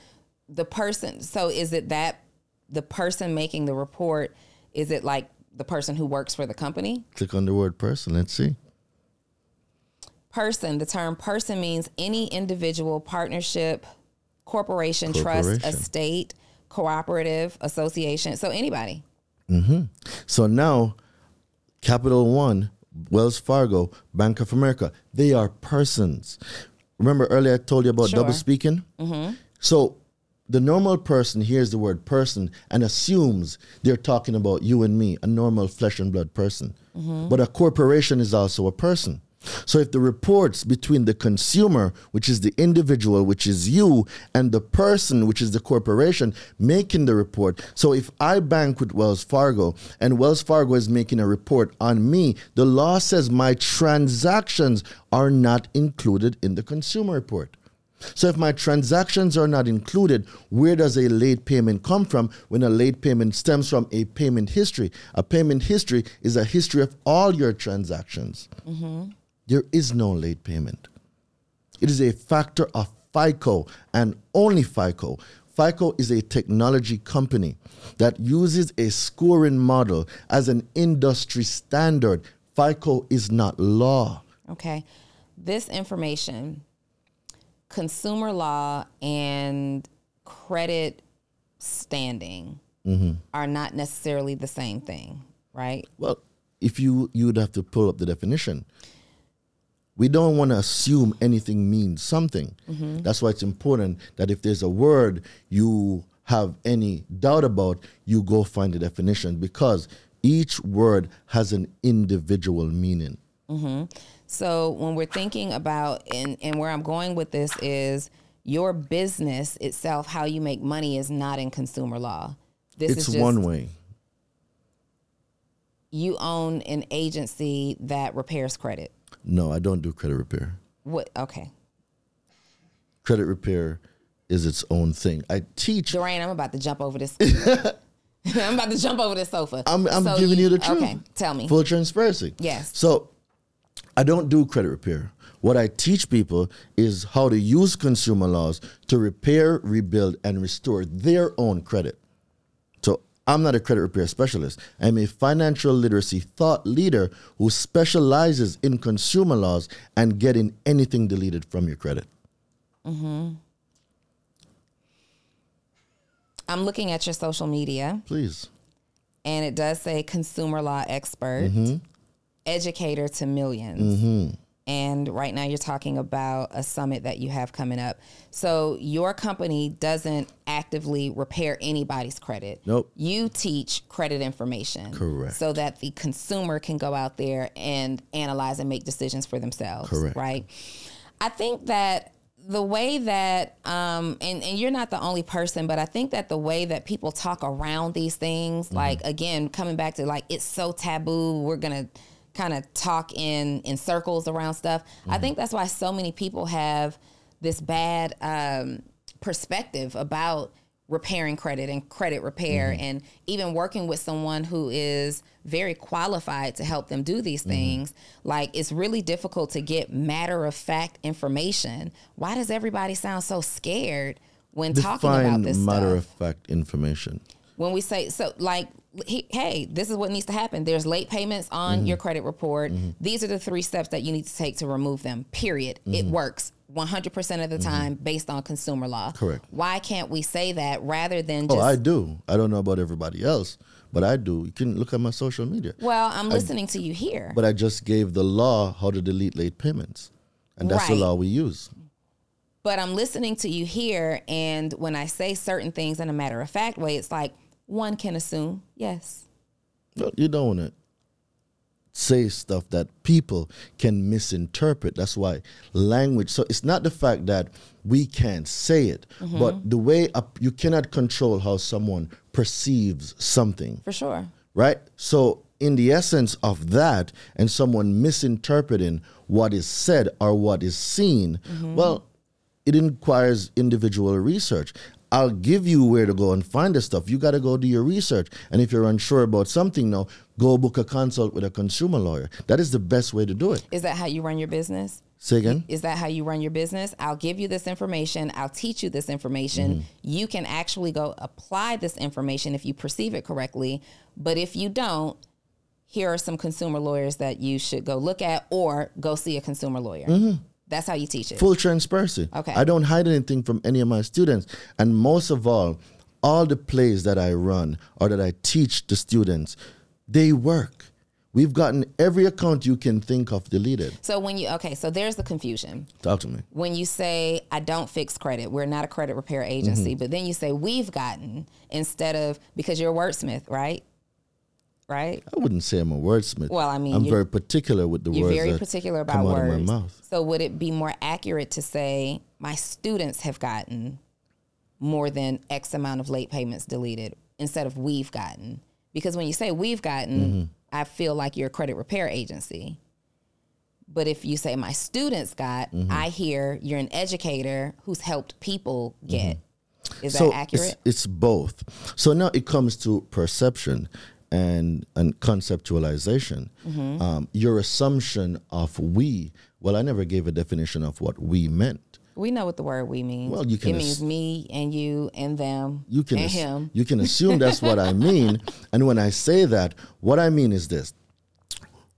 the 0.49 0.65
person. 0.65 1.21
So 1.23 1.49
is 1.49 1.73
it 1.73 1.89
that 1.91 2.23
the 2.69 2.83
person 2.83 3.35
making 3.35 3.65
the 3.65 3.75
report 3.75 4.35
is 4.73 4.91
it 4.91 5.03
like 5.03 5.29
the 5.55 5.65
person 5.65 5.97
who 5.97 6.07
works 6.07 6.35
for 6.35 6.47
the 6.47 6.55
company? 6.55 7.05
Click 7.15 7.35
on 7.35 7.47
the 7.47 7.55
word 7.55 7.79
person. 7.79 8.15
Let's 8.15 8.33
see. 8.33 8.55
Person, 10.31 10.79
the 10.79 10.87
term 10.87 11.17
person 11.17 11.61
means 11.61 11.91
any 11.97 12.29
individual, 12.29 13.01
partnership, 13.01 13.87
corporation, 14.49 15.13
trust, 15.13 15.47
Corporation. 15.47 15.69
estate, 15.69 16.35
cooperative, 16.71 17.59
association. 17.61 18.35
So 18.39 18.49
anybody. 18.49 19.05
So 20.27 20.47
now, 20.47 20.97
Capital 21.83 22.35
One, 22.35 22.71
Wells 23.11 23.39
Fargo, 23.39 23.91
Bank 24.15 24.41
of 24.41 24.53
America, 24.55 24.91
they 25.13 25.35
are 25.35 25.51
persons. 25.51 26.39
Remember 26.99 27.27
earlier 27.27 27.55
I 27.55 27.59
told 27.59 27.85
you 27.85 27.91
about 27.91 28.11
double 28.11 28.33
speaking? 28.33 28.85
Mm-hmm. 28.99 29.35
So 29.61 29.99
the 30.49 30.61
normal 30.61 30.97
person 30.97 31.43
hears 31.43 31.71
the 31.71 31.79
word 31.79 32.07
person 32.07 32.51
and 32.71 32.83
assumes 32.83 33.59
they're 33.83 33.97
talking 33.99 34.35
about 34.35 34.63
you 34.63 34.83
and 34.83 34.99
me, 34.99 35.19
a 35.23 35.27
normal 35.27 35.69
flesh 35.69 36.01
and 36.01 36.11
blood 36.11 36.33
person. 36.33 36.75
But 37.29 37.39
a 37.39 37.47
corporation 37.47 38.19
is 38.19 38.33
also 38.33 38.67
a 38.67 38.73
person. 38.73 39.21
So 39.67 39.79
if 39.79 39.93
the 39.93 40.01
reports 40.01 40.65
between 40.65 41.05
the 41.05 41.15
consumer, 41.15 41.93
which 42.11 42.29
is 42.29 42.41
the 42.41 42.53
individual, 42.57 43.25
which 43.25 43.47
is 43.47 43.69
you, 43.69 44.07
and 44.35 44.53
the 44.53 44.61
person, 44.61 45.27
which 45.27 45.41
is 45.41 45.53
the 45.53 45.61
corporation, 45.61 46.35
making 46.59 47.07
the 47.07 47.15
report. 47.15 47.61
So 47.75 47.93
if 47.93 48.11
I 48.21 48.41
bank 48.41 48.81
with 48.81 48.93
Wells 48.93 49.23
Fargo 49.23 49.75
and 50.01 50.19
Wells 50.19 50.43
Fargo 50.43 50.75
is 50.75 50.89
making 50.89 51.21
a 51.21 51.27
report 51.27 51.75
on 51.81 52.11
me, 52.11 52.37
the 52.55 52.65
law 52.65 52.99
says 52.99 53.31
my 53.31 53.55
transactions 53.55 54.83
are 55.13 55.31
not 55.31 55.69
included 55.73 56.37
in 56.43 56.55
the 56.55 56.63
consumer 56.63 57.15
report. 57.15 57.57
So 58.15 58.29
if 58.29 58.37
my 58.37 58.53
transactions 58.53 59.37
are 59.37 59.49
not 59.49 59.67
included, 59.67 60.27
where 60.51 60.77
does 60.77 60.97
a 60.97 61.09
late 61.09 61.45
payment 61.45 61.83
come 61.83 62.05
from 62.05 62.31
when 62.49 62.63
a 62.63 62.69
late 62.69 63.01
payment 63.01 63.35
stems 63.35 63.69
from 63.69 63.89
a 63.91 64.05
payment 64.05 64.51
history? 64.51 64.93
A 65.15 65.23
payment 65.23 65.65
history 65.65 66.05
is 66.23 66.37
a 66.37 66.45
history 66.45 66.83
of 66.83 66.95
all 67.05 67.35
your 67.35 67.53
transactions. 67.53 68.49
Mm-hmm. 68.67 69.11
There 69.49 69.65
is 69.73 69.95
no 69.95 70.11
late 70.11 70.45
payment. 70.45 70.89
It 71.81 71.91
is 71.91 72.01
a 72.03 72.13
factor 72.13 72.69
of 72.75 72.91
FICO 73.15 73.67
and 73.95 74.15
only 74.35 74.63
FICO. 74.63 75.19
FICO 75.57 75.95
is 75.97 76.11
a 76.11 76.21
technology 76.21 76.99
company 76.99 77.57
that 77.97 78.21
uses 78.21 78.73
a 78.77 78.91
scoring 78.91 79.59
model 79.59 80.07
as 80.29 80.51
an 80.51 80.69
industry 80.75 81.45
standard. 81.45 82.23
FICO 82.55 83.07
is 83.09 83.31
not 83.31 83.59
law. 83.59 84.23
Okay. 84.51 84.85
This 85.39 85.69
information, 85.71 86.63
consumer 87.71 88.33
law 88.33 88.85
and 89.01 89.89
credit 90.25 91.01
standing 91.59 92.61
mm-hmm. 92.87 93.13
are 93.33 93.47
not 93.47 93.75
necessarily 93.75 94.35
the 94.35 94.47
same 94.47 94.83
thing, 94.83 95.23
right? 95.55 95.87
Well, 95.97 96.19
if 96.61 96.79
you 96.79 97.09
you 97.15 97.27
would 97.27 97.39
have 97.39 97.53
to 97.53 97.63
pull 97.63 97.89
up 97.89 97.97
the 97.97 98.07
definition. 98.07 98.67
We 99.99 100.09
don't 100.09 100.37
want 100.39 100.53
to 100.53 100.57
assume 100.59 101.15
anything 101.21 101.71
means 101.71 102.01
something. 102.03 102.55
Mm-hmm. 102.71 102.99
That's 103.01 103.21
why 103.21 103.31
it's 103.31 103.43
important 103.43 103.99
that 104.17 104.31
if 104.31 104.41
there's 104.41 104.63
a 104.63 104.69
word 104.69 105.25
you 105.51 106.05
have 106.25 106.55
any 106.65 107.05
doubt 107.19 107.45
about, 107.45 107.81
you 108.07 108.23
go 108.23 108.45
find 108.45 108.73
the 108.73 108.79
definition 108.79 109.37
because 109.37 109.89
each 110.23 110.61
word 110.61 111.09
has 111.27 111.53
an 111.53 111.71
individual 111.83 112.67
meaning. 112.67 113.19
Mm-hmm. 113.51 113.85
So 114.27 114.71
when 114.71 114.95
we're 114.95 115.07
thinking 115.07 115.53
about 115.53 116.03
and, 116.15 116.37
and 116.43 116.59
where 116.59 116.71
I'm 116.71 116.83
going 116.83 117.15
with 117.15 117.31
this 117.31 117.57
is 117.63 118.11
your 118.45 118.73
business 118.73 119.57
itself, 119.61 120.07
how 120.07 120.25
you 120.27 120.41
make 120.41 120.61
money 120.63 120.97
is 120.99 121.11
not 121.11 121.39
in 121.39 121.51
consumer 121.51 121.99
law. 121.99 122.37
This 122.77 122.93
It's 122.93 123.01
is 123.01 123.07
just 123.15 123.19
one 123.19 123.43
way. 123.43 123.71
you 125.91 126.17
own 126.19 126.63
an 126.63 126.85
agency 126.91 127.77
that 127.81 128.15
repairs 128.15 128.57
credit. 128.57 128.93
No, 129.25 129.53
I 129.53 129.59
don't 129.59 129.81
do 129.81 129.93
credit 129.93 130.17
repair. 130.17 130.59
What 130.85 131.11
okay. 131.17 131.51
Credit 133.03 133.27
repair 133.27 133.81
is 134.29 134.47
its 134.47 134.65
own 134.71 134.93
thing. 134.93 135.23
I 135.31 135.43
teach. 135.57 135.93
Daraine, 135.93 136.23
I'm 136.23 136.31
about 136.31 136.53
to 136.53 136.59
jump 136.59 136.81
over 136.81 136.99
this. 136.99 137.17
I'm 138.37 138.55
about 138.55 138.71
to 138.71 138.79
jump 138.79 139.01
over 139.01 139.15
this 139.15 139.31
sofa. 139.31 139.63
I'm, 139.67 139.87
I'm 139.89 140.05
So 140.05 140.19
giving 140.19 140.39
you, 140.39 140.49
the 140.49 140.59
truth. 140.59 140.83
Okay, 140.83 140.99
tell 141.15 141.35
me. 141.35 141.49
Full 141.49 141.65
transparency. 141.65 142.35
Yes. 142.39 142.77
So 142.77 143.11
I 143.97 144.03
don't 144.03 144.29
do 144.29 144.45
credit 144.47 144.69
repair. 144.69 145.13
What 145.41 145.57
I 145.57 145.69
teach 145.69 146.11
people 146.11 146.51
is 146.77 147.05
how 147.05 147.29
to 147.29 147.39
use 147.39 147.77
consumer 147.77 148.27
laws 148.27 148.61
to 148.89 148.99
repair, 148.99 149.61
rebuild, 149.63 150.17
and 150.25 150.43
restore 150.43 150.85
their 150.85 151.33
own 151.39 151.63
credit. 151.63 151.99
I'm 153.29 153.43
not 153.43 153.55
a 153.55 153.61
credit 153.61 153.83
repair 153.83 154.07
specialist. 154.09 154.59
I'm 154.81 154.97
a 154.99 155.07
financial 155.07 155.73
literacy 155.75 156.21
thought 156.21 156.67
leader 156.67 157.11
who 157.37 157.51
specializes 157.51 158.57
in 158.63 158.79
consumer 158.79 159.37
laws 159.37 159.69
and 159.97 160.19
getting 160.19 160.55
anything 160.67 161.07
deleted 161.09 161.45
from 161.45 161.69
your 161.69 161.77
credit. 161.77 162.07
Mm-hmm. 162.87 163.35
I'm 166.49 166.63
looking 166.65 166.91
at 166.91 167.07
your 167.07 167.13
social 167.13 167.47
media, 167.47 168.01
Please. 168.07 168.49
and 169.25 169.45
it 169.45 169.55
does 169.55 169.81
say 169.83 170.03
consumer 170.03 170.63
law 170.63 170.83
expert, 170.89 171.51
Mm-hmm. 171.53 171.77
educator 172.47 173.09
to 173.09 173.25
1000000s 173.27 174.37
And 174.69 175.09
right 175.09 175.35
now, 175.35 175.45
you're 175.45 175.57
talking 175.59 175.97
about 175.97 176.51
a 176.53 176.63
summit 176.63 177.05
that 177.05 177.19
you 177.19 177.31
have 177.31 177.53
coming 177.53 177.79
up. 177.81 177.99
So 178.31 178.77
your 178.81 179.15
company 179.15 179.71
doesn't 179.71 180.31
actively 180.47 181.09
repair 181.11 181.57
anybody's 181.61 182.19
credit. 182.19 182.61
Nope. 182.67 182.93
You 182.95 183.31
teach 183.31 183.89
credit 183.89 184.21
information, 184.21 184.93
Correct. 184.93 185.35
so 185.37 185.55
that 185.55 185.81
the 185.81 185.91
consumer 185.93 186.59
can 186.61 186.77
go 186.77 186.93
out 186.95 187.17
there 187.17 187.49
and 187.57 188.03
analyze 188.13 188.59
and 188.61 188.69
make 188.69 188.85
decisions 188.85 189.25
for 189.25 189.39
themselves. 189.39 189.89
Correct. 189.89 190.15
Right. 190.15 190.45
I 191.21 191.31
think 191.31 191.67
that 191.67 192.13
the 192.47 192.63
way 192.63 192.99
that, 192.99 193.57
um, 193.65 194.17
and, 194.21 194.43
and 194.43 194.59
you're 194.59 194.71
not 194.71 194.91
the 194.91 195.01
only 195.01 195.23
person, 195.23 195.67
but 195.67 195.79
I 195.79 195.85
think 195.87 196.13
that 196.13 196.29
the 196.29 196.39
way 196.39 196.67
that 196.67 196.85
people 196.85 197.11
talk 197.11 197.41
around 197.43 197.95
these 197.95 198.17
things, 198.17 198.67
Mm-hmm. 198.69 198.77
like 198.77 199.01
again, 199.05 199.49
coming 199.49 199.77
back 199.77 199.95
to 199.95 200.07
like, 200.07 200.25
it's 200.29 200.45
so 200.45 200.73
taboo, 200.73 201.41
we're 201.43 201.57
to 201.85 201.89
kind 202.39 202.55
of 202.55 202.73
talk 202.73 203.13
in, 203.15 203.61
in 203.63 203.77
circles 203.77 204.29
around 204.29 204.55
stuff. 204.55 204.83
Mm-hmm. 204.83 205.11
I 205.11 205.19
think 205.19 205.37
that's 205.37 205.53
why 205.53 205.67
so 205.67 205.93
many 205.93 206.13
people 206.13 206.47
have 206.47 206.97
this 207.41 207.61
bad 207.61 208.15
um, 208.21 208.83
perspective 209.21 209.97
about 209.97 210.53
repairing 210.89 211.37
credit 211.37 211.69
and 211.69 211.87
credit 211.91 212.23
repair 212.23 212.71
Mm-hmm. 212.71 212.83
and 212.83 213.03
even 213.27 213.53
working 213.53 213.89
with 213.89 213.99
someone 214.01 214.45
who 214.45 214.71
is 214.71 215.23
very 215.45 215.75
qualified 215.75 216.57
to 216.57 216.65
help 216.65 216.89
them 216.89 217.03
do 217.03 217.21
these 217.21 217.43
Mm-hmm. 217.43 217.51
things 217.51 217.95
like 218.25 218.51
it's 218.55 218.73
really 218.73 219.03
difficult 219.03 219.51
to 219.51 219.61
get 219.61 219.93
matter 219.93 220.47
of 220.47 220.55
fact 220.55 220.99
information 221.03 221.93
why 222.15 222.35
does 222.35 222.51
everybody 222.51 222.95
sound 222.95 223.23
so 223.23 223.43
scared 223.43 224.19
when 224.53 224.73
talking 224.73 225.11
about 225.11 225.43
this 225.43 225.59
matter 225.59 226.01
stuff 226.01 226.13
of 226.13 226.19
fact 226.19 226.51
information. 226.51 227.21
When 227.59 227.73
we 227.73 227.81
say 227.81 228.09
so 228.09 228.33
like 228.39 228.69
he- 229.07 229.27
hey 229.31 229.67
this 229.71 229.91
is 229.91 229.97
what 229.97 230.11
needs 230.11 230.27
to 230.27 230.33
happen 230.33 230.65
there's 230.65 230.87
late 230.87 231.11
payments 231.11 231.49
on 231.53 231.79
mm-hmm. 231.79 231.87
your 231.87 231.97
credit 231.97 232.23
report 232.23 232.73
mm-hmm. 232.73 232.91
these 233.01 233.23
are 233.23 233.27
the 233.27 233.39
three 233.39 233.63
steps 233.63 233.89
that 233.91 234.03
you 234.03 234.13
need 234.13 234.25
to 234.25 234.37
take 234.37 234.57
to 234.57 234.67
remove 234.67 235.03
them 235.03 235.25
period 235.33 235.81
it 235.87 236.05
mm-hmm. 236.05 236.11
works 236.11 236.53
100% 236.75 237.43
of 237.43 237.49
the 237.49 237.59
time 237.59 237.95
based 237.95 238.29
on 238.29 238.43
consumer 238.43 238.87
law 238.87 239.11
Correct. 239.13 239.45
why 239.51 239.79
can't 239.79 240.11
we 240.11 240.23
say 240.23 240.53
that 240.53 240.83
rather 240.83 241.23
than 241.23 241.47
Oh, 241.49 241.57
just 241.57 241.67
I 241.67 241.77
do. 241.77 242.23
I 242.29 242.37
don't 242.37 242.51
know 242.51 242.59
about 242.59 242.79
everybody 242.79 243.25
else, 243.25 243.57
but 243.91 244.05
I 244.05 244.19
do. 244.19 244.45
You 244.45 244.53
can 244.53 244.79
look 244.79 244.93
at 244.93 245.01
my 245.01 245.11
social 245.11 245.47
media. 245.47 245.73
well 245.81 246.11
i'm 246.15 246.29
listening 246.29 246.67
to 246.69 246.79
you 246.81 246.93
here 246.93 247.33
But 247.35 247.45
I 247.47 247.53
just 247.55 247.85
gave 247.85 248.13
the 248.13 248.23
law 248.23 248.73
how 248.75 248.91
to 248.91 249.01
delete 249.01 249.35
late 249.37 249.57
payments. 249.59 250.11
And 250.59 250.71
that's 250.71 250.83
Right. 250.83 250.97
the 250.97 251.01
law 251.01 251.15
we 251.15 251.27
use. 251.27 251.71
but 252.63 252.79
I'm 252.79 252.95
listening 252.95 253.35
to 253.37 253.49
you 253.49 253.65
here, 253.65 254.21
and 254.29 254.73
when 254.75 254.95
I 254.95 255.07
say 255.07 255.33
certain 255.33 255.73
things 255.73 256.01
in 256.01 256.11
a 256.11 256.13
matter 256.13 256.41
of 256.43 256.51
fact 256.51 256.77
way, 256.77 256.97
it's 256.97 257.11
like 257.11 257.33
one 257.69 257.95
can 257.97 258.17
assume, 258.17 258.63
yes. 258.75 259.25
You 260.17 260.27
don't 260.29 260.47
want 260.49 260.59
to 260.61 260.73
say 261.93 262.29
stuff 262.29 262.69
that 262.71 262.87
people 263.03 263.51
can 263.79 264.09
misinterpret. 264.09 264.95
That's 264.95 265.17
why 265.17 265.43
language. 265.73 266.31
So 266.31 266.45
it's 266.49 266.63
not 266.65 266.83
the 266.85 266.91
fact 266.91 267.27
that 267.27 267.49
we 267.85 268.07
can't 268.07 268.47
say 268.47 268.87
it, 268.89 269.07
Mm-hmm. 269.21 269.39
but 269.39 269.69
the 269.69 269.79
way 269.79 270.09
up, 270.15 270.39
you 270.41 270.51
cannot 270.51 270.91
control 270.93 271.39
how 271.41 271.57
someone 271.57 272.11
perceives 272.33 273.15
something. 273.19 273.81
For 273.85 273.93
sure. 273.93 274.27
right? 274.55 274.79
So, 274.97 275.43
in 275.61 275.75
the 275.75 275.91
essence 275.91 276.37
of 276.45 276.71
that, 276.71 277.11
and 277.35 277.51
someone 277.51 278.01
misinterpreting 278.01 279.03
what 279.27 279.53
is 279.53 279.67
said 279.67 280.09
or 280.21 280.33
what 280.35 280.63
is 280.63 280.77
seen, 280.79 281.41
well, 281.75 282.05
it 282.65 282.77
requires 282.77 283.51
individual 283.57 284.17
research. 284.19 284.73
I'll 285.11 285.31
give 285.31 285.67
you 285.67 285.85
where 285.85 286.07
to 286.07 286.15
go 286.15 286.33
and 286.33 286.45
find 286.45 286.75
the 286.75 286.83
stuff. 286.83 287.09
You 287.09 287.19
got 287.19 287.31
to 287.31 287.41
go 287.41 287.57
do 287.57 287.67
your 287.67 287.83
research. 287.83 288.29
And 288.51 288.61
if 288.61 288.73
you're 288.73 288.85
unsure 288.85 289.23
about 289.23 289.49
something 289.49 289.91
now, 289.91 290.07
go 290.39 290.59
book 290.59 290.79
a 290.79 290.85
consult 290.85 291.35
with 291.35 291.45
a 291.45 291.51
consumer 291.51 291.99
lawyer. 291.99 292.31
That 292.47 292.61
is 292.61 292.71
the 292.71 292.79
best 292.79 293.15
way 293.15 293.25
to 293.25 293.35
do 293.35 293.53
it. 293.53 293.67
Is 293.71 293.83
that 293.83 293.97
how 293.97 294.07
you 294.07 294.23
run 294.23 294.39
your 294.39 294.49
business? 294.49 295.03
Say 295.21 295.39
again? 295.39 295.65
Is 295.67 295.81
that 295.81 295.99
how 295.99 296.07
you 296.07 296.23
run 296.23 296.41
your 296.41 296.53
business? 296.53 296.95
I'll 296.99 297.17
give 297.17 297.41
you 297.41 297.49
this 297.49 297.67
information. 297.67 298.31
I'll 298.35 298.49
teach 298.49 298.83
you 298.83 298.91
this 298.91 299.09
information. 299.09 299.71
Mm-hmm. 299.73 299.83
You 300.03 300.27
can 300.29 300.47
actually 300.47 300.93
go 300.93 301.15
apply 301.19 301.77
this 301.77 301.97
information 301.97 302.55
if 302.55 302.65
you 302.65 302.73
perceive 302.73 303.15
it 303.15 303.25
correctly. 303.25 303.83
But 304.17 304.37
if 304.37 304.55
you 304.55 304.69
don't, 304.69 305.17
here 305.87 306.13
are 306.13 306.19
some 306.19 306.37
consumer 306.37 306.79
lawyers 306.79 307.17
that 307.17 307.41
you 307.41 307.59
should 307.59 307.85
go 307.85 307.97
look 307.97 308.21
at 308.23 308.47
or 308.51 308.93
go 309.01 309.15
see 309.15 309.37
a 309.39 309.41
consumer 309.41 309.81
lawyer. 309.81 310.07
That's 310.69 310.87
how 310.87 310.95
you 310.95 311.07
teach 311.07 311.33
it. 311.33 311.39
Full 311.39 311.55
transparency. 311.57 312.29
Okay. 312.35 312.53
I 312.55 312.65
don't 312.65 312.83
hide 312.85 313.09
anything 313.09 313.43
from 313.43 313.61
any 313.65 313.81
of 313.81 313.89
my 313.89 314.03
students. 314.03 314.47
And 314.79 314.97
most 314.97 315.31
of 315.31 315.47
all, 315.47 315.79
all 316.23 316.47
the 316.47 316.57
plays 316.57 317.05
that 317.05 317.19
I 317.19 317.33
run 317.33 317.79
or 318.01 318.09
that 318.09 318.21
I 318.21 318.33
teach 318.43 318.87
the 318.87 318.97
students, 318.97 319.57
they 320.07 320.33
work. 320.33 320.85
We've 321.35 321.53
gotten 321.53 321.85
every 321.99 322.25
account 322.25 322.67
you 322.67 322.77
can 322.77 323.01
think 323.01 323.31
of 323.33 323.49
deleted. 323.51 323.97
So 324.03 324.19
when 324.19 324.39
you, 324.39 324.49
okay, 324.55 324.75
so 324.75 324.91
there's 324.91 325.15
the 325.17 325.23
confusion. 325.23 325.87
Talk 326.03 326.21
to 326.21 326.29
me. 326.29 326.41
when 326.51 326.75
you 326.75 326.85
say 326.85 327.43
I 327.53 327.61
don't 327.61 327.89
fix 327.89 328.19
credit, 328.19 328.51
we're 328.51 328.67
not 328.67 328.85
a 328.85 328.89
credit 328.89 329.15
repair 329.15 329.43
agency, 329.43 329.91
Mm-hmm. 329.93 329.99
but 329.99 330.11
then 330.11 330.27
you 330.27 330.33
say 330.33 330.53
we've 330.53 330.91
gotten 330.91 331.47
instead 331.71 332.17
of 332.17 332.41
because 332.57 332.81
you're 332.81 332.91
a 332.91 332.95
wordsmith, 332.95 333.49
right? 333.49 333.85
Right? 334.89 335.23
I 335.37 335.39
wouldn't 335.39 335.63
say 335.65 335.79
I'm 335.81 335.93
a 335.93 335.97
wordsmith. 335.97 336.49
Well, 336.49 336.69
I 336.69 336.79
mean, 336.79 336.95
I'm 336.95 337.09
very 337.09 337.27
particular 337.27 337.87
with 337.87 338.05
the 338.05 338.11
You're 338.11 338.25
words 338.29 338.37
very 338.37 338.53
that 338.53 338.59
particular 338.59 339.01
about 339.01 339.25
words. 339.27 339.71
So 340.03 340.23
would 340.23 340.41
it 340.41 340.59
be 340.59 340.71
more 340.71 340.95
accurate 341.03 341.51
to 341.53 341.63
say 341.63 342.23
my 342.39 342.55
students 342.55 343.21
have 343.21 343.39
gotten 343.39 343.99
more 344.81 345.11
than 345.11 345.41
X 345.51 345.75
amount 345.75 346.01
of 346.01 346.09
late 346.09 346.31
payments 346.31 346.65
deleted 346.65 347.17
instead 347.39 347.67
of 347.67 347.77
we've 347.77 348.11
gotten? 348.11 348.61
Because 348.95 349.15
when 349.15 349.27
you 349.27 349.33
say 349.35 349.51
we've 349.51 349.83
gotten, 349.83 350.21
Mm-hmm. 350.21 350.43
I 350.71 350.85
feel 350.85 351.15
like 351.15 351.37
you're 351.37 351.47
a 351.47 351.51
credit 351.51 351.77
repair 351.77 352.09
agency. 352.09 352.79
But 353.91 354.07
if 354.07 354.25
you 354.25 354.37
say 354.39 354.57
my 354.57 354.73
students 354.73 355.35
got, 355.35 355.71
Mm-hmm. 355.71 355.93
I 355.93 356.09
hear 356.09 356.59
you're 356.63 356.79
an 356.79 356.93
educator 356.93 357.75
who's 357.85 358.01
helped 358.01 358.41
people 358.41 358.95
get. 359.07 359.37
Is 360.03 360.15
Mm-hmm. 360.15 360.25
so 360.25 360.31
that 360.31 360.35
accurate? 360.37 360.77
It's, 360.87 361.05
it's 361.05 361.07
both. 361.07 361.63
So 361.99 362.15
now 362.15 362.31
it 362.33 362.47
comes 362.47 362.77
to 362.79 363.07
perception 363.11 363.89
and 364.31 364.85
and 364.97 365.19
conceptualization. 365.21 366.51
Mm-hmm. 366.67 367.01
Um, 367.03 367.29
your 367.33 367.59
assumption 367.59 368.41
of 368.51 368.79
we. 368.79 369.33
Well, 369.61 369.77
I 369.77 369.83
never 369.83 370.05
gave 370.05 370.27
a 370.27 370.33
definition 370.33 370.83
of 370.85 371.01
what 371.01 371.19
we 371.21 371.49
meant. 371.49 371.99
we 372.15 372.31
know 372.31 372.45
what 372.45 372.57
the 372.57 372.63
word 372.63 372.85
we 372.85 373.03
means. 373.03 373.31
Well, 373.33 373.47
you 373.47 373.59
can 373.59 373.71
it 373.75 373.77
ass- 373.79 373.83
means 373.85 374.03
me 374.03 374.47
and 374.51 374.75
you 374.75 375.11
and 375.15 375.39
them 375.39 375.85
You 375.89 376.03
can 376.03 376.19
and 376.19 376.27
ass- 376.27 376.33
him. 376.33 376.71
you 376.73 376.85
can 376.85 377.01
assume 377.01 377.39
that's 377.39 377.63
what 377.63 377.79
I 377.79 377.93
mean. 377.93 378.43
And 378.73 378.87
when 378.87 378.99
I 378.99 379.11
say 379.11 379.45
that, 379.47 379.75
what 380.01 380.19
I 380.19 380.29
mean 380.31 380.53
is 380.53 380.69
this. 380.69 380.93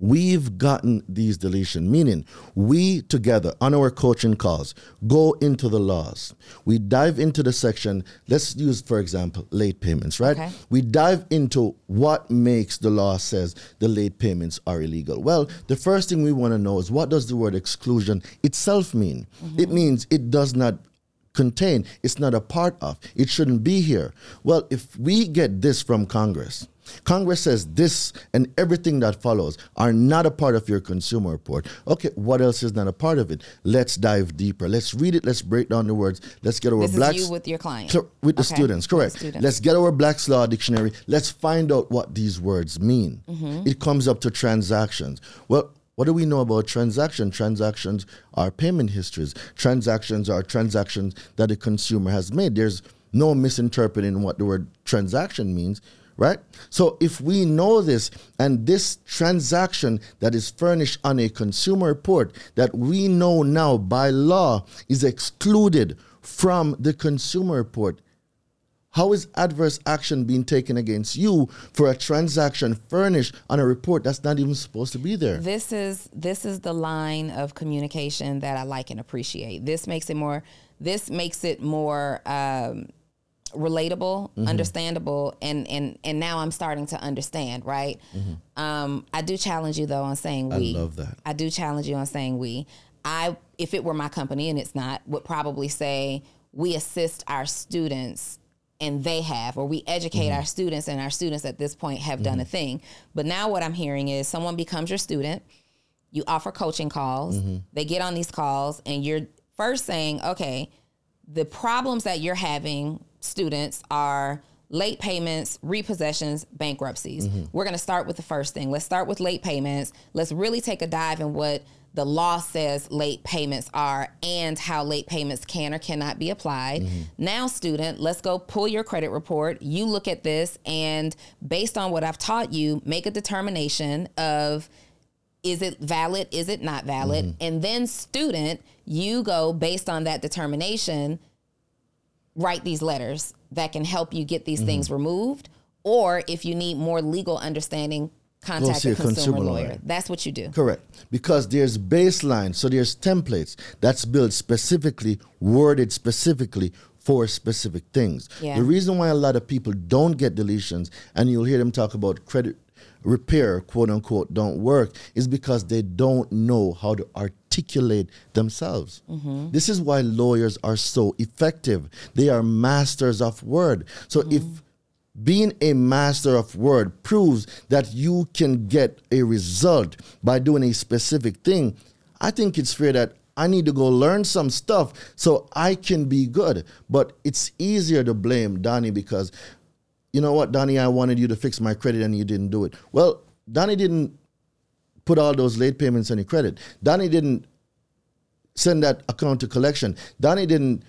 We've 0.00 0.56
gotten 0.56 1.04
these 1.08 1.36
deletion, 1.36 1.90
meaning 1.90 2.24
we 2.54 3.02
together 3.02 3.54
on 3.60 3.74
our 3.74 3.90
coaching 3.90 4.34
calls 4.34 4.74
go 5.06 5.32
into 5.40 5.68
the 5.68 5.78
laws. 5.78 6.34
We 6.64 6.78
dive 6.78 7.18
into 7.18 7.42
the 7.42 7.52
section. 7.52 8.04
Let's 8.26 8.56
use, 8.56 8.80
for 8.80 8.98
example, 8.98 9.46
late 9.50 9.80
payments, 9.80 10.18
right? 10.18 10.38
Okay. 10.38 10.50
We 10.70 10.80
dive 10.80 11.26
into 11.30 11.76
what 11.86 12.30
makes 12.30 12.78
the 12.78 12.90
law 12.90 13.18
says 13.18 13.54
the 13.78 13.88
late 13.88 14.18
payments 14.18 14.58
are 14.66 14.80
illegal. 14.80 15.22
Well, 15.22 15.50
the 15.66 15.76
first 15.76 16.08
thing 16.08 16.22
we 16.22 16.32
want 16.32 16.52
to 16.52 16.58
know 16.58 16.78
is 16.78 16.90
what 16.90 17.10
does 17.10 17.28
the 17.28 17.36
word 17.36 17.54
exclusion 17.54 18.22
itself 18.42 18.94
mean? 18.94 19.26
Mm-hmm. 19.44 19.60
It 19.60 19.70
means 19.70 20.06
it 20.10 20.30
does 20.30 20.54
not 20.54 20.78
contain, 21.32 21.86
it's 22.02 22.18
not 22.18 22.34
a 22.34 22.40
part 22.40 22.76
of, 22.80 22.98
it 23.14 23.28
shouldn't 23.28 23.62
be 23.62 23.80
here. 23.80 24.12
Well, 24.42 24.66
if 24.70 24.96
we 24.98 25.28
get 25.28 25.60
this 25.60 25.82
from 25.82 26.06
Congress, 26.06 26.66
Congress 27.04 27.42
says 27.42 27.66
this 27.74 28.12
and 28.34 28.52
everything 28.58 29.00
that 29.00 29.22
follows 29.22 29.56
are 29.76 29.92
not 29.92 30.26
a 30.26 30.30
part 30.30 30.56
of 30.56 30.68
your 30.68 30.80
consumer 30.80 31.30
report. 31.30 31.66
Okay, 31.86 32.10
what 32.14 32.40
else 32.40 32.62
is 32.62 32.74
not 32.74 32.88
a 32.88 32.92
part 32.92 33.18
of 33.18 33.30
it? 33.30 33.44
Let's 33.62 33.96
dive 33.96 34.36
deeper. 34.36 34.68
Let's 34.68 34.94
read 34.94 35.14
it. 35.14 35.24
Let's 35.24 35.42
break 35.42 35.68
down 35.68 35.86
the 35.86 35.94
words. 35.94 36.20
Let's 36.42 36.58
get 36.58 36.72
our 36.72 36.80
This 36.80 36.96
black 36.96 37.14
you 37.14 37.30
with 37.30 37.46
your 37.46 37.58
client. 37.58 37.92
Cor- 37.92 38.08
with 38.22 38.36
the 38.36 38.44
students, 38.44 38.86
with 38.86 38.90
the 38.90 38.96
correct. 38.96 39.16
students. 39.18 39.44
Let's 39.44 39.60
get 39.60 39.76
our 39.76 39.92
Black's 39.92 40.28
Law 40.28 40.46
Dictionary. 40.46 40.92
Let's 41.06 41.30
find 41.30 41.70
out 41.70 41.90
what 41.90 42.14
these 42.14 42.40
words 42.40 42.80
mean. 42.80 43.22
Mm-hmm. 43.28 43.68
It 43.68 43.80
comes 43.80 44.08
up 44.08 44.20
to 44.22 44.30
transactions. 44.30 45.20
Well, 45.48 45.70
What 46.00 46.06
do 46.06 46.14
we 46.14 46.24
know 46.24 46.40
about 46.40 46.66
transaction? 46.66 47.30
Transactions 47.30 48.06
are 48.32 48.50
payment 48.50 48.88
histories. 48.88 49.34
Transactions 49.54 50.30
are 50.30 50.42
transactions 50.42 51.14
that 51.36 51.50
a 51.50 51.56
consumer 51.56 52.10
has 52.10 52.32
made. 52.32 52.54
There's 52.54 52.80
no 53.12 53.34
misinterpreting 53.34 54.22
what 54.22 54.38
the 54.38 54.46
word 54.46 54.66
transaction 54.86 55.54
means, 55.54 55.82
right? 56.16 56.38
So 56.70 56.96
if 57.02 57.20
we 57.20 57.44
know 57.44 57.82
this 57.82 58.10
and 58.38 58.66
this 58.66 58.96
transaction 59.06 60.00
that 60.20 60.34
is 60.34 60.50
furnished 60.50 61.00
on 61.04 61.18
a 61.18 61.28
consumer 61.28 61.88
report 61.88 62.34
that 62.54 62.74
we 62.74 63.06
know 63.06 63.42
now 63.42 63.76
by 63.76 64.08
law 64.08 64.64
is 64.88 65.04
excluded 65.04 65.98
from 66.22 66.76
the 66.78 66.94
consumer 66.94 67.56
report, 67.56 68.00
how 68.90 69.12
is 69.12 69.28
adverse 69.36 69.78
action 69.86 70.24
being 70.24 70.44
taken 70.44 70.76
against 70.76 71.16
you 71.16 71.48
for 71.72 71.90
a 71.90 71.96
transaction 71.96 72.74
furnished 72.88 73.34
on 73.48 73.60
a 73.60 73.64
report 73.64 74.02
that's 74.02 74.24
not 74.24 74.38
even 74.38 74.54
supposed 74.54 74.92
to 74.92 74.98
be 74.98 75.16
there? 75.16 75.38
This 75.38 75.72
is 75.72 76.08
this 76.12 76.44
is 76.44 76.60
the 76.60 76.72
line 76.72 77.30
of 77.30 77.54
communication 77.54 78.40
that 78.40 78.56
I 78.56 78.64
like 78.64 78.90
and 78.90 78.98
appreciate. 78.98 79.64
This 79.64 79.86
makes 79.86 80.10
it 80.10 80.16
more. 80.16 80.42
This 80.80 81.10
makes 81.10 81.44
it 81.44 81.62
more. 81.62 82.20
Um, 82.26 82.88
relatable, 83.52 84.30
mm-hmm. 84.30 84.46
understandable, 84.46 85.36
and 85.42 85.66
and 85.66 85.98
and 86.04 86.20
now 86.20 86.38
I'm 86.38 86.52
starting 86.52 86.86
to 86.86 87.00
understand. 87.00 87.66
Right. 87.66 88.00
Mm-hmm. 88.14 88.62
Um, 88.62 89.06
I 89.12 89.22
do 89.22 89.36
challenge 89.36 89.76
you 89.76 89.86
though 89.86 90.04
on 90.04 90.14
saying 90.14 90.50
we. 90.50 90.76
I 90.76 90.78
love 90.78 90.94
that. 90.96 91.18
I 91.26 91.32
do 91.32 91.50
challenge 91.50 91.88
you 91.88 91.96
on 91.96 92.06
saying 92.06 92.38
we. 92.38 92.68
I, 93.04 93.36
if 93.58 93.74
it 93.74 93.82
were 93.82 93.94
my 93.94 94.08
company 94.08 94.50
and 94.50 94.58
it's 94.58 94.74
not, 94.74 95.02
would 95.06 95.24
probably 95.24 95.68
say 95.68 96.22
we 96.52 96.74
assist 96.74 97.24
our 97.26 97.46
students 97.46 98.39
and 98.80 99.04
they 99.04 99.20
have, 99.22 99.56
or 99.56 99.66
we 99.66 99.82
educate 99.86 100.28
mm-hmm. 100.28 100.38
our 100.38 100.44
students, 100.44 100.88
and 100.88 101.00
our 101.00 101.10
students 101.10 101.44
at 101.44 101.58
this 101.58 101.74
point 101.74 102.00
have 102.00 102.18
mm-hmm. 102.18 102.24
done 102.24 102.40
a 102.40 102.42
mm-hmm. 102.42 102.50
thing. 102.50 102.82
But 103.14 103.26
now 103.26 103.48
what 103.48 103.62
I'm 103.62 103.74
hearing 103.74 104.08
is 104.08 104.28
someone 104.28 104.56
becomes 104.56 104.90
your 104.90 104.98
student, 104.98 105.42
you 106.10 106.24
offer 106.26 106.50
coaching 106.50 106.88
calls, 106.88 107.38
mm-hmm. 107.38 107.58
they 107.72 107.84
get 107.84 108.02
on 108.02 108.14
these 108.14 108.30
calls, 108.30 108.82
and 108.86 109.04
you're 109.04 109.26
first 109.56 109.84
saying, 109.84 110.20
okay, 110.22 110.70
the 111.32 111.44
problems 111.44 112.04
that 112.04 112.20
you're 112.20 112.34
having, 112.34 113.04
students, 113.20 113.82
are 113.90 114.42
late 114.70 115.00
payments, 115.00 115.58
repossessions, 115.62 116.46
bankruptcies. 116.52 117.26
Mm-hmm. 117.26 117.44
We're 117.52 117.64
going 117.64 117.74
to 117.74 117.78
start 117.78 118.06
with 118.06 118.16
the 118.16 118.22
first 118.22 118.54
thing. 118.54 118.70
Let's 118.70 118.84
start 118.84 119.08
with 119.08 119.20
late 119.20 119.42
payments. 119.42 119.92
Let's 120.12 120.32
really 120.32 120.60
take 120.60 120.80
a 120.80 120.86
dive 120.86 121.20
in 121.20 121.34
what 121.34 121.62
the 121.94 122.04
law 122.04 122.38
says 122.38 122.90
late 122.90 123.24
payments 123.24 123.68
are 123.74 124.08
and 124.22 124.58
how 124.58 124.84
late 124.84 125.06
payments 125.06 125.44
can 125.44 125.74
or 125.74 125.78
cannot 125.78 126.18
be 126.18 126.30
applied. 126.30 126.82
Mm-hmm. 126.82 127.00
Now, 127.18 127.46
student, 127.48 127.98
let's 127.98 128.20
go 128.20 128.38
pull 128.38 128.68
your 128.68 128.84
credit 128.84 129.10
report. 129.10 129.60
You 129.60 129.86
look 129.86 130.06
at 130.06 130.22
this 130.22 130.58
and 130.64 131.14
based 131.46 131.76
on 131.76 131.90
what 131.90 132.04
I've 132.04 132.18
taught 132.18 132.52
you, 132.52 132.80
make 132.84 133.06
a 133.06 133.10
determination 133.10 134.08
of 134.16 134.68
is 135.42 135.62
it 135.62 135.78
valid, 135.80 136.28
is 136.30 136.48
it 136.48 136.62
not 136.62 136.84
valid? 136.84 137.24
Mm-hmm. 137.24 137.36
And 137.44 137.62
then, 137.62 137.86
student, 137.86 138.62
you 138.84 139.22
go 139.22 139.52
based 139.52 139.88
on 139.88 140.04
that 140.04 140.22
determination, 140.22 141.18
write 142.36 142.62
these 142.62 142.82
letters 142.82 143.34
that 143.52 143.72
can 143.72 143.84
help 143.84 144.14
you 144.14 144.24
get 144.24 144.44
these 144.44 144.60
mm-hmm. 144.60 144.66
things 144.66 144.90
removed. 144.90 145.48
Or 145.82 146.22
if 146.28 146.44
you 146.44 146.54
need 146.54 146.76
more 146.76 147.00
legal 147.00 147.38
understanding, 147.38 148.10
contact 148.42 148.84
a 148.84 148.94
consumer, 148.94 148.96
consumer 148.96 149.40
lawyer. 149.40 149.68
lawyer. 149.68 149.78
That's 149.82 150.08
what 150.08 150.24
you 150.24 150.32
do. 150.32 150.50
Correct. 150.50 150.82
Because 151.10 151.48
there's 151.48 151.78
baseline, 151.78 152.54
so 152.54 152.68
there's 152.68 152.96
templates 152.96 153.56
that's 153.80 154.04
built 154.04 154.32
specifically, 154.32 155.18
worded 155.40 155.92
specifically 155.92 156.72
for 156.98 157.26
specific 157.26 157.84
things. 157.92 158.28
Yeah. 158.40 158.56
The 158.56 158.62
reason 158.62 158.98
why 158.98 159.08
a 159.08 159.14
lot 159.14 159.36
of 159.36 159.46
people 159.46 159.72
don't 159.72 160.12
get 160.12 160.34
deletions, 160.34 160.90
and 161.14 161.30
you'll 161.30 161.44
hear 161.44 161.58
them 161.58 161.72
talk 161.72 161.94
about 161.94 162.24
credit 162.26 162.56
repair, 163.02 163.60
quote 163.62 163.90
unquote, 163.90 164.32
don't 164.34 164.58
work, 164.58 164.94
is 165.14 165.26
because 165.26 165.64
they 165.66 165.82
don't 165.82 166.30
know 166.30 166.72
how 166.72 166.94
to 166.94 167.08
articulate 167.16 168.10
themselves. 168.34 169.02
Mm-hmm. 169.08 169.50
This 169.50 169.68
is 169.68 169.80
why 169.80 170.02
lawyers 170.02 170.58
are 170.62 170.76
so 170.76 171.14
effective. 171.18 171.88
They 172.14 172.28
are 172.28 172.42
masters 172.42 173.22
of 173.22 173.42
word. 173.42 173.86
So 174.08 174.20
mm-hmm. 174.20 174.32
if 174.32 174.62
being 175.22 175.52
a 175.60 175.72
master 175.72 176.36
of 176.36 176.54
word 176.56 177.02
proves 177.02 177.46
that 177.68 177.92
you 177.92 178.28
can 178.34 178.66
get 178.66 179.00
a 179.10 179.22
result 179.22 179.96
by 180.22 180.38
doing 180.38 180.62
a 180.62 180.72
specific 180.72 181.38
thing. 181.38 181.76
I 182.20 182.30
think 182.30 182.58
it's 182.58 182.74
fair 182.74 182.92
that 182.92 183.14
I 183.36 183.46
need 183.46 183.66
to 183.66 183.72
go 183.72 183.86
learn 183.86 184.24
some 184.24 184.50
stuff 184.50 184.92
so 185.16 185.48
I 185.54 185.74
can 185.74 186.04
be 186.04 186.26
good. 186.26 186.64
But 186.88 187.12
it's 187.24 187.52
easier 187.58 188.04
to 188.04 188.14
blame 188.14 188.58
Donni 188.58 188.92
because, 188.92 189.32
you 190.12 190.20
know 190.20 190.32
what, 190.32 190.52
Donni, 190.52 190.80
I 190.80 190.88
wanted 190.88 191.18
you 191.18 191.28
to 191.28 191.36
fix 191.36 191.60
my 191.60 191.74
credit 191.74 192.02
and 192.02 192.16
you 192.16 192.24
didn't 192.24 192.48
do 192.50 192.64
it. 192.64 192.74
Well, 192.92 193.22
Donni 193.50 193.76
didn't 193.76 194.18
put 195.04 195.18
all 195.18 195.34
those 195.34 195.58
late 195.58 195.78
payments 195.78 196.10
on 196.10 196.18
your 196.18 196.24
credit. 196.24 196.58
Donni 196.84 197.10
didn't 197.10 197.46
send 198.54 198.82
that 198.82 199.02
account 199.08 199.40
to 199.40 199.48
collection. 199.48 199.96
Donni 200.22 200.46
didn't 200.46 200.84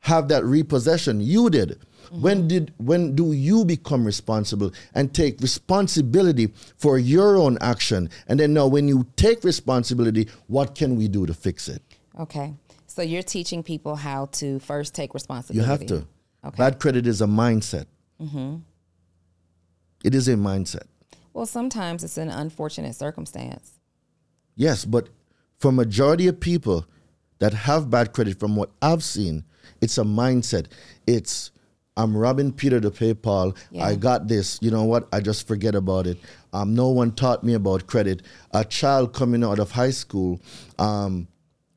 have 0.00 0.28
that 0.28 0.44
repossession. 0.44 1.20
You 1.20 1.50
did. 1.50 1.80
Mm-hmm. 2.08 2.22
When 2.22 2.48
did 2.48 2.74
when 2.78 3.14
do 3.14 3.32
you 3.32 3.64
become 3.64 4.04
responsible 4.04 4.72
and 4.94 5.14
take 5.14 5.40
responsibility 5.40 6.52
for 6.76 6.98
your 6.98 7.36
own 7.36 7.58
action? 7.60 8.10
And 8.28 8.40
then 8.40 8.54
now 8.54 8.66
when 8.66 8.88
you 8.88 9.06
take 9.16 9.44
responsibility, 9.44 10.28
what 10.46 10.74
can 10.74 10.96
we 10.96 11.08
do 11.08 11.26
to 11.26 11.34
fix 11.34 11.68
it? 11.68 11.82
Okay. 12.18 12.54
So 12.86 13.02
you're 13.02 13.22
teaching 13.22 13.62
people 13.62 13.94
how 13.96 14.26
to 14.32 14.58
first 14.60 14.94
take 14.94 15.14
responsibility. 15.14 15.64
You 15.64 15.70
have 15.70 15.86
to. 15.86 16.06
Okay. 16.44 16.56
Bad 16.56 16.80
credit 16.80 17.06
is 17.06 17.20
a 17.20 17.26
mindset. 17.26 17.86
Mm-hmm. 18.20 18.56
It 20.04 20.14
is 20.14 20.28
a 20.28 20.34
mindset. 20.34 20.84
Well, 21.32 21.46
sometimes 21.46 22.02
it's 22.02 22.16
an 22.16 22.30
unfortunate 22.30 22.94
circumstance. 22.94 23.78
Yes, 24.56 24.84
but 24.84 25.08
for 25.58 25.70
majority 25.70 26.26
of 26.26 26.40
people 26.40 26.86
that 27.38 27.52
have 27.52 27.90
bad 27.90 28.12
credit, 28.12 28.40
from 28.40 28.56
what 28.56 28.70
I've 28.82 29.04
seen, 29.04 29.44
it's 29.80 29.98
a 29.98 30.02
mindset. 30.02 30.66
It's 31.06 31.52
I'm 31.98 32.16
robbing 32.16 32.52
Peter 32.52 32.80
to 32.80 32.90
pay 32.90 33.12
Paul. 33.12 33.54
Yeah. 33.70 33.84
I 33.84 33.96
got 33.96 34.28
this. 34.28 34.58
You 34.62 34.70
know 34.70 34.84
what? 34.84 35.08
I 35.12 35.20
just 35.20 35.48
forget 35.48 35.74
about 35.74 36.06
it. 36.06 36.16
Um, 36.52 36.74
no 36.74 36.88
one 36.88 37.12
taught 37.12 37.42
me 37.42 37.54
about 37.54 37.86
credit. 37.86 38.22
A 38.54 38.64
child 38.64 39.12
coming 39.12 39.42
out 39.44 39.58
of 39.58 39.72
high 39.72 39.90
school, 39.90 40.40
um, 40.78 41.26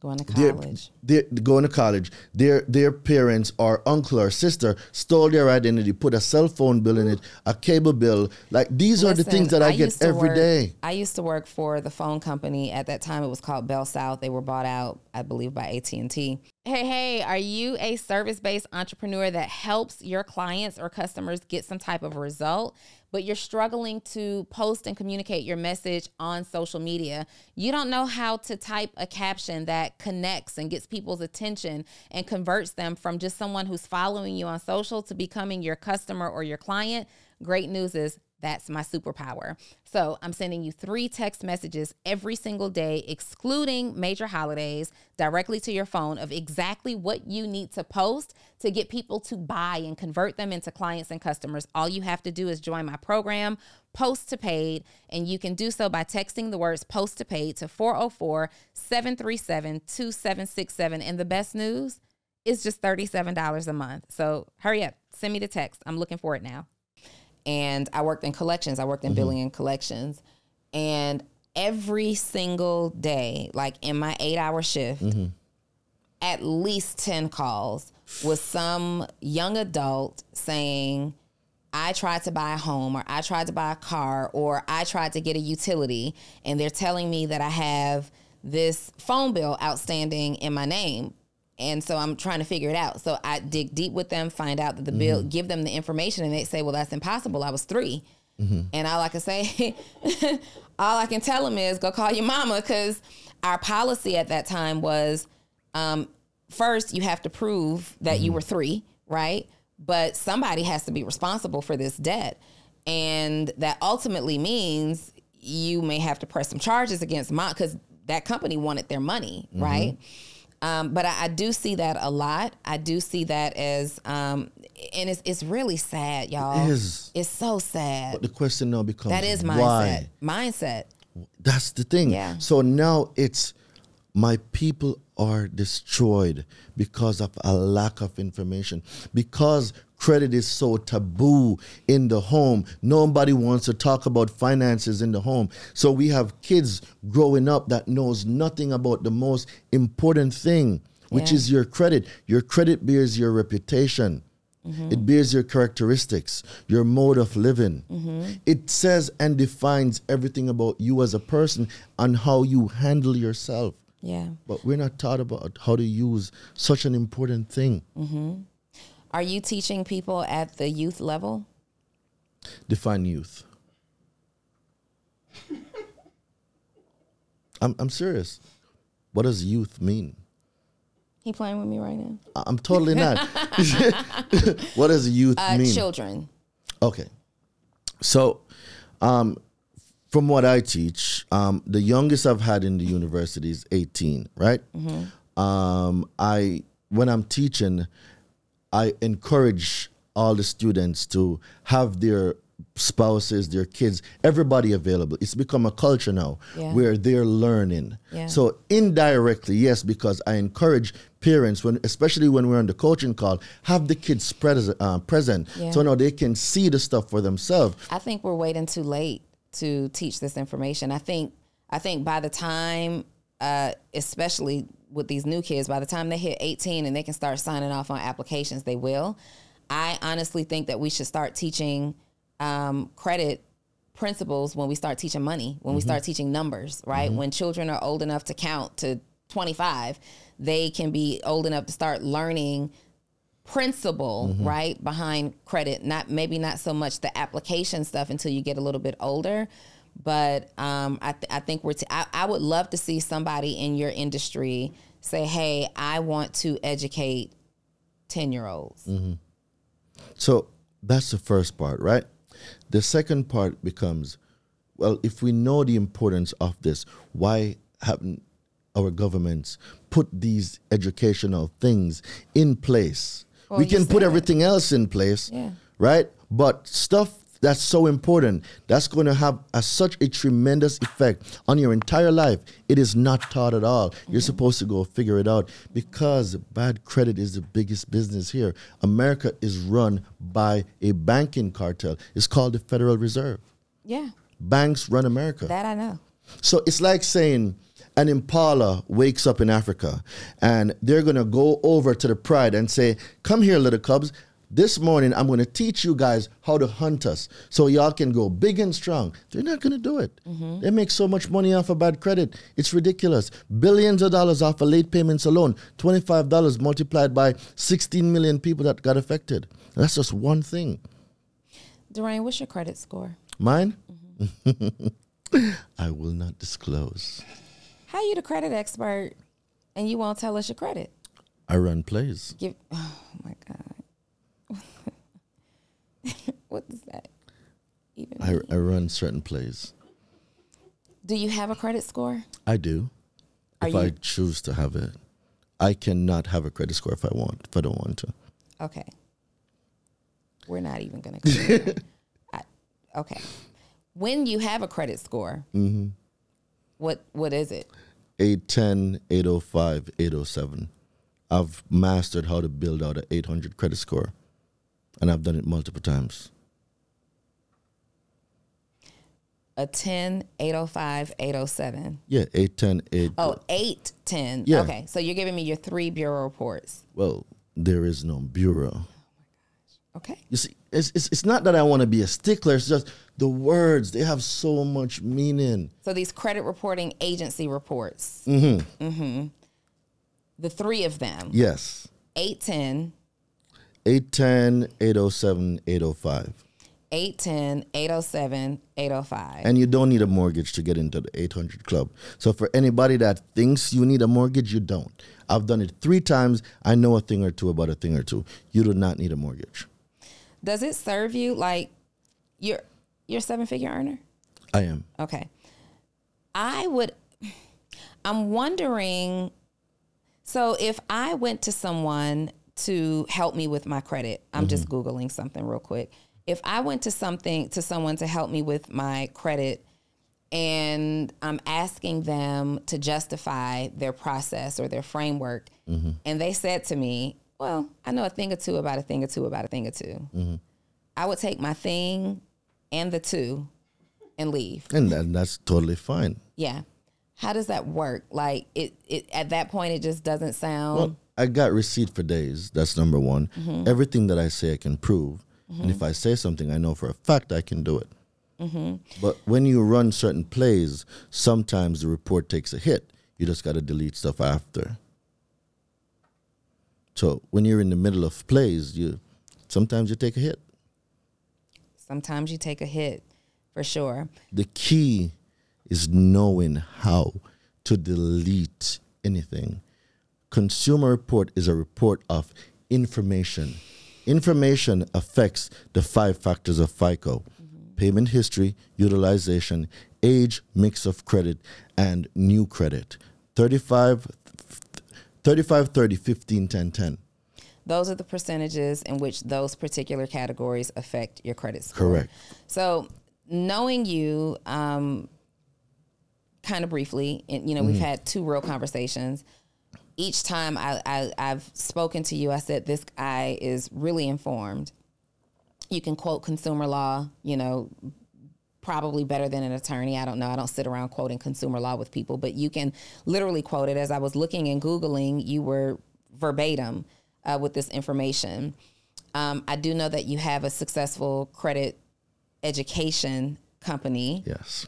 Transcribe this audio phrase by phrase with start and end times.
[0.02, 0.90] Going to college.
[1.04, 2.12] They're, they're, going to college.
[2.34, 6.98] Their their parents or uncle or sister stole their identity, put a cell phone bill
[6.98, 8.32] in it, a cable bill.
[8.50, 10.74] Like these Listen, are the things that I, I get every work, day.
[10.82, 12.72] I used to work for the phone company.
[12.72, 14.22] At that time, it was called BellSouth.
[14.22, 16.40] They were bought out, I believe, by AT and T.
[16.64, 21.66] Hey, hey, are you a service based entrepreneur that helps your clients or customers get
[21.66, 22.76] some type of result?
[23.12, 27.28] but you're struggling to post and communicate your message on social media.
[27.56, 32.26] You don't know how to type a caption that connects and gets people's attention and
[32.26, 36.44] converts them from just someone who's following you on social to becoming your customer or
[36.44, 37.08] your client.
[37.44, 39.56] Great news is that's my superpower.
[39.84, 45.72] So I'm sending you three text messages every single day, excluding major holidays, directly to
[45.72, 49.98] your phone of exactly what you need to post to get people to buy and
[49.98, 51.68] convert them into clients and customers.
[51.76, 53.58] All you have to do is join my program,
[53.94, 57.58] Post to Paid, and you can do so by texting the words Post to Paid
[57.58, 61.02] to 404 737 2767.
[61.02, 62.00] And the best news
[62.46, 64.06] is just $37 a month.
[64.10, 65.84] So hurry up, send me the text.
[65.86, 66.68] I'm looking for it now
[67.46, 68.80] and I worked in collections.
[68.80, 69.16] I worked in mm-hmm.
[69.16, 70.22] billing and collections.
[70.74, 71.24] And
[71.56, 75.28] every single day, like in my eight hour shift, mm-hmm.
[76.22, 77.92] at least 10 calls
[78.24, 81.14] with some young adult saying,
[81.74, 84.84] I tried to buy a home or I tried to buy a car or I
[84.84, 88.12] tried to get a utility and they're telling me that I have
[88.44, 91.14] this phone bill outstanding in my name
[91.62, 93.02] and so I'm trying to figure it out.
[93.02, 95.30] So I dig deep with them, find out that the bill, mm-hmm.
[95.30, 97.44] give them the information, and they say, "Well, that's impossible.
[97.44, 98.04] I was 3
[98.40, 98.62] mm-hmm.
[98.74, 99.76] And all I can say,
[100.80, 103.02] all I can tell them is go call your mama because
[103.44, 105.28] our policy at that time was
[105.74, 106.08] um,
[106.50, 109.48] first you have to prove that you were three, right?
[109.80, 112.40] But somebody has to be responsible for this debt.
[112.86, 118.26] And that ultimately means you may have to press some charges against mom because that
[118.26, 119.98] company wanted their money, right?
[120.62, 122.56] Um, but I, I do see that a lot.
[122.64, 124.52] I do see that as, um,
[124.94, 126.68] and it's it's really sad, y'all.
[126.68, 127.12] It is.
[127.14, 128.14] It's so sad.
[128.14, 129.58] But the question now becomes that is mindset.
[129.58, 130.10] why?
[130.22, 130.84] mindset.
[130.84, 130.84] Mindset.
[131.40, 132.12] That's the thing.
[132.12, 132.38] Yeah.
[132.38, 133.54] So now it's
[134.14, 136.46] my people are destroyed
[136.76, 138.84] because of a lack of information.
[139.14, 142.66] Because credit is so taboo in the home.
[142.82, 145.48] Nobody wants to talk about finances in the home.
[145.76, 151.30] So we have kids growing up that knows nothing about the most important thing, which
[151.30, 151.38] Yeah.
[151.38, 152.08] is your credit.
[152.26, 154.24] Your credit bears your reputation.
[154.68, 154.92] Mm-hmm.
[154.92, 157.84] It bears your characteristics, your mode of living.
[157.92, 158.34] Mm-hmm.
[158.48, 161.68] It says and defines everything about you as a person
[162.00, 163.76] and how you handle yourself.
[164.02, 164.30] Yeah.
[164.48, 167.84] But we're not taught about how to use such an important thing.
[167.96, 168.42] Mm-hmm.
[169.14, 171.46] Are you teaching people at the youth level?
[172.68, 173.44] Define youth.
[177.62, 178.40] I'm, I'm serious.
[179.14, 180.16] What does youth mean?
[181.24, 182.18] He playing with me right now.
[182.36, 183.20] I'm totally not.
[184.76, 185.72] what does youth Uh, mean?
[185.72, 186.30] children.
[186.82, 187.08] Okay.
[188.02, 188.42] So,
[189.02, 189.38] um,
[190.08, 194.62] from what I teach, um, the youngest I've had in the university is 18, right?
[195.38, 197.86] Um, I when I'm teaching,
[198.74, 202.36] I encourage all the students to have their
[202.76, 205.18] spouses, their kids, everybody available.
[205.20, 206.74] It's become a culture now Yeah.
[206.74, 207.98] where they're learning.
[208.12, 208.28] Yeah.
[208.28, 213.42] So indirectly, yes, because I encourage parents when, especially when we're on the coaching call,
[213.64, 215.72] have the kids pres- uh, present Yeah.
[215.72, 217.76] so now they can see the stuff for themselves.
[217.90, 219.22] I think we're waiting too late
[219.54, 220.92] to teach this information.
[220.92, 221.34] I think
[221.74, 223.06] I think by the time,
[223.40, 227.14] uh, especially with these new kids, by the time they hit 18 and they can
[227.14, 229.18] start signing off on applications, they will.
[229.70, 231.96] I honestly think that we should start teaching
[232.40, 233.44] um, credit
[233.94, 235.88] principles when we start teaching money, when we mm-hmm.
[235.88, 237.10] start teaching numbers, right?
[237.10, 237.18] Mm-hmm.
[237.18, 240.00] When children are old enough to count to 25,
[240.40, 242.72] they can be old enough to start learning
[243.44, 244.48] principle mm-hmm.
[244.48, 248.62] right behind credit not maybe not so much the application stuff until you get a
[248.62, 249.48] little bit older
[250.04, 253.54] but um, I, th- I think we're t- I, I would love to see somebody
[253.54, 254.74] in your industry
[255.04, 257.34] say hey i want to educate
[258.10, 258.88] 10 year olds
[260.16, 260.48] So
[260.84, 262.04] that's the first part, right?
[262.70, 264.18] The second part becomes
[264.78, 268.24] well, if we know the importance of this, why haven't
[268.76, 269.58] our governments
[269.92, 272.02] put these educational things
[272.34, 273.26] in place?
[273.50, 274.06] we Well, you can put it.
[274.08, 275.52] everything else in place, Yeah.
[275.78, 276.10] right?
[276.32, 281.58] But stuff that's so important, that's going to have a, such a tremendous effect on
[281.58, 282.40] your entire life.
[282.70, 283.94] It is not taught at all.
[284.08, 284.26] You're mm-hmm.
[284.26, 288.56] supposed to go figure it out because bad credit is the biggest business here.
[288.82, 291.98] America is run by a banking cartel.
[292.16, 293.40] It's called the Federal Reserve.
[293.84, 295.46] yeah Banks run America.
[295.46, 296.00] that i know
[296.42, 297.56] So it's like saying
[297.98, 300.04] an impala wakes up in Africa
[300.42, 304.14] and they're going to go over to the pride and say, Come here, little cubs.
[304.54, 308.12] This morning, I'm going to teach you guys how to hunt us so y'all can
[308.12, 309.16] go big and strong.
[309.32, 310.20] They're not going to do it.
[310.28, 310.60] Mm-hmm.
[310.60, 312.36] They make so much money off of bad credit.
[312.58, 313.32] It's ridiculous.
[313.60, 315.56] Billions of dollars off of late payments alone.
[315.78, 319.48] $25 multiplied by 16 million people that got affected.
[319.76, 320.82] That's just one thing.
[321.94, 323.78] Daraine, what's your credit score Mine?
[324.20, 325.48] Mm-hmm.
[325.80, 327.22] I will not disclose.
[327.88, 329.14] how you the credit expert
[329.78, 330.92] and you won't tell us your credit
[331.48, 332.36] I run plays.
[332.38, 333.71] give oh my god
[336.50, 337.08] what does that
[337.96, 338.42] even I, mean?
[338.50, 339.74] I run certain plays.
[341.06, 342.90] do you have a credit score I do.
[343.62, 344.92] Are if I choose to have it.
[345.60, 348.08] I cannot have a credit score if I want, if I don't want to.
[348.60, 348.86] Okay.
[350.48, 351.76] We're not even going to.
[352.94, 353.22] Okay.
[353.94, 355.90] When you have a credit score, Mm-hmm.
[356.78, 357.70] what what is it?
[358.20, 360.68] 810, 805, 807.
[361.30, 364.12] I've mastered how to build out an 800 credit score,
[365.02, 366.30] and I've done it multiple times.
[369.58, 372.00] A 10, 805, 807.
[372.08, 373.12] Yeah, 810, 8.
[373.18, 374.44] Oh, 810.
[374.48, 374.62] Yeah.
[374.62, 374.86] Okay.
[374.88, 376.86] So you're giving me your three bureau reports.
[376.96, 377.26] Well,
[377.58, 378.72] there is no bureau.
[378.74, 380.10] Oh my gosh.
[380.10, 380.20] Okay.
[380.30, 382.92] You see, it's, it's, it's not that I want to be a stickler, it's just
[383.18, 385.70] the words, they have so much meaning.
[385.82, 388.24] So these credit reporting agency reports.
[388.26, 388.84] Mm-hmm.
[388.84, 389.28] Mm-hmm.
[390.40, 391.30] The three of them.
[391.32, 391.88] Yes.
[392.16, 392.94] 810,
[393.86, 396.34] 810, 807, 805.
[396.92, 399.46] 810 807 805.
[399.46, 401.90] And you don't need a mortgage to get into the 800 club.
[402.18, 404.92] So for anybody that thinks you need a mortgage, you don't.
[405.30, 406.44] I've done it three times.
[406.64, 408.26] I know a thing or two about a thing or two.
[408.52, 409.68] You do not need a mortgage.
[410.44, 411.70] Does it serve you like
[412.40, 412.62] you're
[413.08, 414.00] you're a seven figure earner?
[414.54, 414.84] I am.
[415.00, 415.30] Okay.
[416.36, 416.92] I would
[418.04, 419.32] I'm wondering
[420.24, 424.90] so if I went to someone to help me with my credit, I'm just mm-hmm.
[424.90, 425.92] googling something real quick.
[426.28, 429.66] If I went to something to someone to help me with my credit
[430.32, 435.92] and I'm asking them to justify their process or their framework mm-hmm.
[436.06, 439.04] and they said to me, "Well, I know a thing or two about a thing
[439.04, 440.36] or two about a thing or 2 mm-hmm.
[440.96, 442.22] I would take my thing
[442.72, 443.48] and the two
[444.18, 444.66] and leave.
[444.74, 446.20] And that, that's totally fine.
[446.36, 446.62] Yeah.
[447.16, 448.06] How does that work?
[448.12, 452.02] Like it, it at that point it just doesn't sound Well, I got receipt for
[452.02, 452.50] days.
[452.50, 453.30] That's number one.
[453.40, 453.68] Mm-hmm.
[453.68, 455.24] Everything that I say, I can prove.
[455.50, 455.86] And if mm-hmm.
[455.86, 457.90] I say something, I know for a fact I can do it.
[458.40, 458.76] Mm-hmm.
[459.02, 462.92] But when you run certain plays, sometimes the report takes a hit.
[463.18, 464.78] You just got to delete stuff after.
[466.96, 469.00] So when you're in the middle of plays, you
[469.48, 470.40] sometimes you take a hit.
[471.76, 473.04] sometimes you take a hit
[473.54, 474.08] for sure.
[474.32, 475.12] The key
[475.70, 477.14] is knowing how
[477.66, 479.62] to delete anything.
[480.32, 482.34] Consumer report is a report of
[482.70, 483.56] information.
[484.06, 487.24] Information affects the five factors of FICO
[487.76, 489.68] payment history, utilization,
[490.04, 491.40] age, mix of credit,
[491.76, 492.98] and new credit.
[493.36, 494.06] 35,
[495.24, 496.98] 35 30, 15, 10, 10.
[497.66, 501.88] Those are the percentages in which those particular categories affect your credit score.
[501.88, 502.10] Correct.
[502.48, 502.88] So
[503.28, 505.10] knowing you, um,
[506.44, 509.24] kind of briefly, and you know, we've had two real conversations.
[509.98, 514.72] Each time I, I I've spoken to you, I said this guy is really informed.
[515.70, 517.70] You can quote consumer law, you know,
[518.62, 519.98] probably better than an attorney.
[519.98, 520.30] I don't know.
[520.30, 522.74] I don't sit around quoting consumer law with people, but you can
[523.06, 523.78] literally quote it.
[523.78, 525.78] As I was looking and Googling, you were
[526.18, 526.86] verbatim
[527.26, 528.54] uh, with this information.
[529.14, 531.78] Um, I do know that you have a successful credit
[532.44, 534.66] education company, Yes.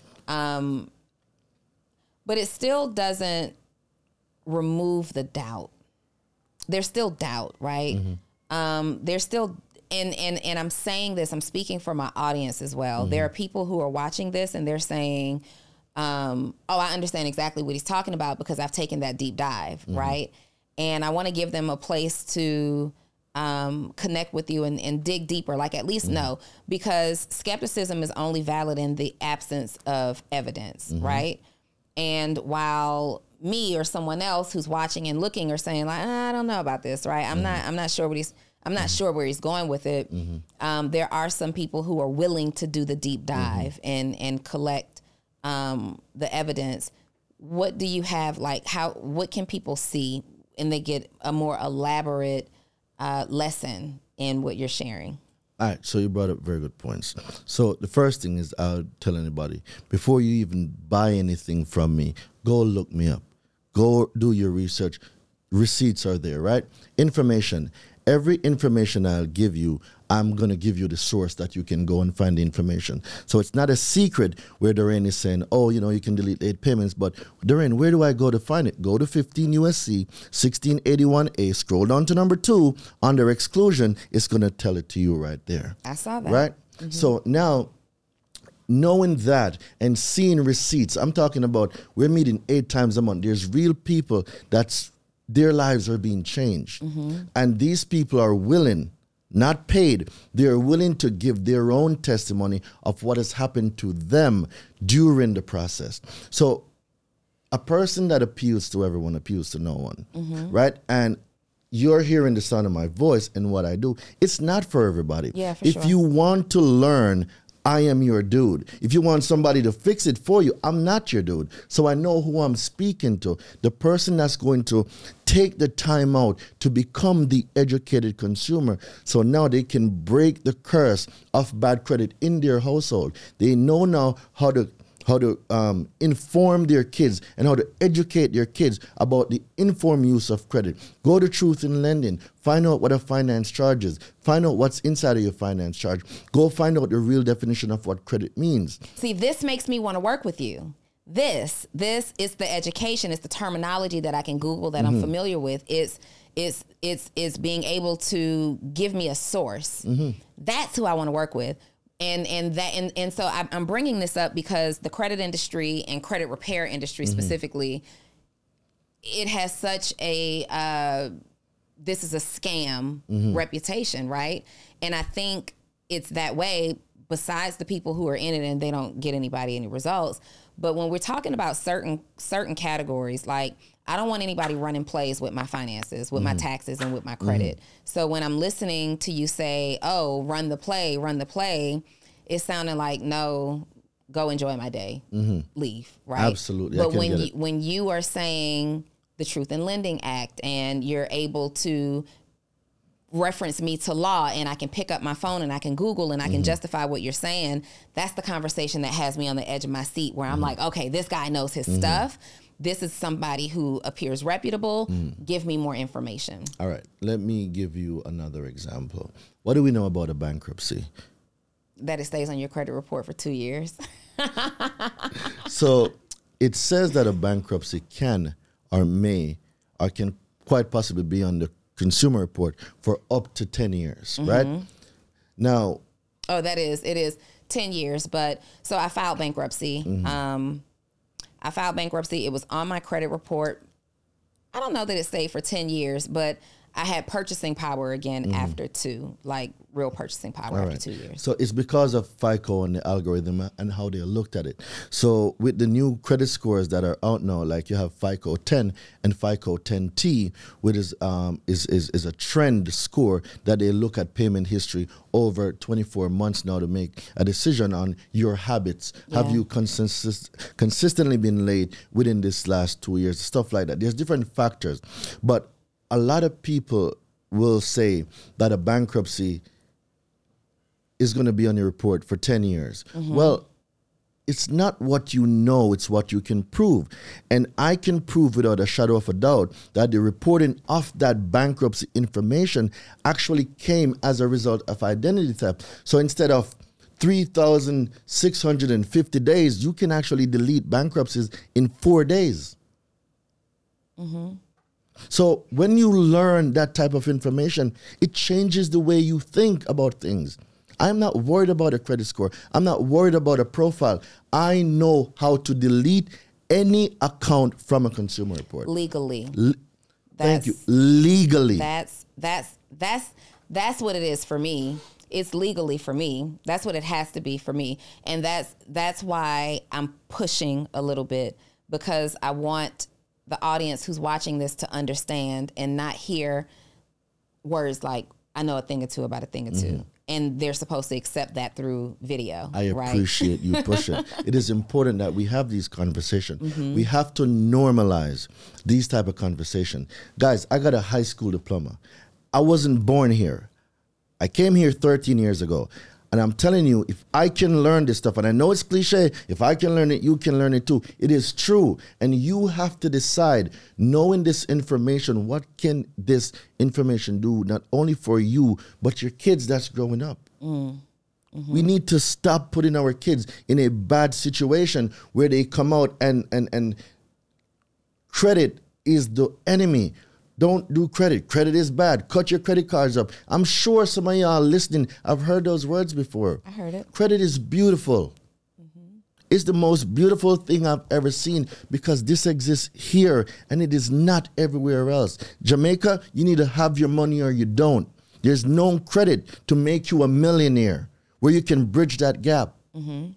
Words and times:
but 2.26 2.38
it 2.38 2.48
still 2.48 2.88
doesn't 2.88 3.56
remove 4.46 5.14
the 5.14 5.24
doubt. 5.24 5.70
There's 6.68 6.88
still 6.88 7.10
doubt, 7.10 7.56
right? 7.60 8.00
Um, 8.50 9.00
there's 9.04 9.24
still 9.24 9.58
and 9.92 10.14
and 10.16 10.44
and 10.44 10.58
I'm 10.60 10.70
saying 10.70 11.16
this. 11.16 11.32
I'm 11.34 11.42
speaking 11.42 11.80
for 11.80 11.94
my 11.94 12.12
audience 12.16 12.62
as 12.62 12.76
well. 12.76 13.06
There 13.06 13.26
are 13.26 13.30
people 13.30 13.66
who 13.66 13.80
are 13.82 13.90
watching 13.90 14.32
this 14.32 14.56
and 14.56 14.68
they're 14.68 14.80
saying, 14.80 15.44
um, 15.96 16.56
"Oh, 16.70 16.80
I 16.80 16.94
understand 16.94 17.28
exactly 17.28 17.64
what 17.64 17.74
he's 17.74 17.84
talking 17.84 18.14
about 18.14 18.38
because 18.38 18.60
I've 18.60 18.72
taken 18.72 19.02
that 19.02 19.18
deep 19.18 19.36
dive, 19.36 19.84
right?" 19.88 20.32
And 20.78 21.06
I 21.06 21.10
want 21.12 21.28
to 21.28 21.34
give 21.34 21.52
them 21.52 21.70
a 21.70 21.78
place 21.78 22.24
to 22.34 22.92
um, 23.36 23.94
connect 23.96 24.34
with 24.34 24.50
you 24.50 24.64
and, 24.64 24.80
and 24.80 25.04
dig 25.04 25.28
deeper, 25.28 25.56
like 25.56 25.76
at 25.76 25.86
least 25.86 26.08
know, 26.08 26.40
because 26.70 27.28
skepticism 27.30 28.02
is 28.04 28.12
only 28.12 28.42
valid 28.42 28.78
in 28.80 28.96
the 28.96 29.16
absence 29.22 29.78
of 29.86 30.24
evidence, 30.32 30.92
right? 30.96 31.40
And 31.98 32.38
while 32.40 33.22
me 33.44 33.78
or 33.78 33.84
someone 33.84 34.22
else 34.22 34.54
who's 34.54 34.68
watching 34.68 35.08
and 35.08 35.20
looking 35.20 35.52
or 35.52 35.58
saying 35.58 35.86
like, 35.86 36.02
"Ah, 36.04 36.30
I 36.30 36.32
don't 36.32 36.48
know 36.48 36.60
about 36.60 36.82
this, 36.82 37.06
right? 37.06 37.26
I'm 37.26 37.44
not, 37.44 37.66
I'm 37.66 37.76
not 37.76 37.92
sure 37.92 38.08
what 38.08 38.18
he's, 38.18 38.34
I'm 38.64 38.74
not 38.74 38.90
sure 38.90 39.12
where 39.12 39.26
he's 39.26 39.42
going 39.42 39.68
with 39.68 39.86
it. 39.86 40.10
Um, 40.62 40.92
there 40.92 41.14
are 41.14 41.30
some 41.30 41.52
people 41.54 41.84
who 41.84 42.00
are 42.00 42.08
willing 42.08 42.54
to 42.54 42.68
do 42.68 42.86
the 42.86 42.96
deep 42.96 43.26
dive 43.26 43.80
and 43.84 44.16
and 44.20 44.44
collect 44.44 45.02
um, 45.44 46.02
the 46.16 46.34
evidence. 46.34 46.92
What 47.38 47.78
do 47.78 47.86
you 47.86 48.04
have 48.04 48.38
like? 48.38 48.66
How 48.66 48.92
what 48.92 49.30
can 49.32 49.46
people 49.46 49.76
see 49.76 50.24
and 50.58 50.72
they 50.72 50.80
get 50.80 51.12
a 51.22 51.34
more 51.34 51.58
elaborate 51.60 52.50
uh, 53.00 53.26
lesson 53.28 54.00
in 54.18 54.42
what 54.42 54.56
you're 54.56 54.70
sharing? 54.70 55.18
All 55.60 55.68
right, 55.70 55.86
so 55.86 55.98
you 56.00 56.10
brought 56.10 56.30
up 56.30 56.40
very 56.40 56.60
good 56.60 56.78
points. 56.78 57.16
So 57.46 57.74
the 57.80 57.88
first 57.88 58.22
thing 58.22 58.38
is 58.38 58.56
I'll 58.58 58.86
tell 59.00 59.16
anybody 59.18 59.62
before 59.90 60.20
you 60.22 60.34
even 60.36 60.74
buy 60.88 61.12
anything 61.12 61.64
from 61.66 61.96
me, 61.96 62.16
go 62.44 62.62
look 62.62 62.92
me 62.94 63.10
up. 63.10 63.22
Go 63.74 64.12
do 64.18 64.32
your 64.32 64.52
research. 64.52 65.00
Receipts 65.52 66.06
are 66.06 66.18
there, 66.18 66.42
right? 66.42 66.66
Information. 66.98 67.72
Every 68.06 68.36
information 68.38 69.06
I'll 69.06 69.26
give 69.26 69.56
you, 69.56 69.80
I'm 70.10 70.36
gonna 70.36 70.56
give 70.58 70.78
you 70.78 70.88
the 70.88 70.98
source 70.98 71.36
that 71.36 71.56
you 71.56 71.64
can 71.64 71.86
go 71.86 72.02
and 72.02 72.16
find 72.16 72.38
the 72.38 72.42
information. 72.42 73.02
So 73.26 73.40
it's 73.40 73.56
not 73.56 73.70
a 73.70 73.76
secret 73.76 74.40
where 74.60 74.74
Daraine 74.74 75.06
is 75.08 75.16
saying, 75.16 75.44
"Oh, 75.52 75.70
you 75.70 75.80
know, 75.80 75.90
you 75.90 76.02
can 76.02 76.14
delete 76.14 76.42
late 76.42 76.60
payments." 76.62 76.94
But 76.94 77.16
Daraine, 77.46 77.74
where 77.74 77.92
do 77.92 78.04
I 78.04 78.14
go 78.14 78.30
to 78.30 78.40
find 78.40 78.68
it? 78.68 78.82
Go 78.82 78.98
to 78.98 79.08
15 79.08 79.54
USC 79.54 80.06
1681A. 80.32 81.54
Scroll 81.54 81.86
down 81.86 82.06
to 82.08 82.14
number 82.14 82.36
two 82.36 82.76
under 83.02 83.32
exclusion. 83.32 83.96
It's 84.12 84.28
gonna 84.28 84.52
tell 84.52 84.76
it 84.76 84.90
to 84.90 85.00
you 85.00 85.16
right 85.16 85.44
there. 85.46 85.78
I 85.86 85.96
saw 85.96 86.20
that. 86.20 86.32
Right? 86.32 86.54
Mm-hmm. 86.78 86.92
So 86.92 87.22
now, 87.26 87.70
knowing 88.82 89.18
that 89.18 89.58
and 89.80 89.98
seeing 89.98 90.44
receipts, 90.44 90.96
I'm 90.96 91.12
talking 91.12 91.44
about 91.44 91.74
we're 91.96 92.10
meeting 92.10 92.44
eight 92.50 92.70
times 92.70 92.98
a 92.98 93.02
month. 93.02 93.24
There's 93.24 93.48
real 93.48 93.74
people 93.74 94.26
that's 94.50 94.92
their 95.30 95.54
lives 95.54 95.90
are 95.90 95.98
being 95.98 96.24
changed. 96.24 96.82
Mm-hmm. 96.82 97.24
And 97.36 97.60
these 97.60 97.84
people 97.84 98.20
are 98.20 98.36
willing, 98.36 98.92
not 99.32 99.68
paid, 99.68 100.10
they're 100.34 100.60
willing 100.60 100.96
to 100.98 101.10
give 101.10 101.46
their 101.46 101.72
own 101.72 101.98
testimony 101.98 102.62
of 102.84 103.04
what 103.04 103.18
has 103.18 103.34
happened 103.34 103.78
to 103.78 103.94
them 103.94 104.48
during 104.86 105.34
the 105.34 105.42
process. 105.42 106.02
So 106.30 106.66
a 107.52 107.58
person 107.58 108.08
that 108.10 108.22
appeals 108.22 108.70
to 108.72 108.86
everyone 108.86 109.16
appeals 109.16 109.52
to 109.52 109.60
no 109.60 109.76
one, 109.76 110.06
mm-hmm. 110.14 110.52
right? 110.52 110.76
And 110.90 111.18
you're 111.70 112.02
hearing 112.02 112.36
the 112.36 112.42
sound 112.42 112.68
of 112.68 112.72
my 112.72 112.88
voice 112.88 113.32
and 113.34 113.52
what 113.52 113.66
I 113.66 113.76
do. 113.76 113.98
It's 114.22 114.40
not 114.40 114.64
for 114.64 114.88
everybody. 114.88 115.32
Yeah, 115.34 115.56
for 115.56 115.66
if 115.66 115.74
sure. 115.74 115.84
you 115.84 115.98
want 115.98 116.52
to 116.52 116.60
learn, 116.60 117.30
I 117.66 117.82
am 117.82 118.02
your 118.04 118.22
dude. 118.22 118.70
If 118.82 118.94
you 118.94 119.02
want 119.02 119.24
somebody 119.24 119.62
to 119.62 119.72
fix 119.72 120.06
it 120.06 120.18
for 120.18 120.44
you, 120.44 120.54
I'm 120.64 120.84
not 120.84 121.14
your 121.14 121.24
dude. 121.24 121.50
So 121.70 121.88
I 121.88 121.94
know 121.94 122.22
who 122.22 122.42
I'm 122.42 122.56
speaking 122.56 123.20
to. 123.20 123.38
The 123.62 123.72
person 123.72 124.18
that's 124.18 124.36
going 124.36 124.66
to 124.66 124.86
take 125.26 125.60
the 125.60 125.70
time 125.70 126.16
out 126.16 126.40
to 126.60 126.70
become 126.70 127.30
the 127.30 127.46
educated 127.56 128.18
consumer. 128.18 128.80
So 129.06 129.22
now 129.22 129.48
they 129.48 129.64
can 129.64 129.90
break 129.90 130.44
the 130.44 130.54
curse 130.54 131.08
of 131.34 131.58
bad 131.60 131.86
credit 131.86 132.14
in 132.20 132.42
their 132.42 132.60
household. 132.60 133.18
They 133.38 133.56
know 133.56 133.86
now 133.86 134.16
how 134.34 134.52
to 134.52 134.70
how 135.08 135.18
to 135.20 135.40
um, 135.50 135.90
inform 136.00 136.66
their 136.66 136.84
kids 136.84 137.22
and 137.38 137.48
how 137.48 137.56
to 137.56 137.68
educate 137.82 138.34
their 138.34 138.46
kids 138.46 138.80
about 138.98 139.30
the 139.30 139.42
informed 139.58 140.06
use 140.06 140.30
of 140.30 140.50
credit. 140.50 140.78
Go 141.04 141.20
to 141.20 141.30
Truth 141.30 141.64
in 141.64 141.82
Lending. 141.82 142.18
Find 142.42 142.68
out 142.68 142.82
what 142.82 142.92
a 142.92 143.00
finance 143.00 143.52
charge 143.52 143.86
is. 143.86 144.00
Find 144.22 144.46
out 144.46 144.58
what's 144.58 144.80
inside 144.82 145.18
of 145.18 145.24
your 145.24 145.32
finance 145.32 145.78
charge. 145.78 146.02
Go 146.32 146.50
find 146.50 146.78
out 146.78 146.90
the 146.90 146.98
real 146.98 147.24
definition 147.24 147.72
of 147.72 147.86
what 147.86 148.06
credit 148.06 148.38
means. 148.38 148.80
See, 148.96 149.14
this 149.14 149.44
makes 149.44 149.68
me 149.68 149.80
want 149.80 149.96
to 149.96 150.00
work 150.00 150.26
with 150.26 150.40
you. 150.42 150.74
This, 151.06 151.68
this 151.74 152.14
is 152.18 152.36
the 152.36 152.50
education, 152.50 153.12
it's 153.12 153.22
the 153.22 153.28
terminology 153.28 154.00
that 154.00 154.16
I 154.16 154.22
can 154.22 154.38
Google 154.38 154.72
that 154.72 154.86
I'm 154.86 155.02
familiar 155.02 155.38
with. 155.38 155.64
It's 155.68 156.00
it's 156.36 156.64
it's 156.82 157.12
it's 157.16 157.38
being 157.38 157.64
able 157.64 157.98
to 157.98 158.58
give 158.74 158.94
me 158.94 159.10
a 159.10 159.16
source. 159.16 159.86
That's 160.38 160.76
who 160.76 160.86
I 160.86 160.94
want 160.94 161.10
to 161.10 161.12
work 161.12 161.36
with. 161.36 161.58
And 162.04 162.28
and 162.28 162.56
that 162.56 162.74
and, 162.74 162.92
and 162.96 163.14
so 163.14 163.26
I'm, 163.26 163.48
I'm 163.52 163.66
bringing 163.66 164.00
this 164.00 164.18
up 164.18 164.36
because 164.36 164.80
the 164.80 164.90
credit 164.90 165.20
industry 165.20 165.84
and 165.88 166.04
credit 166.04 166.28
repair 166.28 166.66
industry 166.66 167.06
specifically 167.06 167.84
it 169.02 169.28
has 169.28 169.54
such 169.54 169.94
a 170.00 170.46
uh, 170.50 171.10
this 171.78 172.04
is 172.04 172.14
a 172.14 172.18
scam 172.18 173.02
reputation 173.36 174.08
right? 174.08 174.46
And 174.82 174.94
i 174.94 175.02
think 175.02 175.56
it's 175.90 176.10
that 176.10 176.36
way 176.36 176.78
besides 177.10 177.58
the 177.58 177.66
people 177.66 177.94
who 177.94 178.08
are 178.08 178.16
in 178.16 178.34
it 178.34 178.44
and 178.44 178.60
they 178.62 178.72
don't 178.72 179.00
get 179.00 179.14
anybody 179.14 179.56
any 179.56 179.68
results. 179.68 180.20
But 180.58 180.74
when 180.76 180.90
we're 180.90 180.98
talking 180.98 181.34
about 181.34 181.58
certain 181.58 182.02
certain 182.18 182.56
categories 182.56 183.28
like 183.28 183.56
i 183.88 183.96
don't 183.98 184.08
want 184.10 184.24
anybody 184.24 184.56
running 184.56 184.84
plays 184.84 185.20
with 185.22 185.34
my 185.34 185.46
finances 185.46 186.12
with 186.12 186.24
my 186.24 186.34
taxes 186.36 186.80
and 186.82 186.94
with 186.94 187.04
my 187.06 187.16
credit 187.16 187.60
so 187.84 188.08
when 188.08 188.24
i'm 188.24 188.40
listening 188.40 188.98
to 188.98 189.12
you 189.12 189.28
say 189.28 189.78
oh 189.82 190.24
run 190.24 190.50
the 190.50 190.58
play 190.58 190.98
run 190.98 191.18
the 191.18 191.26
play 191.26 191.82
it 192.26 192.40
sounded 192.40 192.76
like 192.76 193.02
no 193.02 193.68
go 194.12 194.30
enjoy 194.30 194.56
my 194.58 194.70
day 194.70 195.02
leave 195.56 195.92
right 196.06 196.32
Absolutely, 196.32 196.78
but 196.78 196.94
when 196.94 197.12
you 197.18 197.26
it. 197.26 197.36
when 197.36 197.62
you 197.62 197.90
are 197.90 198.02
saying 198.02 198.84
the 199.18 199.26
truth 199.26 199.52
in 199.52 199.64
lending 199.66 200.04
act 200.04 200.40
and 200.44 200.84
you're 200.84 201.08
able 201.12 201.50
to 201.52 202.04
reference 203.12 203.62
me 203.62 203.78
to 203.78 203.94
law 203.94 204.28
and 204.34 204.50
I 204.50 204.56
can 204.56 204.70
pick 204.70 204.90
up 204.90 205.04
my 205.04 205.14
phone 205.14 205.44
and 205.44 205.54
I 205.54 205.60
can 205.60 205.76
Google 205.76 206.12
and 206.12 206.22
I 206.22 206.26
Mm-hmm. 206.26 206.34
can 206.34 206.44
justify 206.44 206.86
what 206.86 207.02
you're 207.04 207.14
saying, 207.14 207.64
that's 207.94 208.14
the 208.14 208.24
conversation 208.24 208.82
that 208.82 208.92
has 208.94 209.18
me 209.20 209.28
on 209.28 209.36
the 209.36 209.48
edge 209.48 209.64
of 209.66 209.70
my 209.70 209.84
seat 209.84 210.16
where 210.16 210.28
I'm 210.28 210.36
Mm-hmm. 210.36 210.42
like, 210.42 210.60
okay, 210.60 210.90
this 210.90 211.08
guy 211.08 211.30
knows 211.30 211.54
his 211.54 211.72
stuff. 211.72 212.18
This 212.64 212.82
is 212.82 212.94
somebody 212.94 213.48
who 213.48 213.82
appears 213.84 214.24
reputable. 214.24 214.88
Mm. 214.88 215.26
Give 215.26 215.46
me 215.46 215.58
more 215.58 215.76
information. 215.76 216.46
All 216.60 216.68
right, 216.70 216.86
let 217.02 217.20
me 217.20 217.48
give 217.48 217.76
you 217.76 218.02
another 218.06 218.46
example. 218.46 219.12
What 219.44 219.56
do 219.56 219.64
we 219.64 219.72
know 219.72 219.86
about 219.86 220.10
a 220.10 220.14
bankruptcy? 220.14 220.86
That 221.82 222.00
it 222.00 222.06
stays 222.06 222.30
on 222.30 222.38
your 222.40 222.48
credit 222.48 222.72
report 222.72 223.06
for 223.06 223.14
two 223.14 223.32
years. 223.32 223.78
So 225.48 225.94
it 226.40 226.56
says 226.56 226.92
that 226.92 227.08
a 227.08 227.12
bankruptcy 227.12 227.82
can 227.90 228.36
or 228.72 228.86
may 228.86 229.38
or 229.80 229.90
can 229.90 230.18
quite 230.46 230.72
possibly 230.72 231.04
be 231.04 231.24
on 231.24 231.40
the 231.40 231.50
consumer 231.76 232.20
report 232.20 232.56
for 232.82 233.00
up 233.12 233.34
to 233.36 233.46
10 233.46 233.74
years, 233.74 234.20
right? 234.24 234.48
Now, 235.38 235.82
Oh, 236.30 236.40
that 236.40 236.58
is 236.58 236.82
it 236.84 236.96
is 236.96 237.18
ten 237.50 237.74
years. 237.74 238.08
But 238.08 238.42
so 238.62 238.78
I 238.78 238.88
filed 238.88 239.18
bankruptcy. 239.18 239.84
Um, 240.06 240.64
I 241.44 241.50
filed 241.50 241.76
bankruptcy. 241.76 242.26
It 242.26 242.32
was 242.32 242.46
on 242.50 242.68
my 242.68 242.80
credit 242.80 243.10
report. 243.10 243.68
I 244.54 244.60
don't 244.60 244.74
know 244.74 244.86
that 244.86 244.98
it 244.98 245.06
stayed 245.06 245.32
for 245.32 245.42
ten 245.42 245.70
years, 245.70 246.08
but 246.08 246.40
I 246.76 246.86
had 246.86 247.08
purchasing 247.08 247.56
power 247.56 247.92
again 247.92 248.24
mm-hmm. 248.24 248.34
after 248.34 248.68
two, 248.68 249.18
like 249.24 249.52
real 249.74 249.90
purchasing 249.92 250.32
power 250.32 250.60
after 250.60 250.70
Right. 250.70 250.80
two 250.80 250.92
years. 250.92 251.22
So 251.22 251.36
it's 251.40 251.52
because 251.52 251.94
of 251.94 252.08
FICO 252.08 252.64
and 252.64 252.76
the 252.76 252.88
algorithm 252.88 253.50
and 253.58 253.72
how 253.74 253.90
they 253.90 254.02
looked 254.02 254.36
at 254.36 254.46
it. 254.46 254.62
So 254.90 255.36
with 255.40 255.58
the 255.58 255.68
new 255.68 255.98
credit 256.04 256.28
scores 256.28 256.70
that 256.70 256.84
are 256.84 256.98
out 257.04 257.24
now, 257.24 257.44
like 257.44 257.70
you 257.70 257.76
have 257.76 257.94
FICO 257.94 258.36
10 258.36 258.74
and 259.04 259.16
FICO 259.18 259.58
10T, 259.58 260.32
which 260.62 260.76
is 260.78 260.94
um, 261.02 261.42
is, 261.48 261.66
is 261.68 261.90
is 261.90 262.06
a 262.06 262.12
trend 262.12 262.72
score 262.74 263.24
that 263.46 263.60
they 263.60 263.72
look 263.72 263.98
at 263.98 264.14
payment 264.14 264.48
history 264.48 264.88
over 265.14 265.52
24 265.54 266.10
months 266.10 266.46
now 266.46 266.60
to 266.60 266.68
make 266.68 267.04
a 267.18 267.26
decision 267.26 267.74
on 267.74 267.96
your 268.12 268.36
habits. 268.36 268.94
Have 269.12 269.32
you 269.32 269.44
consist- 269.46 270.36
consistently 270.58 271.18
been 271.18 271.46
late 271.46 271.76
within 271.92 272.22
this 272.22 272.48
last 272.48 272.82
two 272.82 272.98
years? 272.98 273.20
Stuff 273.20 273.52
like 273.54 273.68
that. 273.68 273.80
There's 273.80 273.94
different 273.94 274.34
factors, 274.36 274.82
but 275.24 275.50
a 275.90 275.98
lot 275.98 276.24
of 276.24 276.42
people 276.42 276.96
will 277.32 277.62
say 277.62 278.06
that 278.38 278.52
a 278.52 278.58
bankruptcy 278.58 279.42
is 281.00 281.14
going 281.14 281.26
to 281.26 281.34
be 281.34 281.48
on 281.48 281.58
your 281.58 281.66
report 281.66 282.06
for 282.06 282.16
10 282.16 282.44
years. 282.44 282.86
Mm-hmm. 282.94 283.16
Well, 283.16 283.50
it's 284.26 284.50
not 284.50 284.82
what 284.82 285.14
you 285.14 285.28
know, 285.28 285.74
it's 285.74 285.90
what 285.90 286.14
you 286.14 286.22
can 286.22 286.44
prove. 286.44 286.88
And 287.30 287.48
I 287.58 287.76
can 287.76 288.00
prove 288.00 288.38
without 288.38 288.62
a 288.62 288.66
shadow 288.66 288.96
of 288.96 289.10
a 289.10 289.14
doubt 289.14 289.52
that 289.74 289.92
the 289.92 290.00
reporting 290.00 290.62
of 290.70 290.98
that 290.98 291.30
bankruptcy 291.30 291.90
information 291.94 292.72
actually 293.04 293.44
came 293.46 293.96
as 294.02 294.22
a 294.22 294.28
result 294.28 294.64
of 294.70 294.82
identity 294.82 295.34
theft. 295.34 295.66
So 295.84 295.98
instead 295.98 296.32
of 296.32 296.56
3,650 297.00 299.20
days, 299.20 299.62
you 299.64 299.74
can 299.74 299.92
actually 299.92 300.26
delete 300.26 300.70
bankruptcies 300.70 301.30
in 301.54 301.68
four 301.68 302.06
days. 302.06 302.56
Mm-hmm. 304.00 304.36
So 305.10 305.44
when 305.50 305.78
you 305.78 305.92
learn 305.92 306.54
that 306.54 306.76
type 306.76 306.94
of 306.94 307.10
information, 307.10 307.76
it 308.00 308.14
changes 308.14 308.70
the 308.70 308.80
way 308.80 309.00
you 309.00 309.20
think 309.20 309.68
about 309.68 309.96
things. 309.96 310.38
I'm 310.84 311.00
not 311.00 311.16
worried 311.16 311.50
about 311.50 311.74
a 311.74 311.80
credit 311.80 312.06
score. 312.06 312.30
I'm 312.52 312.66
not 312.66 312.84
worried 312.84 313.16
about 313.16 313.40
a 313.40 313.46
profile. 313.46 314.04
I 314.34 314.64
know 314.64 315.14
how 315.18 315.38
to 315.38 315.56
delete 315.56 316.10
any 316.50 316.98
account 317.00 317.60
from 317.62 317.86
a 317.86 317.90
consumer 317.90 318.36
report. 318.36 318.68
Legally. 318.68 319.30
Thank 320.18 320.46
you. 320.46 320.56
Legally. 320.68 321.58
That's 321.58 322.06
that's 322.18 322.58
that's 322.78 323.10
that's 323.50 323.82
what 323.82 323.96
it 323.96 324.04
is 324.04 324.26
for 324.26 324.38
me. 324.38 324.78
It's 325.10 325.34
legally 325.34 325.78
for 325.78 325.94
me. 325.94 326.34
That's 326.46 326.66
what 326.66 326.76
it 326.76 326.84
has 326.84 327.12
to 327.14 327.22
be 327.22 327.38
for 327.38 327.54
me. 327.54 327.78
And 328.04 328.26
that's 328.26 328.54
that's 328.68 329.02
why 329.02 329.62
I'm 329.72 329.94
pushing 330.10 330.68
a 330.74 330.82
little 330.82 331.06
bit 331.06 331.38
because 331.70 332.18
I 332.22 332.32
want 332.32 332.88
the 333.26 333.42
audience 333.42 333.86
who's 333.86 334.02
watching 334.02 334.38
this 334.38 334.56
to 334.56 334.72
understand 334.74 335.54
and 335.56 335.78
not 335.78 335.94
hear 335.94 336.50
words 337.44 337.84
like 337.84 338.08
I 338.36 338.44
know 338.44 338.58
a 338.58 338.62
thing 338.62 338.84
or 338.84 338.88
two 338.88 339.06
about 339.06 339.24
a 339.24 339.28
thing 339.28 339.48
or 339.48 339.52
2 339.52 339.58
mm-hmm. 339.58 339.82
And 340.08 340.38
they're 340.40 340.54
supposed 340.54 340.90
to 340.90 340.98
accept 340.98 341.36
that 341.36 341.56
through 341.56 341.96
video. 342.02 342.50
I 342.54 342.72
right? 342.72 342.90
appreciate 342.90 343.40
you 343.40 343.64
pushing. 343.64 344.04
it 344.26 344.36
is 344.36 344.50
important 344.50 345.00
that 345.00 345.14
we 345.14 345.26
have 345.26 345.50
these 345.50 345.70
conversations. 345.70 346.42
Mm-hmm. 346.42 346.76
We 346.76 346.84
have 346.84 347.14
to 347.16 347.24
normalize 347.24 348.28
these 348.66 348.88
type 348.88 349.08
of 349.08 349.16
conversation. 349.16 349.88
Guys, 350.20 350.46
I 350.52 350.60
got 350.60 350.74
a 350.74 350.82
high 350.82 351.04
school 351.04 351.32
diploma. 351.32 351.80
I 352.34 352.42
wasn't 352.42 352.86
born 352.86 353.12
here. 353.12 353.50
I 354.20 354.28
came 354.28 354.56
here 354.56 354.72
13 354.72 355.18
years 355.18 355.42
ago. 355.42 355.70
And 356.14 356.22
I'm 356.22 356.34
telling 356.34 356.68
you, 356.68 356.86
if 356.88 357.04
I 357.12 357.28
can 357.28 357.64
learn 357.64 357.88
this 357.88 357.98
stuff, 357.98 358.18
and 358.18 358.28
I 358.28 358.32
know 358.32 358.52
it's 358.52 358.62
cliche, 358.62 359.10
if 359.28 359.42
I 359.42 359.56
can 359.56 359.74
learn 359.74 359.90
it, 359.90 360.04
you 360.04 360.16
can 360.16 360.38
learn 360.38 360.54
it 360.54 360.68
too. 360.68 360.84
It 361.00 361.10
is 361.10 361.34
true. 361.34 361.80
And 362.02 362.14
you 362.14 362.46
have 362.46 362.80
to 362.82 362.90
decide, 362.90 363.50
knowing 363.80 364.24
this 364.24 364.46
information, 364.46 365.26
what 365.26 365.44
can 365.58 365.88
this 365.98 366.32
information 366.60 367.20
do, 367.20 367.44
not 367.46 367.64
only 367.72 367.96
for 367.96 368.20
you, 368.20 368.60
but 368.80 369.02
your 369.02 369.10
kids 369.10 369.48
that's 369.48 369.70
growing 369.70 370.04
up. 370.04 370.20
We 370.40 370.48
mm-hmm. 371.40 371.66
need 371.66 371.88
to 371.88 372.00
stop 372.00 372.52
putting 372.52 372.76
our 372.76 372.94
kids 372.94 373.26
in 373.48 373.58
a 373.58 373.70
bad 373.70 374.14
situation 374.14 374.94
where 375.14 375.30
they 375.30 375.44
come 375.44 375.74
out 375.74 375.96
and 376.00 376.28
and 376.32 376.48
and 376.54 376.76
credit 378.10 378.60
is 378.86 379.10
the 379.10 379.36
enemy. 379.48 379.96
Don't 380.38 380.72
do 380.74 380.88
credit. 380.88 381.28
Credit 381.28 381.56
is 381.56 381.70
bad. 381.70 382.08
Cut 382.08 382.32
your 382.32 382.40
credit 382.40 382.68
cards 382.68 382.98
up. 382.98 383.12
I'm 383.28 383.44
sure 383.44 383.86
some 383.86 384.08
of 384.08 384.16
y'all 384.16 384.42
listening, 384.42 384.88
I've 385.06 385.22
heard 385.22 385.46
those 385.46 385.68
words 385.68 385.94
before. 385.94 386.42
I 386.46 386.52
heard 386.52 386.74
it. 386.74 386.92
Credit 386.92 387.22
is 387.22 387.38
beautiful. 387.38 388.16
Mm-hmm. 388.60 388.98
It's 389.30 389.44
the 389.44 389.54
most 389.54 389.94
beautiful 389.94 390.36
thing 390.36 390.66
I've 390.66 390.84
ever 390.90 391.12
seen 391.12 391.48
because 391.70 392.04
this 392.04 392.26
exists 392.26 392.72
here 392.74 393.28
and 393.50 393.62
it 393.62 393.74
is 393.74 393.92
not 393.92 394.30
everywhere 394.38 394.90
else. 394.90 395.18
Jamaica, 395.44 396.02
you 396.14 396.24
need 396.24 396.38
to 396.38 396.46
have 396.46 396.80
your 396.80 396.90
money 396.90 397.22
or 397.22 397.32
you 397.32 397.46
don't. 397.46 397.88
There's 398.24 398.46
no 398.46 398.80
credit 398.80 399.42
to 399.48 399.56
make 399.56 399.92
you 399.92 400.04
a 400.04 400.08
millionaire 400.08 400.90
where 401.20 401.34
you 401.34 401.42
can 401.42 401.66
bridge 401.66 401.98
that 401.98 402.22
gap. 402.22 402.56
Mm-hmm. 402.76 403.12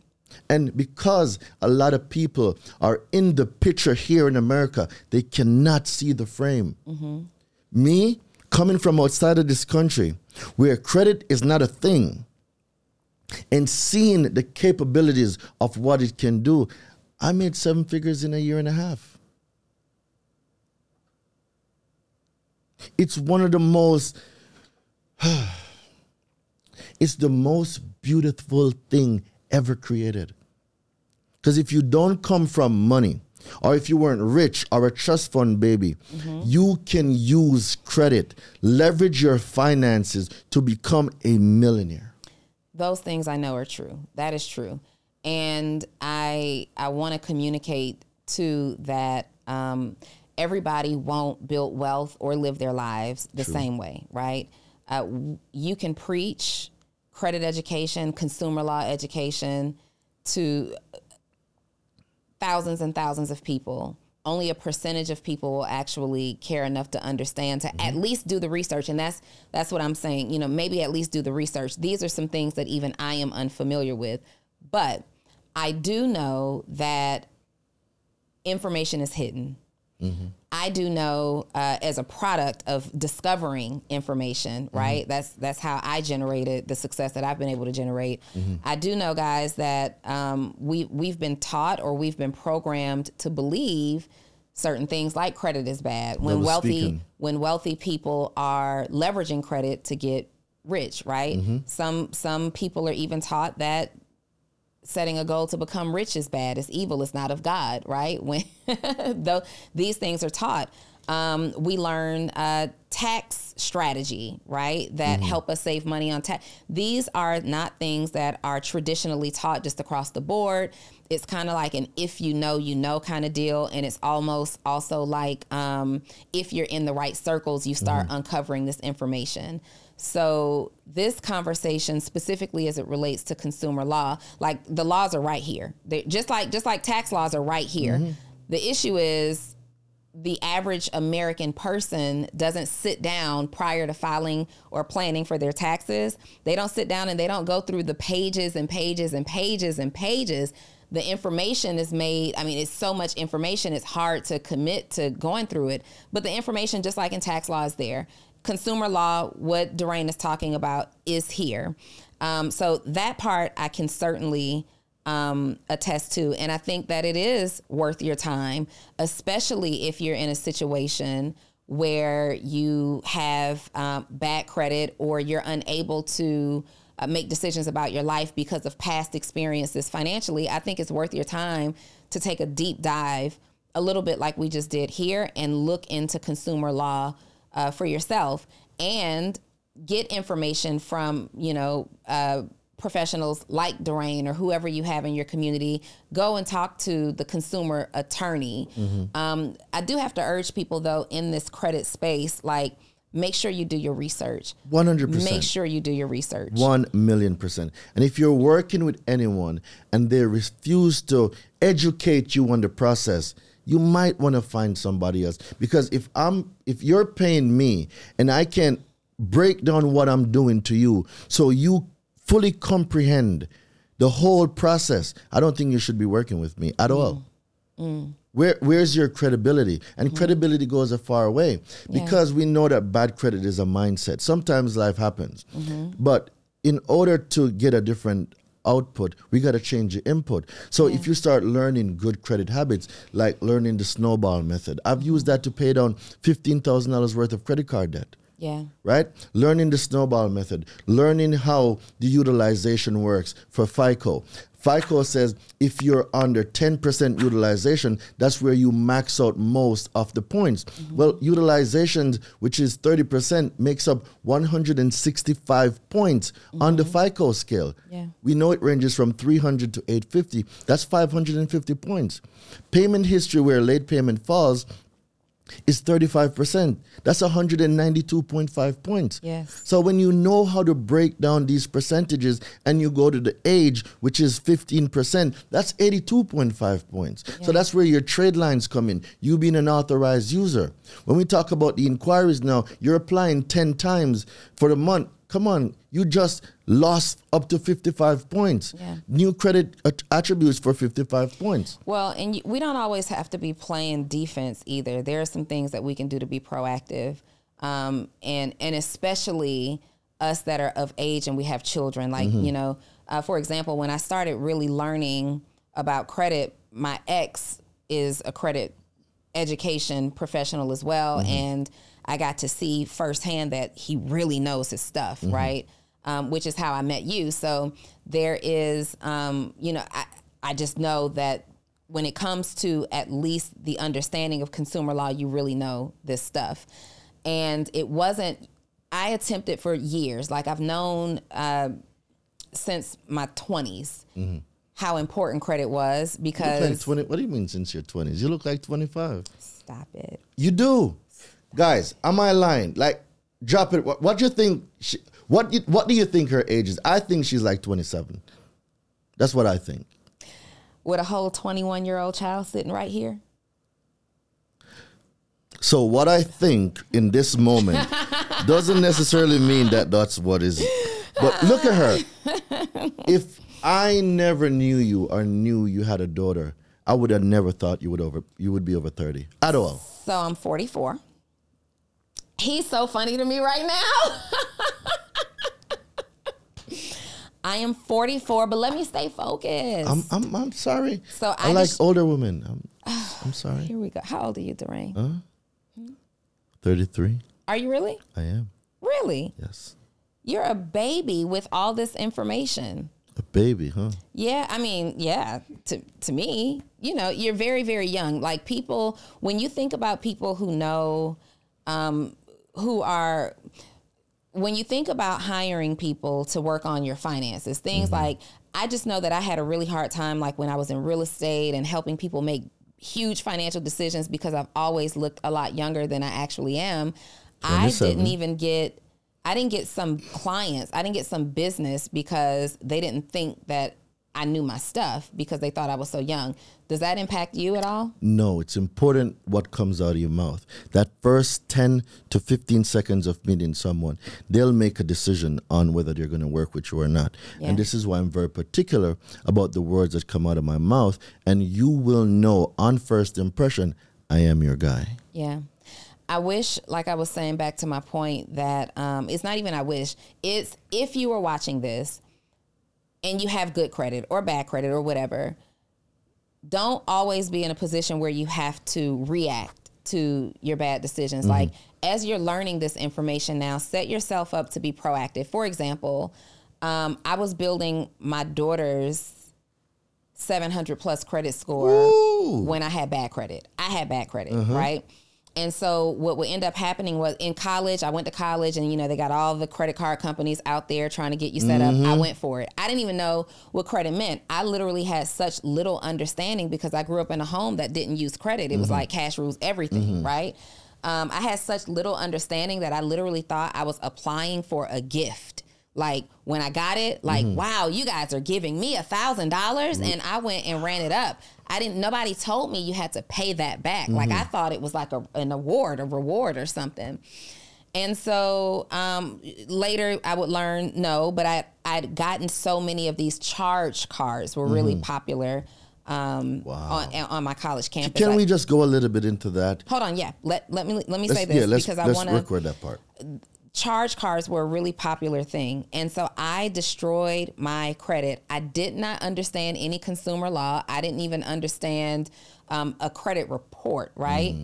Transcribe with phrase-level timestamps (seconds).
[0.48, 5.86] And because a lot of people are in the picture here in America, they cannot
[5.86, 6.76] see the frame.
[6.86, 7.22] Mm-hmm.
[7.72, 10.14] Me, coming from outside of this country,
[10.56, 12.24] where credit is not a thing,
[13.50, 16.68] and seeing the capabilities of what it can do,
[17.20, 19.18] I made seven figures in a year and a half.
[22.98, 24.18] It's one of the most
[27.00, 29.24] it's the most beautiful thing
[29.56, 30.34] ever created.
[31.36, 33.20] Because if you don't come from money,
[33.62, 35.96] or if you weren't rich or a trust fund baby,
[36.44, 42.12] you can use credit, leverage your finances to become a millionaire.
[42.74, 43.98] those things I know are true.
[44.16, 44.80] That is true,
[45.24, 48.04] and I I want to communicate
[48.36, 49.96] to that um,
[50.36, 54.48] everybody won't build wealth or live their lives the same way, right?
[54.88, 55.06] Uh,
[55.52, 56.70] you can preach
[57.16, 59.74] credit education, consumer law education
[60.22, 60.76] to
[62.38, 67.02] thousands and thousands of people, only a percentage of people will actually care enough to
[67.02, 68.02] understand to at mm-hmm.
[68.02, 71.10] least do the research and that's that's what I'm saying, you know, maybe at least
[71.10, 71.76] do the research.
[71.76, 74.20] These are some things that even I am unfamiliar with.
[74.70, 75.02] But
[75.54, 77.24] I do know that
[78.44, 79.56] information is hidden.
[80.02, 80.26] Mm-hmm.
[80.56, 85.06] I do know uh, as a product of discovering information, right?
[85.06, 88.22] That's that's how I generated the success that I've been able to generate.
[88.64, 93.28] I do know, guys, that um, we we've been taught or we've been programmed to
[93.30, 94.08] believe
[94.54, 97.02] certain things like credit is bad when wealthy speaking.
[97.18, 100.30] when wealthy people are leveraging credit to get
[100.64, 101.38] rich, right?
[101.66, 103.92] Some some people are even taught that
[104.86, 106.58] setting a goal to become rich is bad.
[106.58, 107.02] It's evil.
[107.02, 108.22] It's not of God, right?
[108.22, 108.44] When
[109.14, 109.42] though
[109.74, 110.72] these things are taught,
[111.08, 114.94] um, we learn uh, tax strategy, right?
[114.96, 116.44] That help us save money on tax.
[116.68, 120.72] These are not things that are traditionally taught just across the board.
[121.08, 123.66] It's kind of like an if you know, you know kind of deal.
[123.66, 126.02] And it's almost also like um,
[126.32, 129.60] if you're in the right circles, you start uncovering this information.
[129.96, 135.42] So this conversation specifically as it relates to consumer law, like the laws are right
[135.42, 135.74] here.
[135.86, 137.94] They just like just like tax laws are right here.
[137.94, 138.10] Mm-hmm.
[138.48, 139.56] The issue is
[140.14, 146.16] the average American person doesn't sit down prior to filing or planning for their taxes.
[146.44, 149.78] They don't sit down and they don't go through the pages and pages and pages
[149.78, 150.54] and pages.
[150.90, 155.10] The information is made, I mean, it's so much information, it's hard to commit to
[155.10, 155.82] going through it.
[156.12, 158.06] But the information, just like in tax law, is there.
[158.46, 161.74] Consumer law, what Daraine is talking about, is here.
[162.20, 164.68] Um, so that part I can certainly
[165.04, 166.32] um, attest to.
[166.34, 168.68] And I think that it is worth your time,
[169.00, 171.34] especially if you're in a situation
[171.66, 176.64] where you have um, bad credit or you're unable to
[177.00, 180.48] uh, make decisions about your life because of past experiences financially.
[180.48, 181.74] I think it's worth your time
[182.10, 183.40] to take a deep dive,
[183.74, 187.16] a little bit like we just did here, and look into consumer law
[187.56, 188.46] uh, for yourself
[188.78, 189.40] and
[189.84, 192.42] get information from, you know, uh,
[192.78, 197.24] professionals like Daraine or whoever you have in your community, go and talk to the
[197.24, 198.68] consumer attorney.
[199.14, 202.74] Um, I do have to urge people though in this credit space, like
[203.14, 204.54] make sure you do your research.
[204.70, 205.24] 100%.
[205.24, 206.52] Make sure you do your research.
[206.52, 207.72] One million percent.
[207.94, 213.34] And if you're working with anyone and they refuse to educate you on the process,
[213.66, 215.36] you might want to find somebody else.
[215.58, 217.88] Because if I'm if you're paying me
[218.18, 218.82] and I can
[219.18, 221.86] break down what I'm doing to you so you
[222.24, 223.48] fully comprehend
[223.98, 226.96] the whole process, I don't think you should be working with me at mm.
[226.96, 227.24] all.
[227.78, 228.12] Mm.
[228.32, 229.82] Where where's your credibility?
[229.96, 230.16] And mm.
[230.16, 231.60] credibility goes a far way
[231.92, 234.20] because we know that bad credit is a mindset.
[234.20, 235.90] Sometimes life happens, mm-hmm.
[235.98, 236.30] but
[236.62, 238.34] in order to get a different
[238.66, 240.50] output, we got to change the input.
[240.70, 245.26] So if you start learning good credit habits, like learning the snowball method, I've used
[245.26, 248.64] that to pay down fifteen thousand dollars worth of credit card debt Yeah.
[248.84, 249.06] right?
[249.32, 254.24] Learning the snowball method, learning how the utilization works for FICO.
[254.66, 260.22] FICO says if you're under 10% utilization, that's where you max out most of the
[260.22, 260.64] points.
[260.64, 260.96] Mm-hmm.
[260.96, 266.62] Well, utilization, which is 30%, makes up 165 points mm-hmm.
[266.62, 267.74] on the FICO scale.
[267.90, 268.06] Yeah.
[268.24, 270.44] We know it ranges from 300 to 850.
[270.66, 272.20] That's 550 points.
[272.72, 274.66] Payment history, where late payment falls,
[275.66, 276.76] is 35%.
[277.04, 279.20] That's 192.5 points.
[279.22, 279.62] Yes.
[279.64, 283.36] So when you know how to break down these percentages and you go to the
[283.44, 287.24] age, which is 15%, that's 82.5 points.
[287.44, 289.04] So that's where your trade lines come in.
[289.20, 290.72] You being an authorized user.
[291.04, 295.08] When we talk about the inquiries now, you're applying 10 times for the month.
[295.28, 298.74] Come on, you just lost up to 55 points.
[298.78, 298.96] Yeah.
[299.08, 301.78] New credit at- attributes for 55 points.
[301.84, 305.02] Well, and y- we don't always have to be playing defense either.
[305.02, 307.16] There are some things that we can do to be proactive,
[307.60, 309.80] um, and and especially
[310.20, 312.10] us that are of age and we have children.
[312.10, 312.78] Like you know,
[313.08, 315.42] uh, for example, when I started really learning
[315.74, 318.74] about credit, my ex is a credit
[319.34, 321.68] education professional as well, and
[322.06, 325.66] I got to see firsthand that he really knows his stuff, right?
[326.04, 327.30] Um, which is how I met you.
[327.32, 327.72] So
[328.06, 330.04] there is, um, you know, I,
[330.42, 331.48] I just know that
[331.88, 336.22] when it comes to at least the understanding of consumer law, you really know this
[336.22, 336.66] stuff.
[337.24, 338.48] And it wasn't,
[338.92, 340.30] I attempted for years.
[340.30, 341.70] Like I've known uh,
[342.52, 344.04] since my 20s
[344.74, 346.82] how important credit was look like because.
[346.84, 348.16] 20, what do you mean since your 20s?
[348.16, 349.24] You look like 25.
[349.38, 350.20] Stop it.
[350.36, 350.96] You do.
[351.56, 352.74] Guys, am I lying?
[352.74, 353.02] Like,
[353.42, 353.82] drop it.
[353.82, 354.64] What, what do you think?
[354.78, 356.78] She, What you, what do you think her age is?
[356.84, 358.20] I think she's like 27.
[359.16, 359.86] That's what I think.
[360.84, 363.18] With a whole 21 year old child sitting right here.
[365.62, 367.88] So what I think in this moment
[368.46, 370.64] doesn't necessarily mean that that's what is.
[371.18, 371.98] But look at her.
[373.08, 376.54] If I never knew you or knew you had a daughter,
[376.86, 379.78] I would have never thought you would over you would be over 30 at all.
[380.04, 380.98] So I'm 44.
[382.38, 384.16] He's so funny to me right now.
[387.44, 389.88] I am 44, but let me stay focused.
[389.88, 391.00] I'm I'm, I'm sorry.
[391.10, 392.44] So I, I like just- older women.
[392.46, 392.68] I'm,
[393.24, 393.62] I'm sorry.
[393.64, 394.00] Here we go.
[394.02, 395.22] How old are you, Daraine?
[396.62, 397.20] 33.
[397.48, 397.98] Are you really?
[398.16, 398.50] I am.
[398.80, 399.32] Really?
[399.40, 399.76] Yes.
[400.24, 402.90] You're a baby with all this information.
[403.16, 403.92] A baby, huh?
[404.12, 408.20] Yeah, I mean, yeah, to to me, you know, you're very very young.
[408.20, 411.16] Like people when you think about people who know
[411.68, 412.16] um
[412.56, 413.36] who are
[414.32, 417.94] when you think about hiring people to work on your finances, things mm-hmm.
[417.94, 418.18] like
[418.54, 420.82] I just know that I had a really hard time like when I was in
[420.82, 422.44] real estate and helping people make
[422.78, 426.94] huge financial decisions because I've always looked a lot younger than I actually am.
[427.42, 428.80] I didn't even get
[429.24, 430.70] I didn't get some clients.
[430.72, 433.76] I didn't get some business because they didn't think that
[434.16, 436.34] I knew my stuff because they thought I was so young.
[436.68, 437.92] Does that impact you at all?
[438.00, 440.46] No, it's important what comes out of your mouth.
[440.72, 443.98] That first 10 to 15 seconds of meeting someone,
[444.30, 447.14] they'll make a decision on whether they're going to work with you or not.
[447.38, 447.50] Yeah.
[447.50, 450.58] And this is why I'm very particular about the words that come out of my
[450.58, 450.98] mouth.
[451.26, 453.74] And you will know on first impression,
[454.08, 454.96] I am your guy.
[455.12, 455.40] Yeah.
[456.08, 459.52] I wish, like I was saying back to my point, that um, it's not even
[459.52, 462.00] I wish, it's if you were watching this
[463.06, 465.36] and you have good credit or bad credit or whatever,
[466.46, 471.26] don't always be in a position where you have to react to your bad decisions.
[471.26, 471.52] Like,
[471.82, 475.28] as you're learning this information now, set yourself up to be proactive.
[475.28, 476.12] For example,
[476.62, 479.12] um, I was building my daughter's
[480.14, 482.42] 700 plus credit score Ooh.
[482.44, 483.46] when I had bad credit.
[483.58, 484.84] I had bad credit, right?
[485.36, 488.70] And so what would end up happening was in college, I went to college and
[488.70, 491.40] you know, they got all the credit card companies out there trying to get you
[491.40, 491.74] set up.
[491.74, 492.00] I mm-hmm.
[492.00, 492.48] went for it.
[492.56, 494.22] I didn't even know what credit meant.
[494.30, 497.98] I literally had such little understanding because I grew up in a home that didn't
[497.98, 498.50] use credit.
[498.50, 498.74] It was mm-hmm.
[498.74, 500.06] like cash rules everything, mm-hmm.
[500.06, 500.36] right?
[500.82, 504.80] Um, I had such little understanding that I literally thought I was applying for a
[504.80, 505.42] gift.
[505.76, 509.78] Like when I got it, like wow, you guys are giving me a thousand dollars,
[509.78, 511.20] and I went and ran it up.
[511.46, 511.76] I didn't.
[511.76, 513.88] Nobody told me you had to pay that back.
[513.88, 516.98] Like I thought it was like a, an award, a reward, or something.
[517.74, 522.96] And so um, later I would learn no, but I I'd gotten so many of
[522.96, 525.44] these charge cards were really popular
[525.86, 528.00] um, on on my college campus.
[528.00, 529.62] Can I- we just go a little bit into that?
[529.66, 529.96] hold on?
[529.96, 532.14] Yeah, let let me let me Let's, say this yeah, let's, because I want to
[532.14, 532.80] record that part.
[533.56, 535.66] Charge cards were a really popular thing.
[535.72, 538.22] And so I destroyed my credit.
[538.28, 540.62] I did not understand any consumer law.
[540.68, 542.10] I didn't even understand
[542.50, 544.34] um, a credit report, right?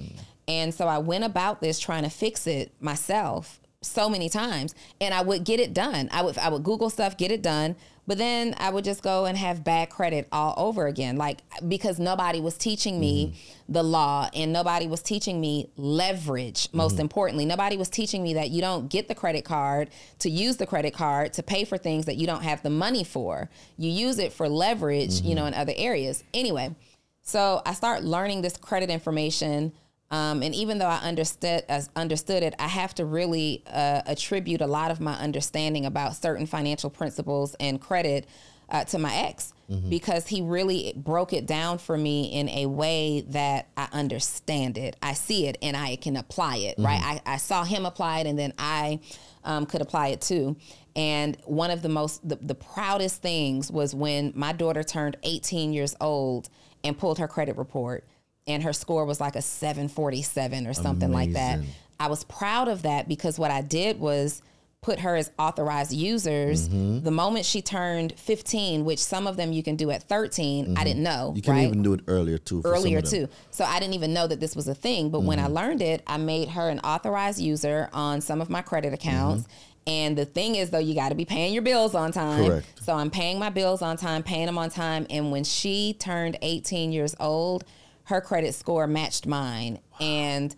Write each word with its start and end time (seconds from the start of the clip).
And 0.49 0.75
so 0.75 0.89
I 0.89 0.99
went 0.99 1.25
about 1.25 1.61
this 1.61 1.79
trying 1.79 2.05
to 2.05 2.09
fix 2.09 2.47
it 2.47 2.73
myself 2.81 3.61
so 3.83 4.09
many 4.09 4.29
times 4.31 4.75
and 5.01 5.13
I 5.13 5.21
would 5.23 5.45
get 5.45 5.61
it 5.61 5.75
done. 5.75 6.09
I 6.11 6.23
would 6.23 6.39
I 6.39 6.49
would 6.49 6.63
Google 6.63 6.89
stuff, 6.89 7.17
get 7.19 7.31
it 7.31 7.43
done, 7.43 7.77
but 8.07 8.19
then 8.19 8.55
I 8.59 8.71
would 8.71 8.85
just 8.85 9.03
go 9.03 9.27
and 9.27 9.39
have 9.39 9.63
bad 9.63 9.91
credit 9.91 10.27
all 10.33 10.55
over 10.57 10.87
again 10.87 11.17
like 11.17 11.39
because 11.69 11.99
nobody 12.01 12.41
was 12.41 12.57
teaching 12.57 12.99
me 12.99 13.27
mm-hmm. 13.27 13.73
the 13.73 13.83
law 13.83 14.29
and 14.35 14.53
nobody 14.53 14.87
was 14.87 15.03
teaching 15.03 15.41
me 15.41 15.71
leverage 15.77 16.69
most 16.73 16.95
mm-hmm. 16.95 17.03
importantly. 17.03 17.47
Nobody 17.47 17.77
was 17.77 17.89
teaching 17.89 18.23
me 18.23 18.35
that 18.35 18.51
you 18.51 18.61
don't 18.61 18.89
get 18.89 19.09
the 19.09 19.15
credit 19.15 19.45
card 19.45 19.91
to 20.19 20.29
use 20.29 20.57
the 20.57 20.67
credit 20.67 20.95
card 20.95 21.33
to 21.35 21.43
pay 21.43 21.65
for 21.65 21.79
things 21.79 22.07
that 22.07 22.17
you 22.17 22.27
don't 22.27 22.43
have 22.43 22.63
the 22.63 22.71
money 22.71 23.05
for. 23.05 23.49
You 23.77 23.91
use 23.91 24.19
it 24.19 24.33
for 24.33 24.49
leverage, 24.49 25.21
you 25.21 25.31
mm-hmm. 25.31 25.35
know, 25.37 25.47
in 25.47 25.55
other 25.55 25.75
areas. 25.77 26.25
Anyway, 26.35 26.75
so 27.23 27.63
I 27.65 27.75
start 27.75 28.03
learning 28.03 28.43
this 28.43 28.57
credit 28.57 28.91
information. 28.91 29.73
Um, 30.13 30.43
and 30.43 30.55
even 30.55 30.79
though 30.79 30.87
I 30.87 30.99
understood 30.99 31.65
as 31.71 31.89
understood 31.97 32.43
it, 32.43 32.55
I 32.59 32.69
have 32.69 32.95
to 32.97 33.07
really 33.07 33.65
uh, 33.67 34.03
attribute 34.07 34.61
a 34.61 34.67
lot 34.67 34.91
of 34.91 35.01
my 35.01 35.15
understanding 35.15 35.87
about 35.87 36.15
certain 36.15 36.45
financial 36.45 36.91
principles 36.91 37.57
and 37.59 37.81
credit 37.81 38.29
uh, 38.69 38.85
to 38.85 38.99
my 38.99 39.15
ex 39.15 39.55
because 39.89 40.27
he 40.27 40.43
really 40.43 40.93
broke 40.97 41.33
it 41.33 41.47
down 41.47 41.79
for 41.79 41.97
me 41.97 42.25
in 42.25 42.47
a 42.51 42.67
way 42.67 43.25
that 43.29 43.69
I 43.75 43.89
understand 43.93 44.77
it. 44.77 44.97
I 45.03 45.15
see 45.15 45.47
it 45.47 45.57
and 45.63 45.75
I 45.75 45.97
can 45.97 46.17
apply 46.17 46.57
it. 46.57 46.75
Right? 46.79 47.01
I, 47.03 47.21
I 47.25 47.37
saw 47.39 47.65
him 47.65 47.87
apply 47.87 48.21
it, 48.21 48.27
and 48.27 48.39
then 48.39 48.53
I 48.59 49.01
um, 49.45 49.65
could 49.65 49.81
apply 49.81 50.09
it 50.09 50.21
too. 50.21 50.57
And 50.95 51.39
one 51.45 51.71
of 51.71 51.81
the 51.81 51.89
most 51.89 52.29
the, 52.29 52.37
the 52.37 52.55
proudest 52.55 53.23
things 53.23 53.71
was 53.71 53.95
when 53.95 54.33
my 54.37 54.53
daughter 54.53 54.83
turned 54.83 55.17
18 55.23 55.73
years 55.73 55.97
old 56.03 56.51
and 56.85 56.99
pulled 56.99 57.19
her 57.19 57.29
credit 57.29 57.57
report 57.57 58.05
and 58.47 58.63
her 58.63 58.73
score 58.73 59.05
was 59.05 59.21
like 59.21 59.37
a 59.37 59.43
747 59.43 60.67
or 60.67 60.75
something 60.75 61.13
like 61.13 61.33
that. 61.33 61.61
I 62.01 62.09
was 62.09 62.25
proud 62.25 62.69
of 62.69 62.83
that 62.83 63.09
because 63.09 63.39
what 63.39 63.51
I 63.51 63.61
did 63.63 64.01
was 64.01 64.43
put 64.81 64.99
her 64.99 65.15
as 65.15 65.31
authorized 65.39 65.93
users 65.93 66.69
Mm-hmm. 66.69 67.05
the 67.05 67.13
moment 67.13 67.47
she 67.47 67.63
turned 67.63 68.19
15, 68.19 68.85
which 68.85 68.99
some 68.99 69.29
of 69.29 69.37
them 69.37 69.53
you 69.53 69.63
can 69.63 69.77
do 69.77 69.93
at 69.93 70.03
13. 70.03 70.77
I 70.77 70.83
didn't 70.83 71.05
know. 71.05 71.29
Mm-hmm. 71.29 71.37
You 71.37 71.43
can 71.43 71.55
right? 71.55 71.67
even 71.69 71.83
do 71.85 71.93
it 71.95 72.01
earlier 72.09 72.37
too. 72.39 72.63
for 72.63 72.69
some 72.69 72.75
earlier 72.79 72.99
of 72.99 73.09
them. 73.09 73.27
too. 73.27 73.33
So 73.53 73.65
I 73.65 73.79
didn't 73.79 73.95
even 73.95 74.13
know 74.13 74.27
that 74.27 74.41
this 74.41 74.57
was 74.57 74.67
a 74.67 74.75
thing. 74.75 75.11
But 75.11 75.21
when 75.21 75.39
I 75.39 75.45
Mm-hmm. 75.45 75.55
learned 75.55 75.83
it, 75.83 76.03
I 76.09 76.17
made 76.17 76.49
her 76.49 76.69
an 76.69 76.81
authorized 76.81 77.39
user 77.39 77.89
on 77.93 78.21
some 78.21 78.41
of 78.41 78.51
my 78.51 78.61
credit 78.63 78.93
accounts. 78.93 79.45
Mm-hmm. 79.45 79.53
And 79.87 80.19
the 80.19 80.25
thing 80.25 80.57
is, 80.57 80.71
though, 80.71 80.79
you 80.79 80.95
got 80.97 81.11
to 81.11 81.15
be 81.15 81.25
paying 81.25 81.53
your 81.53 81.63
bills 81.63 81.95
on 81.95 82.11
time. 82.11 82.45
Correct. 82.47 82.67
So 82.83 82.93
I'm 82.95 83.11
paying 83.11 83.39
my 83.39 83.51
bills 83.51 83.83
on 83.83 83.97
time, 83.97 84.25
paying 84.25 84.47
them 84.47 84.59
on 84.59 84.71
time. 84.71 85.07
And 85.11 85.31
when 85.31 85.45
she 85.45 85.95
turned 85.99 86.39
18 86.43 86.91
years 86.93 87.15
old, 87.21 87.65
her 88.13 88.21
credit 88.21 88.55
score 88.55 88.87
matched 88.87 89.27
mine. 89.27 89.81
And 90.01 90.55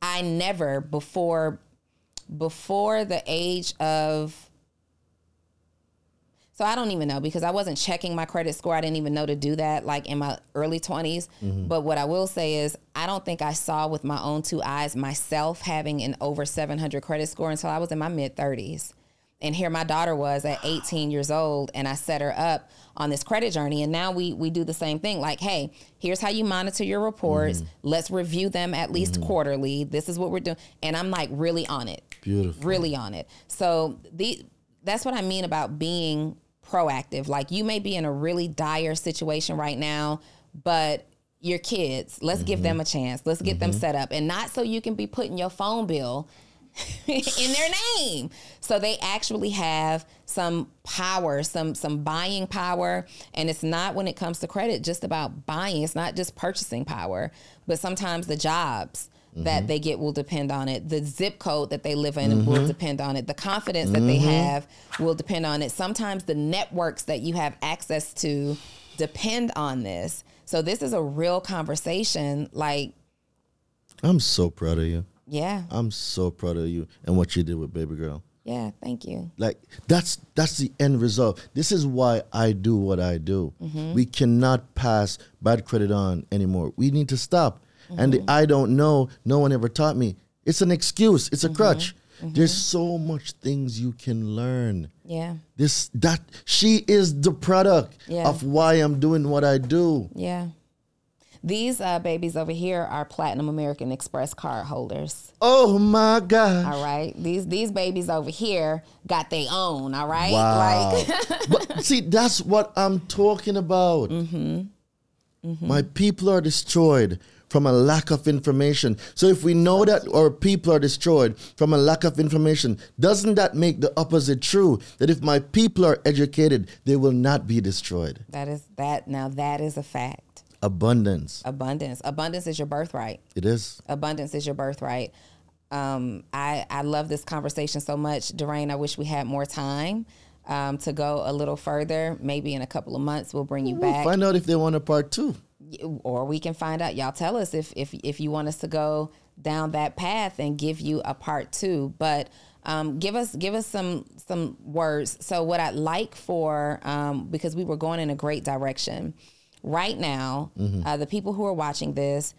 I 0.00 0.22
never 0.22 0.80
before 0.80 1.60
before 2.36 3.04
the 3.04 3.22
age 3.26 3.74
of 3.78 4.50
so 6.54 6.64
I 6.64 6.74
don't 6.74 6.90
even 6.92 7.08
know 7.08 7.18
because 7.18 7.42
I 7.42 7.50
wasn't 7.50 7.76
checking 7.76 8.14
my 8.14 8.24
credit 8.24 8.54
score. 8.54 8.74
I 8.74 8.80
didn't 8.80 8.96
even 8.96 9.14
know 9.14 9.26
to 9.26 9.34
do 9.34 9.56
that 9.56 9.84
like 9.84 10.06
in 10.06 10.18
my 10.18 10.38
early 10.54 10.78
20s. 10.78 11.28
Mm-hmm. 11.42 11.66
But 11.66 11.80
what 11.80 11.98
I 11.98 12.04
will 12.04 12.26
say 12.26 12.56
is 12.56 12.76
I 12.94 13.06
don't 13.06 13.24
think 13.24 13.42
I 13.42 13.52
saw 13.52 13.88
with 13.88 14.04
my 14.04 14.20
own 14.22 14.42
two 14.42 14.62
eyes 14.62 14.94
myself 14.94 15.62
having 15.62 16.02
an 16.02 16.16
over 16.20 16.44
700 16.44 17.02
credit 17.02 17.28
score 17.28 17.50
until 17.50 17.70
I 17.70 17.78
was 17.78 17.90
in 17.90 17.98
my 17.98 18.08
mid 18.08 18.36
30s. 18.36 18.92
And 19.42 19.54
here 19.54 19.68
my 19.68 19.84
daughter 19.84 20.16
was 20.16 20.44
at 20.44 20.64
18 20.64 21.10
years 21.10 21.30
old 21.30 21.70
and 21.74 21.86
I 21.86 21.94
set 21.94 22.22
her 22.22 22.32
up 22.34 22.70
on 22.96 23.10
this 23.10 23.24
credit 23.24 23.52
journey 23.52 23.82
and 23.82 23.90
now 23.90 24.12
we 24.12 24.32
we 24.32 24.48
do 24.48 24.64
the 24.64 24.72
same 24.72 24.98
thing. 25.00 25.20
Like 25.20 25.40
hey 25.40 25.72
here's 25.98 26.20
how 26.20 26.30
you 26.30 26.44
monitor 26.44 26.84
your 26.84 27.00
reports. 27.00 27.58
Mm-hmm. 27.58 27.88
let's 27.88 28.10
review 28.10 28.48
them 28.48 28.72
at 28.72 28.90
least 28.90 29.14
mm-hmm. 29.14 29.24
quarterly. 29.24 29.84
This 29.84 30.08
is 30.08 30.18
what 30.18 30.30
we're 30.30 30.40
doing. 30.40 30.56
And 30.82 30.96
I'm 30.96 31.10
like 31.10 31.28
really 31.32 31.66
on 31.66 31.88
it. 31.88 32.02
Beautiful. 32.22 32.62
really 32.62 32.94
on 32.94 33.14
it. 33.14 33.28
So 33.48 33.98
the 34.12 34.40
that's 34.84 35.04
what 35.04 35.14
I 35.14 35.22
mean 35.22 35.44
about 35.44 35.78
being 35.78 36.36
proactive. 36.66 37.28
Like 37.28 37.50
you 37.50 37.64
may 37.64 37.80
be 37.80 37.96
in 37.96 38.04
a 38.04 38.12
really 38.12 38.48
dire 38.48 38.94
situation 38.94 39.56
right 39.56 39.76
now 39.76 40.20
but 40.54 41.08
your 41.40 41.58
kids 41.58 42.20
let's 42.22 42.44
give 42.44 42.58
mm-hmm. 42.58 42.64
them 42.64 42.80
a 42.80 42.84
chance. 42.84 43.22
Let's 43.24 43.42
get 43.42 43.58
them 43.58 43.70
mm-hmm. 43.70 43.80
set 43.80 43.96
up. 43.96 44.10
And 44.12 44.28
not 44.28 44.50
so 44.50 44.62
you 44.62 44.80
can 44.80 44.94
be 44.94 45.08
putting 45.08 45.36
your 45.36 45.50
phone 45.50 45.86
bill 45.86 46.28
in 47.06 47.52
their 47.52 47.68
name. 47.98 48.30
So 48.60 48.78
they 48.78 48.96
actually 48.98 49.50
have 49.50 50.06
some 50.24 50.70
power, 50.84 51.42
some 51.42 51.74
some 51.74 52.02
buying 52.02 52.46
power, 52.46 53.06
and 53.34 53.50
it's 53.50 53.62
not 53.62 53.94
when 53.94 54.08
it 54.08 54.16
comes 54.16 54.38
to 54.40 54.46
credit 54.46 54.82
just 54.82 55.04
about 55.04 55.46
buying. 55.46 55.82
It's 55.82 55.94
not 55.94 56.16
just 56.16 56.36
purchasing 56.36 56.84
power, 56.84 57.30
but 57.66 57.78
sometimes 57.78 58.26
the 58.26 58.36
jobs 58.36 59.10
that 59.34 59.60
mm-hmm. 59.60 59.66
they 59.66 59.78
get 59.78 59.98
will 59.98 60.12
depend 60.12 60.52
on 60.52 60.68
it. 60.68 60.88
The 60.88 61.02
zip 61.02 61.38
code 61.38 61.70
that 61.70 61.82
they 61.82 61.94
live 61.94 62.18
in 62.18 62.44
will 62.44 62.58
mm-hmm. 62.58 62.66
depend 62.66 63.00
on 63.00 63.16
it. 63.16 63.26
The 63.26 63.34
confidence 63.34 63.90
that 63.90 64.00
they 64.00 64.18
mm-hmm. 64.18 64.28
have 64.28 64.66
will 64.98 65.14
depend 65.14 65.46
on 65.46 65.62
it. 65.62 65.72
Sometimes 65.72 66.24
the 66.24 66.34
networks 66.34 67.04
that 67.04 67.20
you 67.20 67.32
have 67.34 67.56
access 67.62 68.12
to 68.14 68.56
depend 68.98 69.50
on 69.56 69.84
this. 69.84 70.22
So 70.44 70.60
this 70.60 70.82
is 70.82 70.92
a 70.92 71.02
real 71.02 71.40
conversation 71.40 72.50
like 72.52 72.92
I'm 74.02 74.20
so 74.20 74.50
proud 74.50 74.78
of 74.78 74.84
you. 74.84 75.04
Yeah. 75.32 75.62
I'm 75.70 75.90
so 75.90 76.30
proud 76.30 76.56
of 76.58 76.66
you 76.68 76.86
and 77.04 77.16
what 77.16 77.34
you 77.36 77.42
did 77.42 77.56
with 77.56 77.72
baby 77.72 77.94
girl. 77.96 78.22
Yeah, 78.44 78.70
thank 78.82 79.04
you. 79.04 79.30
Like 79.38 79.56
that's 79.88 80.18
that's 80.34 80.58
the 80.58 80.70
end 80.78 81.00
result. 81.00 81.34
This 81.54 81.70
is 81.72 81.86
why 81.86 82.22
I 82.32 82.52
do 82.52 82.74
what 82.76 82.98
I 83.00 83.18
do. 83.18 83.52
Mm-hmm. 83.62 83.94
We 83.94 84.04
cannot 84.04 84.74
pass 84.74 85.18
bad 85.40 85.64
credit 85.64 85.92
on 85.92 86.26
anymore. 86.32 86.72
We 86.76 86.90
need 86.90 87.08
to 87.10 87.16
stop. 87.16 87.62
And 87.88 88.12
Mm-hmm. 88.12 88.26
the 88.26 88.32
I 88.32 88.46
don't 88.46 88.74
know, 88.76 89.08
no 89.24 89.38
one 89.38 89.52
ever 89.52 89.68
taught 89.68 89.96
me. 89.96 90.16
It's 90.44 90.60
an 90.60 90.70
excuse. 90.72 91.28
It's 91.32 91.44
a 91.44 91.48
Mm-hmm. 91.48 91.56
crutch. 91.56 91.94
There's 92.34 92.54
so 92.54 92.98
much 92.98 93.32
things 93.46 93.80
you 93.80 93.92
can 93.92 94.36
learn. 94.36 94.90
Yeah. 95.04 95.34
This 95.56 95.90
that 96.06 96.20
she 96.44 96.84
is 96.86 97.20
the 97.20 97.32
product 97.32 97.98
Yeah. 98.06 98.28
of 98.28 98.42
why 98.44 98.74
I'm 98.74 99.00
doing 99.00 99.28
what 99.28 99.42
I 99.44 99.58
do. 99.58 100.08
Yeah. 100.14 100.48
These 101.44 101.80
uh, 101.80 101.98
babies 101.98 102.36
over 102.36 102.52
here 102.52 102.82
are 102.82 103.04
Platinum 103.04 103.48
American 103.48 103.90
Express 103.90 104.32
card 104.32 104.66
holders. 104.66 105.32
Oh 105.40 105.78
my 105.78 106.20
God. 106.24 106.66
All 106.72 106.82
right. 106.84 107.12
These 107.16 107.48
these 107.48 107.72
babies 107.72 108.08
over 108.08 108.30
here 108.30 108.84
got 109.08 109.28
their 109.30 109.48
own. 109.50 109.92
All 109.94 110.06
right. 110.06 110.32
Wow. 110.32 110.94
Like 110.94 111.08
but 111.50 111.84
see, 111.84 112.00
that's 112.00 112.40
what 112.42 112.72
I'm 112.76 113.00
talking 113.00 113.56
about. 113.56 114.10
My 115.60 115.82
people 115.82 116.30
are 116.30 116.40
destroyed 116.40 117.18
from 117.48 117.66
a 117.66 117.72
lack 117.72 118.10
of 118.10 118.26
information. 118.28 118.96
So 119.14 119.26
if 119.26 119.42
we 119.44 119.52
know 119.52 119.84
that 119.84 120.02
our 120.14 120.30
people 120.30 120.72
are 120.72 120.78
destroyed 120.78 121.36
from 121.56 121.74
a 121.74 121.76
lack 121.76 122.04
of 122.04 122.18
information, 122.18 122.78
doesn't 122.98 123.34
that 123.34 123.54
make 123.54 123.80
the 123.80 123.92
opposite 123.98 124.40
true? 124.40 124.78
That 124.98 125.10
if 125.10 125.20
my 125.20 125.40
people 125.40 125.84
are 125.84 125.98
educated, 126.06 126.70
they 126.84 126.96
will 126.96 127.12
not 127.12 127.46
be 127.46 127.60
destroyed. 127.60 128.24
that 128.30 128.48
is 128.48 128.62
that. 128.76 129.08
Now 129.08 129.28
that 129.28 129.60
is 129.60 129.76
a 129.76 129.82
fact. 129.82 130.31
Abundance. 130.62 131.42
Abundance. 131.44 132.00
Abundance 132.04 132.46
is 132.46 132.58
your 132.58 132.66
birthright. 132.66 133.20
It 133.34 133.44
is. 133.44 133.82
Abundance 133.86 134.34
is 134.34 134.46
your 134.46 134.54
birthright. 134.54 135.12
Um, 135.70 136.24
I 136.32 136.66
I 136.70 136.82
love 136.82 137.08
this 137.08 137.24
conversation 137.24 137.80
so 137.80 137.96
much, 137.96 138.32
Daraine. 138.36 138.70
I 138.70 138.76
wish 138.76 138.96
we 138.98 139.06
had 139.06 139.26
more 139.26 139.46
time 139.46 140.06
um, 140.46 140.78
to 140.78 140.92
go 140.92 141.22
a 141.24 141.32
little 141.32 141.56
further. 141.56 142.16
Maybe 142.20 142.54
in 142.54 142.62
a 142.62 142.66
couple 142.66 142.94
of 142.94 143.02
months 143.02 143.32
we'll 143.34 143.44
bring 143.44 143.66
you 143.66 143.76
We'll 143.76 143.90
back. 143.92 144.04
find 144.04 144.22
out 144.22 144.36
if 144.36 144.44
they 144.44 144.54
want 144.56 144.76
a 144.76 144.80
part 144.80 145.10
two. 145.10 145.34
or 146.04 146.26
we 146.26 146.38
can 146.38 146.52
find 146.54 146.82
out. 146.82 146.94
Y'all 146.94 147.12
tell 147.12 147.36
us 147.36 147.54
if 147.54 147.72
if 147.76 147.94
if 148.04 148.20
you 148.20 148.30
want 148.30 148.48
us 148.48 148.58
to 148.58 148.68
go 148.68 149.10
down 149.40 149.70
that 149.72 149.96
path 149.96 150.38
and 150.38 150.58
give 150.58 150.78
you 150.80 151.00
a 151.04 151.14
part 151.14 151.50
two. 151.52 151.94
But 151.98 152.28
um, 152.64 152.98
give 152.98 153.16
us 153.16 153.34
give 153.34 153.54
us 153.54 153.66
some 153.66 154.04
some 154.28 154.58
words. 154.62 155.16
So 155.24 155.42
what 155.42 155.58
I'd 155.58 155.74
like 155.74 156.14
for 156.14 156.78
um, 156.82 157.28
because 157.28 157.56
we 157.56 157.64
were 157.64 157.78
going 157.78 157.98
in 157.98 158.10
a 158.10 158.14
great 158.14 158.44
direction. 158.44 159.14
Right 159.62 159.96
now, 159.98 160.50
uh, 160.84 160.96
the 160.96 161.06
people 161.06 161.32
who 161.32 161.44
are 161.46 161.52
watching 161.52 161.94
this 161.94 162.34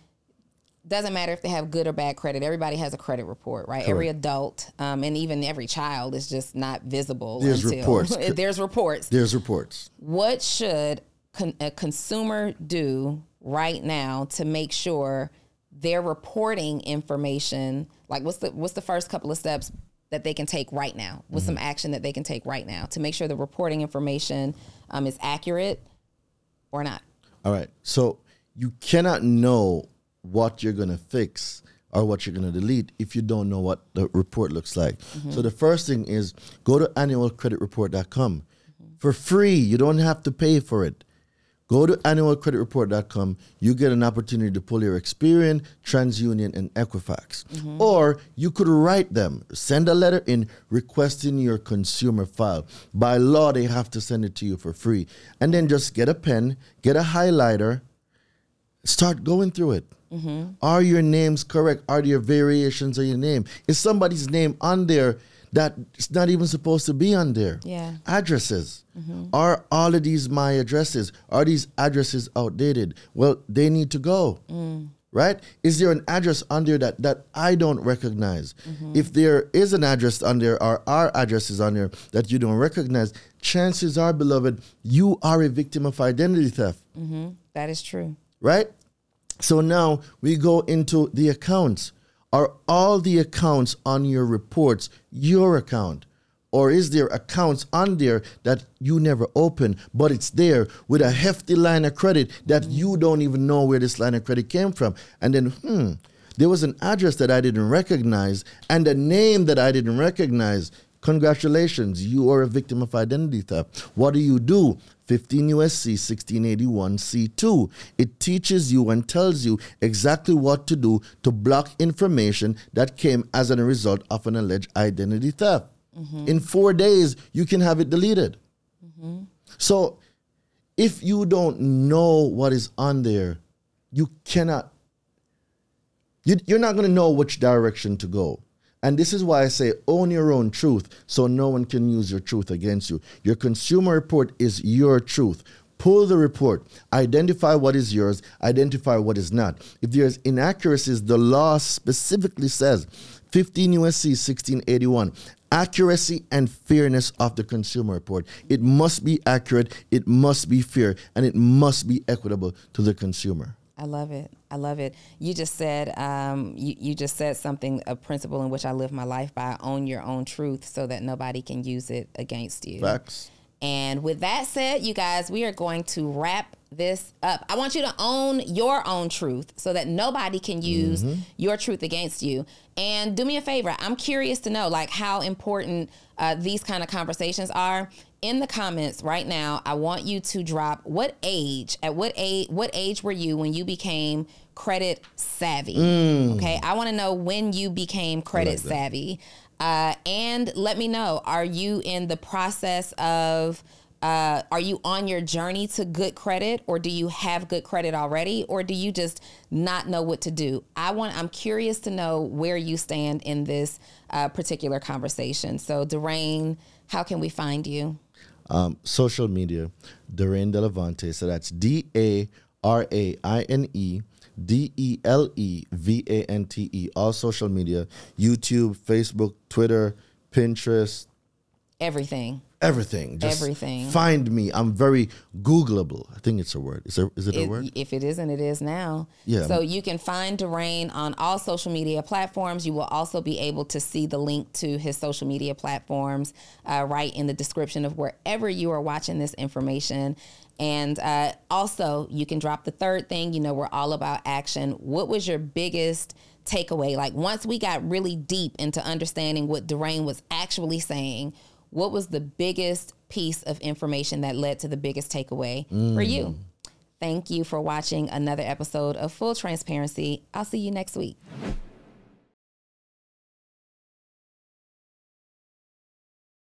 doesn't 0.85 1.13
matter 1.13 1.31
if 1.31 1.41
they 1.41 1.49
have 1.49 1.71
good 1.71 1.87
or 1.87 1.93
bad 1.93 2.17
credit. 2.17 2.43
Everybody 2.43 2.75
has 2.75 2.93
a 2.93 2.97
credit 2.97 3.25
report, 3.25 3.67
right? 3.69 3.87
Every 3.87 4.09
adult 4.09 4.69
um, 4.79 5.03
and 5.03 5.15
even 5.15 5.43
every 5.43 5.67
child 5.67 6.13
is 6.13 6.29
just 6.29 6.55
not 6.55 6.83
visible. 6.83 7.39
There's 7.39 7.63
until, 7.63 7.79
reports. 7.79 8.17
There's 8.35 8.59
reports 8.59 9.09
There's 9.09 9.33
reports. 9.33 9.89
what 9.97 10.41
should 10.41 11.01
con- 11.31 11.55
a 11.59 11.71
consumer 11.71 12.53
do 12.53 13.23
right 13.41 13.83
now 13.83 14.25
to 14.25 14.45
make 14.45 14.71
sure 14.71 15.31
they're 15.71 16.01
reporting 16.01 16.81
information 16.81 17.87
like 18.07 18.23
what's 18.23 18.37
the 18.37 18.51
what's 18.51 18.73
the 18.73 18.81
first 18.81 19.09
couple 19.09 19.31
of 19.31 19.37
steps 19.37 19.71
that 20.11 20.23
they 20.23 20.33
can 20.33 20.45
take 20.45 20.71
right 20.71 20.95
now 20.95 21.23
what's 21.27 21.45
some 21.45 21.57
action 21.57 21.91
that 21.91 22.03
they 22.03 22.13
can 22.13 22.23
take 22.23 22.45
right 22.45 22.65
now 22.65 22.85
to 22.85 22.99
make 22.99 23.13
sure 23.13 23.27
the 23.27 23.35
reporting 23.35 23.81
information 23.81 24.53
um, 24.91 25.07
is 25.07 25.17
accurate 25.21 25.83
or 26.71 26.83
not 26.83 27.01
All 27.43 27.51
right. 27.51 27.69
So 27.83 28.19
you 28.55 28.71
cannot 28.79 29.23
know 29.23 29.89
what 30.21 30.63
you're 30.63 30.73
going 30.73 30.89
to 30.89 30.97
fix 30.97 31.61
or 31.91 32.05
what 32.05 32.25
you're 32.25 32.33
going 32.35 32.51
to 32.51 32.59
delete 32.59 32.91
if 32.97 33.15
you 33.15 33.21
don't 33.21 33.49
know 33.49 33.59
what 33.59 33.85
the 33.93 34.09
report 34.13 34.51
looks 34.51 34.75
like. 34.75 34.99
So 35.31 35.41
the 35.41 35.51
first 35.51 35.85
thing 35.87 36.05
is 36.05 36.33
go 36.63 36.79
to 36.79 36.85
annualcreditreport.com 36.95 38.43
for 38.99 39.13
free. 39.13 39.55
You 39.55 39.77
don't 39.77 39.97
have 39.99 40.23
to 40.23 40.31
pay 40.31 40.59
for 40.59 40.85
it. 40.85 41.03
Go 41.73 41.87
to 41.87 41.93
annualcreditreport.com. 41.93 43.35
You 43.59 43.73
get 43.73 43.91
an 43.91 44.03
opportunity 44.03 44.51
to 44.51 44.61
pull 44.61 44.83
your 44.83 45.01
Experian, 45.01 45.65
TransUnion, 45.83 46.55
and 46.55 46.71
Equifax. 46.75 47.45
Mm-hmm. 47.45 47.81
Or 47.81 48.19
you 48.35 48.51
could 48.51 48.67
write 48.67 49.11
them. 49.11 49.43
Send 49.53 49.89
a 49.89 49.95
letter 49.95 50.21
in 50.27 50.47
requesting 50.69 51.39
your 51.39 51.57
consumer 51.57 52.27
file. 52.27 52.67
By 52.93 53.17
law, 53.17 53.51
they 53.51 53.63
have 53.63 53.89
to 53.89 54.01
send 54.01 54.23
it 54.23 54.35
to 54.35 54.45
you 54.45 54.55
for 54.55 54.71
free. 54.71 55.07
And 55.41 55.51
then 55.51 55.67
just 55.67 55.95
get 55.95 56.07
a 56.07 56.13
pen, 56.13 56.57
get 56.83 56.95
a 56.95 57.01
highlighter, 57.01 57.81
start 58.83 59.23
going 59.23 59.49
through 59.49 59.71
it. 59.71 59.85
Mm-hmm. 60.13 60.51
Are 60.61 60.83
your 60.83 61.01
names 61.01 61.43
correct? 61.43 61.85
Are 61.89 62.03
there 62.03 62.19
variations 62.19 62.99
of 62.99 63.05
your 63.05 63.17
name? 63.17 63.45
Is 63.67 63.79
somebody's 63.79 64.29
name 64.29 64.57
on 64.61 64.85
there 64.85 65.17
that 65.53 65.75
it's 65.95 66.11
not 66.11 66.29
even 66.29 66.47
supposed 66.47 66.85
to 66.87 66.93
be 66.93 67.15
on 67.15 67.33
there? 67.33 67.59
Yeah. 67.63 67.95
Addresses. 68.05 68.83
Mm-hmm. 68.97 69.27
Are 69.33 69.65
all 69.71 69.95
of 69.95 70.03
these 70.03 70.29
my 70.29 70.53
addresses? 70.53 71.11
Are 71.29 71.45
these 71.45 71.67
addresses 71.77 72.29
outdated? 72.35 72.95
Well, 73.13 73.37
they 73.47 73.69
need 73.69 73.91
to 73.91 73.99
go. 73.99 74.39
Mm. 74.49 74.89
Right? 75.11 75.39
Is 75.61 75.77
there 75.77 75.91
an 75.91 76.03
address 76.07 76.41
on 76.49 76.65
there 76.65 76.79
that, 76.79 76.99
that 77.03 77.27
I 77.35 77.53
don't 77.53 77.79
recognize? 77.79 78.55
Mm-hmm. 78.67 78.93
If 78.95 79.13
there 79.13 79.47
is 79.53 79.71
an 79.73 79.83
address 79.83 80.23
on 80.23 80.39
there 80.39 80.61
or 80.61 80.81
are 80.87 81.11
addresses 81.13 81.61
on 81.61 81.75
there 81.75 81.91
that 82.13 82.31
you 82.31 82.39
don't 82.39 82.55
recognize, 82.55 83.13
chances 83.39 83.95
are, 83.95 84.11
beloved, 84.11 84.63
you 84.81 85.19
are 85.21 85.43
a 85.43 85.49
victim 85.49 85.85
of 85.85 86.01
identity 86.01 86.49
theft 86.49 86.81
mm-hmm. 86.97 87.29
that 87.53 87.69
is 87.69 87.83
true 87.83 88.15
right? 88.43 88.67
So 89.39 89.61
now 89.61 90.01
we 90.21 90.35
go 90.35 90.59
into 90.61 91.09
the 91.13 91.29
accounts. 91.29 91.93
Are 92.33 92.53
all 92.67 92.99
the 92.99 93.19
accounts 93.19 93.75
on 93.85 94.05
your 94.05 94.25
reports 94.25 94.89
your 95.11 95.55
account? 95.55 96.07
Or 96.51 96.71
is 96.71 96.89
there 96.89 97.05
accounts 97.07 97.67
on 97.71 97.97
there 97.97 98.23
that 98.41 98.65
you 98.79 98.99
never 98.99 99.27
open, 99.35 99.77
but 99.93 100.11
it's 100.11 100.31
there 100.31 100.67
with 100.87 101.01
a 101.01 101.11
hefty 101.11 101.53
line 101.55 101.85
of 101.85 101.93
credit 101.93 102.31
that 102.47 102.65
you 102.65 102.97
don't 102.97 103.21
even 103.21 103.45
know 103.45 103.63
where 103.63 103.77
this 103.77 103.99
line 103.99 104.15
of 104.15 104.23
credit 104.23 104.49
came 104.49 104.71
from? 104.71 104.95
And 105.21 105.35
then, 105.35 105.45
hmm, 105.51 105.91
there 106.37 106.49
was 106.49 106.63
an 106.63 106.75
address 106.81 107.17
that 107.17 107.29
I 107.29 107.39
didn't 107.39 107.69
recognize 107.69 108.43
and 108.67 108.87
a 108.87 108.95
name 108.95 109.45
that 109.45 109.59
I 109.59 109.71
didn't 109.71 109.99
recognize. 109.99 110.71
Congratulations, 111.03 112.05
you 112.05 112.31
are 112.31 112.43
a 112.43 112.47
victim 112.47 112.81
of 112.81 112.95
identity 112.95 113.41
theft. 113.41 113.81
What 113.95 114.13
do 114.13 114.21
you 114.21 114.39
do? 114.39 114.77
15 115.07 115.49
USC 115.49 115.99
1681 115.99 116.95
C2. 116.97 117.69
It 117.97 118.21
teaches 118.21 118.71
you 118.71 118.89
and 118.89 119.05
tells 119.07 119.45
you 119.45 119.59
exactly 119.81 120.33
what 120.33 120.65
to 120.67 120.77
do 120.77 121.01
to 121.23 121.31
block 121.31 121.71
information 121.77 122.55
that 122.71 122.95
came 122.95 123.27
as 123.33 123.51
a 123.51 123.57
result 123.57 124.05
of 124.09 124.25
an 124.27 124.37
alleged 124.37 124.71
identity 124.77 125.31
theft. 125.31 125.65
Mm-hmm. 125.93 126.29
In 126.29 126.39
four 126.39 126.71
days, 126.71 127.17
you 127.33 127.45
can 127.45 127.59
have 127.59 127.81
it 127.81 127.89
deleted. 127.89 128.37
Mm-hmm. 128.85 129.23
So 129.57 129.99
if 130.77 131.03
you 131.03 131.25
don't 131.25 131.59
know 131.59 132.21
what 132.21 132.53
is 132.53 132.69
on 132.77 133.03
there, 133.03 133.39
you 133.91 134.09
cannot, 134.23 134.71
you, 136.23 136.37
you're 136.45 136.59
not 136.59 136.77
going 136.77 136.87
to 136.87 136.91
know 136.93 137.11
which 137.11 137.41
direction 137.41 137.97
to 137.97 138.07
go. 138.07 138.39
And 138.83 138.99
this 138.99 139.13
is 139.13 139.23
why 139.23 139.43
I 139.43 139.47
say 139.47 139.73
own 139.87 140.11
your 140.11 140.31
own 140.31 140.51
truth 140.51 140.89
so 141.07 141.25
no 141.25 141.49
one 141.49 141.65
can 141.65 141.89
use 141.89 142.11
your 142.11 142.19
truth 142.19 142.51
against 142.51 142.89
you. 142.89 143.01
Your 143.23 143.35
consumer 143.35 143.93
report 143.93 144.33
is 144.37 144.63
your 144.63 144.99
truth. 144.99 145.43
Pull 145.79 146.05
the 146.05 146.17
report, 146.17 146.65
identify 146.93 147.55
what 147.55 147.75
is 147.75 147.93
yours, 147.93 148.21
identify 148.41 148.95
what 148.97 149.17
is 149.17 149.31
not. 149.31 149.59
If 149.81 149.91
there's 149.91 150.17
inaccuracies, 150.17 151.03
the 151.03 151.17
law 151.17 151.57
specifically 151.57 152.47
says 152.49 152.85
15 153.31 153.71
USC 153.73 154.11
1681 154.11 155.13
accuracy 155.51 156.25
and 156.31 156.49
fairness 156.49 157.11
of 157.19 157.35
the 157.35 157.43
consumer 157.43 157.93
report. 157.93 158.25
It 158.49 158.59
must 158.59 159.05
be 159.05 159.19
accurate, 159.25 159.85
it 159.91 160.07
must 160.07 160.49
be 160.49 160.61
fair, 160.61 160.95
and 161.15 161.25
it 161.25 161.35
must 161.35 161.87
be 161.87 162.03
equitable 162.07 162.55
to 162.73 162.81
the 162.81 162.93
consumer. 162.93 163.55
I 163.77 163.85
love 163.85 164.11
it. 164.11 164.31
I 164.51 164.57
love 164.57 164.79
it. 164.79 164.93
You 165.19 165.33
just 165.33 165.55
said 165.55 165.97
um, 165.97 166.53
you, 166.55 166.75
you 166.79 166.95
just 166.95 167.17
said 167.17 167.37
something 167.37 167.81
a 167.87 167.95
principle 167.95 168.43
in 168.43 168.49
which 168.49 168.65
I 168.65 168.71
live 168.71 168.91
my 168.91 169.03
life 169.03 169.33
by: 169.33 169.57
own 169.61 169.87
your 169.87 170.03
own 170.03 170.25
truth, 170.25 170.67
so 170.67 170.85
that 170.87 171.01
nobody 171.01 171.41
can 171.41 171.63
use 171.63 171.89
it 171.89 172.07
against 172.15 172.67
you. 172.67 172.79
Facts. 172.79 173.31
And 173.63 174.03
with 174.03 174.19
that 174.19 174.45
said, 174.45 174.83
you 174.83 174.93
guys, 174.93 175.31
we 175.31 175.45
are 175.45 175.53
going 175.53 175.85
to 175.85 176.11
wrap 176.11 176.55
this 176.69 177.13
up. 177.23 177.45
I 177.47 177.55
want 177.55 177.75
you 177.75 177.81
to 177.83 177.95
own 177.97 178.41
your 178.41 178.85
own 178.85 179.07
truth 179.07 179.53
so 179.55 179.71
that 179.71 179.87
nobody 179.87 180.39
can 180.39 180.61
use 180.61 181.03
mm-hmm. 181.03 181.21
your 181.37 181.55
truth 181.55 181.81
against 181.81 182.21
you. 182.21 182.45
And 182.75 183.15
do 183.15 183.23
me 183.23 183.37
a 183.37 183.41
favor. 183.41 183.73
I'm 183.79 183.95
curious 183.95 184.39
to 184.41 184.49
know 184.49 184.67
like 184.67 184.89
how 184.89 185.21
important 185.21 185.89
uh, 186.17 186.35
these 186.35 186.61
kind 186.61 186.83
of 186.83 186.89
conversations 186.89 187.51
are 187.51 187.89
in 188.23 188.39
the 188.39 188.47
comments 188.47 189.03
right 189.03 189.27
now, 189.27 189.61
I 189.65 189.73
want 189.73 190.03
you 190.03 190.21
to 190.21 190.43
drop 190.43 190.79
what 190.85 191.17
age, 191.21 191.77
at 191.83 191.93
what 191.93 192.13
age, 192.15 192.47
what 192.49 192.71
age 192.73 193.03
were 193.03 193.11
you 193.11 193.35
when 193.35 193.53
you 193.53 193.65
became 193.65 194.27
credit 194.55 195.01
savvy? 195.17 195.75
Mm. 195.75 196.35
Okay, 196.37 196.57
I 196.63 196.73
want 196.73 196.89
to 196.89 196.95
know 196.95 197.13
when 197.13 197.51
you 197.51 197.69
became 197.69 198.21
credit 198.21 198.63
like 198.63 198.73
savvy, 198.73 199.19
uh, 199.63 199.95
and 200.05 200.53
let 200.55 200.77
me 200.77 200.87
know: 200.87 201.21
Are 201.25 201.45
you 201.45 201.81
in 201.83 202.07
the 202.07 202.17
process 202.17 202.91
of? 202.93 203.63
Uh, 204.01 204.43
are 204.51 204.59
you 204.59 204.81
on 204.83 205.07
your 205.07 205.21
journey 205.21 205.65
to 205.65 205.85
good 205.85 206.13
credit, 206.13 206.61
or 206.67 206.77
do 206.77 206.89
you 206.89 207.07
have 207.07 207.47
good 207.47 207.63
credit 207.63 207.93
already, 207.93 208.43
or 208.49 208.61
do 208.61 208.73
you 208.73 208.91
just 208.91 209.23
not 209.49 209.87
know 209.87 210.01
what 210.01 210.19
to 210.19 210.29
do? 210.29 210.61
I 210.75 210.91
want. 210.91 211.17
I'm 211.17 211.29
curious 211.29 211.79
to 211.81 211.89
know 211.89 212.21
where 212.21 212.57
you 212.57 212.75
stand 212.75 213.21
in 213.21 213.45
this 213.45 213.79
uh, 214.09 214.27
particular 214.27 214.81
conversation. 214.81 215.57
So, 215.57 215.85
Daraine, 215.85 216.57
how 216.87 217.03
can 217.03 217.21
we 217.21 217.29
find 217.29 217.65
you? 217.65 217.97
um, 218.49 218.77
social 218.83 219.27
media, 219.27 219.71
Daraine 220.13 220.51
Delevante. 220.51 221.11
So 221.11 221.27
that's 221.27 221.49
D 221.49 221.85
A 221.95 222.29
R 222.63 222.87
A 222.91 223.15
I 223.23 223.43
N 223.43 223.67
E 223.73 224.01
D 224.43 224.71
E 224.77 224.99
L 225.03 225.29
E 225.35 225.63
V 225.71 226.03
A 226.07 226.23
N 226.25 226.45
T 226.45 226.69
E. 226.71 226.89
All 226.95 227.13
social 227.13 227.49
media 227.49 227.87
YouTube, 228.17 228.77
Facebook, 228.77 229.33
Twitter, 229.49 229.95
Pinterest. 230.31 231.07
Everything 231.79 232.41
everything. 232.63 233.19
Just 233.19 233.41
everything. 233.41 233.89
Find 233.89 234.31
me. 234.31 234.51
I'm 234.51 234.73
very 234.73 235.09
Googleable. 235.41 236.07
I 236.15 236.19
think 236.19 236.39
it's 236.39 236.55
a 236.55 236.59
word. 236.59 236.83
Is, 236.85 236.95
there, 236.95 237.11
is 237.15 237.27
it, 237.27 237.35
it 237.35 237.45
a 237.45 237.49
word? 237.49 237.69
If 237.75 237.93
it 237.93 238.03
isn't, 238.03 238.29
it 238.29 238.39
is 238.39 238.61
now. 238.61 239.07
Yeah. 239.25 239.45
So 239.45 239.59
you 239.59 239.81
can 239.81 239.97
find 239.97 240.37
Daraine 240.37 240.93
on 240.93 241.13
all 241.17 241.37
social 241.37 241.71
media 241.71 242.01
platforms. 242.01 242.65
You 242.65 242.73
will 242.73 242.81
also 242.81 243.21
be 243.21 243.37
able 243.39 243.65
to 243.65 243.79
see 243.79 244.05
the 244.05 244.17
link 244.17 244.51
to 244.53 244.77
his 244.77 244.97
social 244.97 245.27
media 245.27 245.53
platforms 245.53 246.33
uh, 246.65 246.85
right 246.87 247.13
in 247.13 247.27
the 247.27 247.33
description 247.33 247.85
of 247.85 247.97
wherever 247.97 248.49
you 248.49 248.71
are 248.71 248.81
watching 248.81 249.19
this 249.19 249.33
information. 249.35 250.15
And 250.59 250.99
uh, 250.99 251.33
also, 251.49 252.07
you 252.09 252.25
can 252.25 252.39
drop 252.39 252.63
the 252.63 252.71
third 252.71 253.09
thing. 253.09 253.33
You 253.33 253.39
know, 253.39 253.53
we're 253.53 253.69
all 253.71 253.93
about 253.93 254.21
action. 254.25 254.71
What 254.73 255.07
was 255.07 255.27
your 255.27 255.39
biggest 255.39 256.15
takeaway? 256.45 256.95
Like, 256.95 257.13
once 257.13 257.45
we 257.45 257.57
got 257.59 257.87
really 257.87 258.15
deep 258.15 258.55
into 258.59 258.81
understanding 258.83 259.47
what 259.47 259.67
Daraine 259.67 260.05
was 260.05 260.21
actually 260.29 260.79
saying, 260.79 261.33
what 261.69 261.91
was 261.91 262.07
the 262.07 262.19
biggest 262.19 262.93
piece 263.09 263.41
of 263.43 263.59
information 263.59 264.21
that 264.21 264.35
led 264.35 264.59
to 264.59 264.67
the 264.67 264.77
biggest 264.77 265.11
takeaway 265.11 265.67
mm. 265.69 265.95
for 265.95 266.01
you? 266.01 266.37
Thank 266.99 267.29
you 267.29 267.43
for 267.43 267.59
watching 267.59 268.09
another 268.09 268.43
episode 268.43 268.95
of 268.95 269.11
Full 269.11 269.35
Transparency. 269.35 270.23
I'll 270.33 270.45
see 270.45 270.59
you 270.59 270.71
next 270.71 270.95
week. 270.95 271.17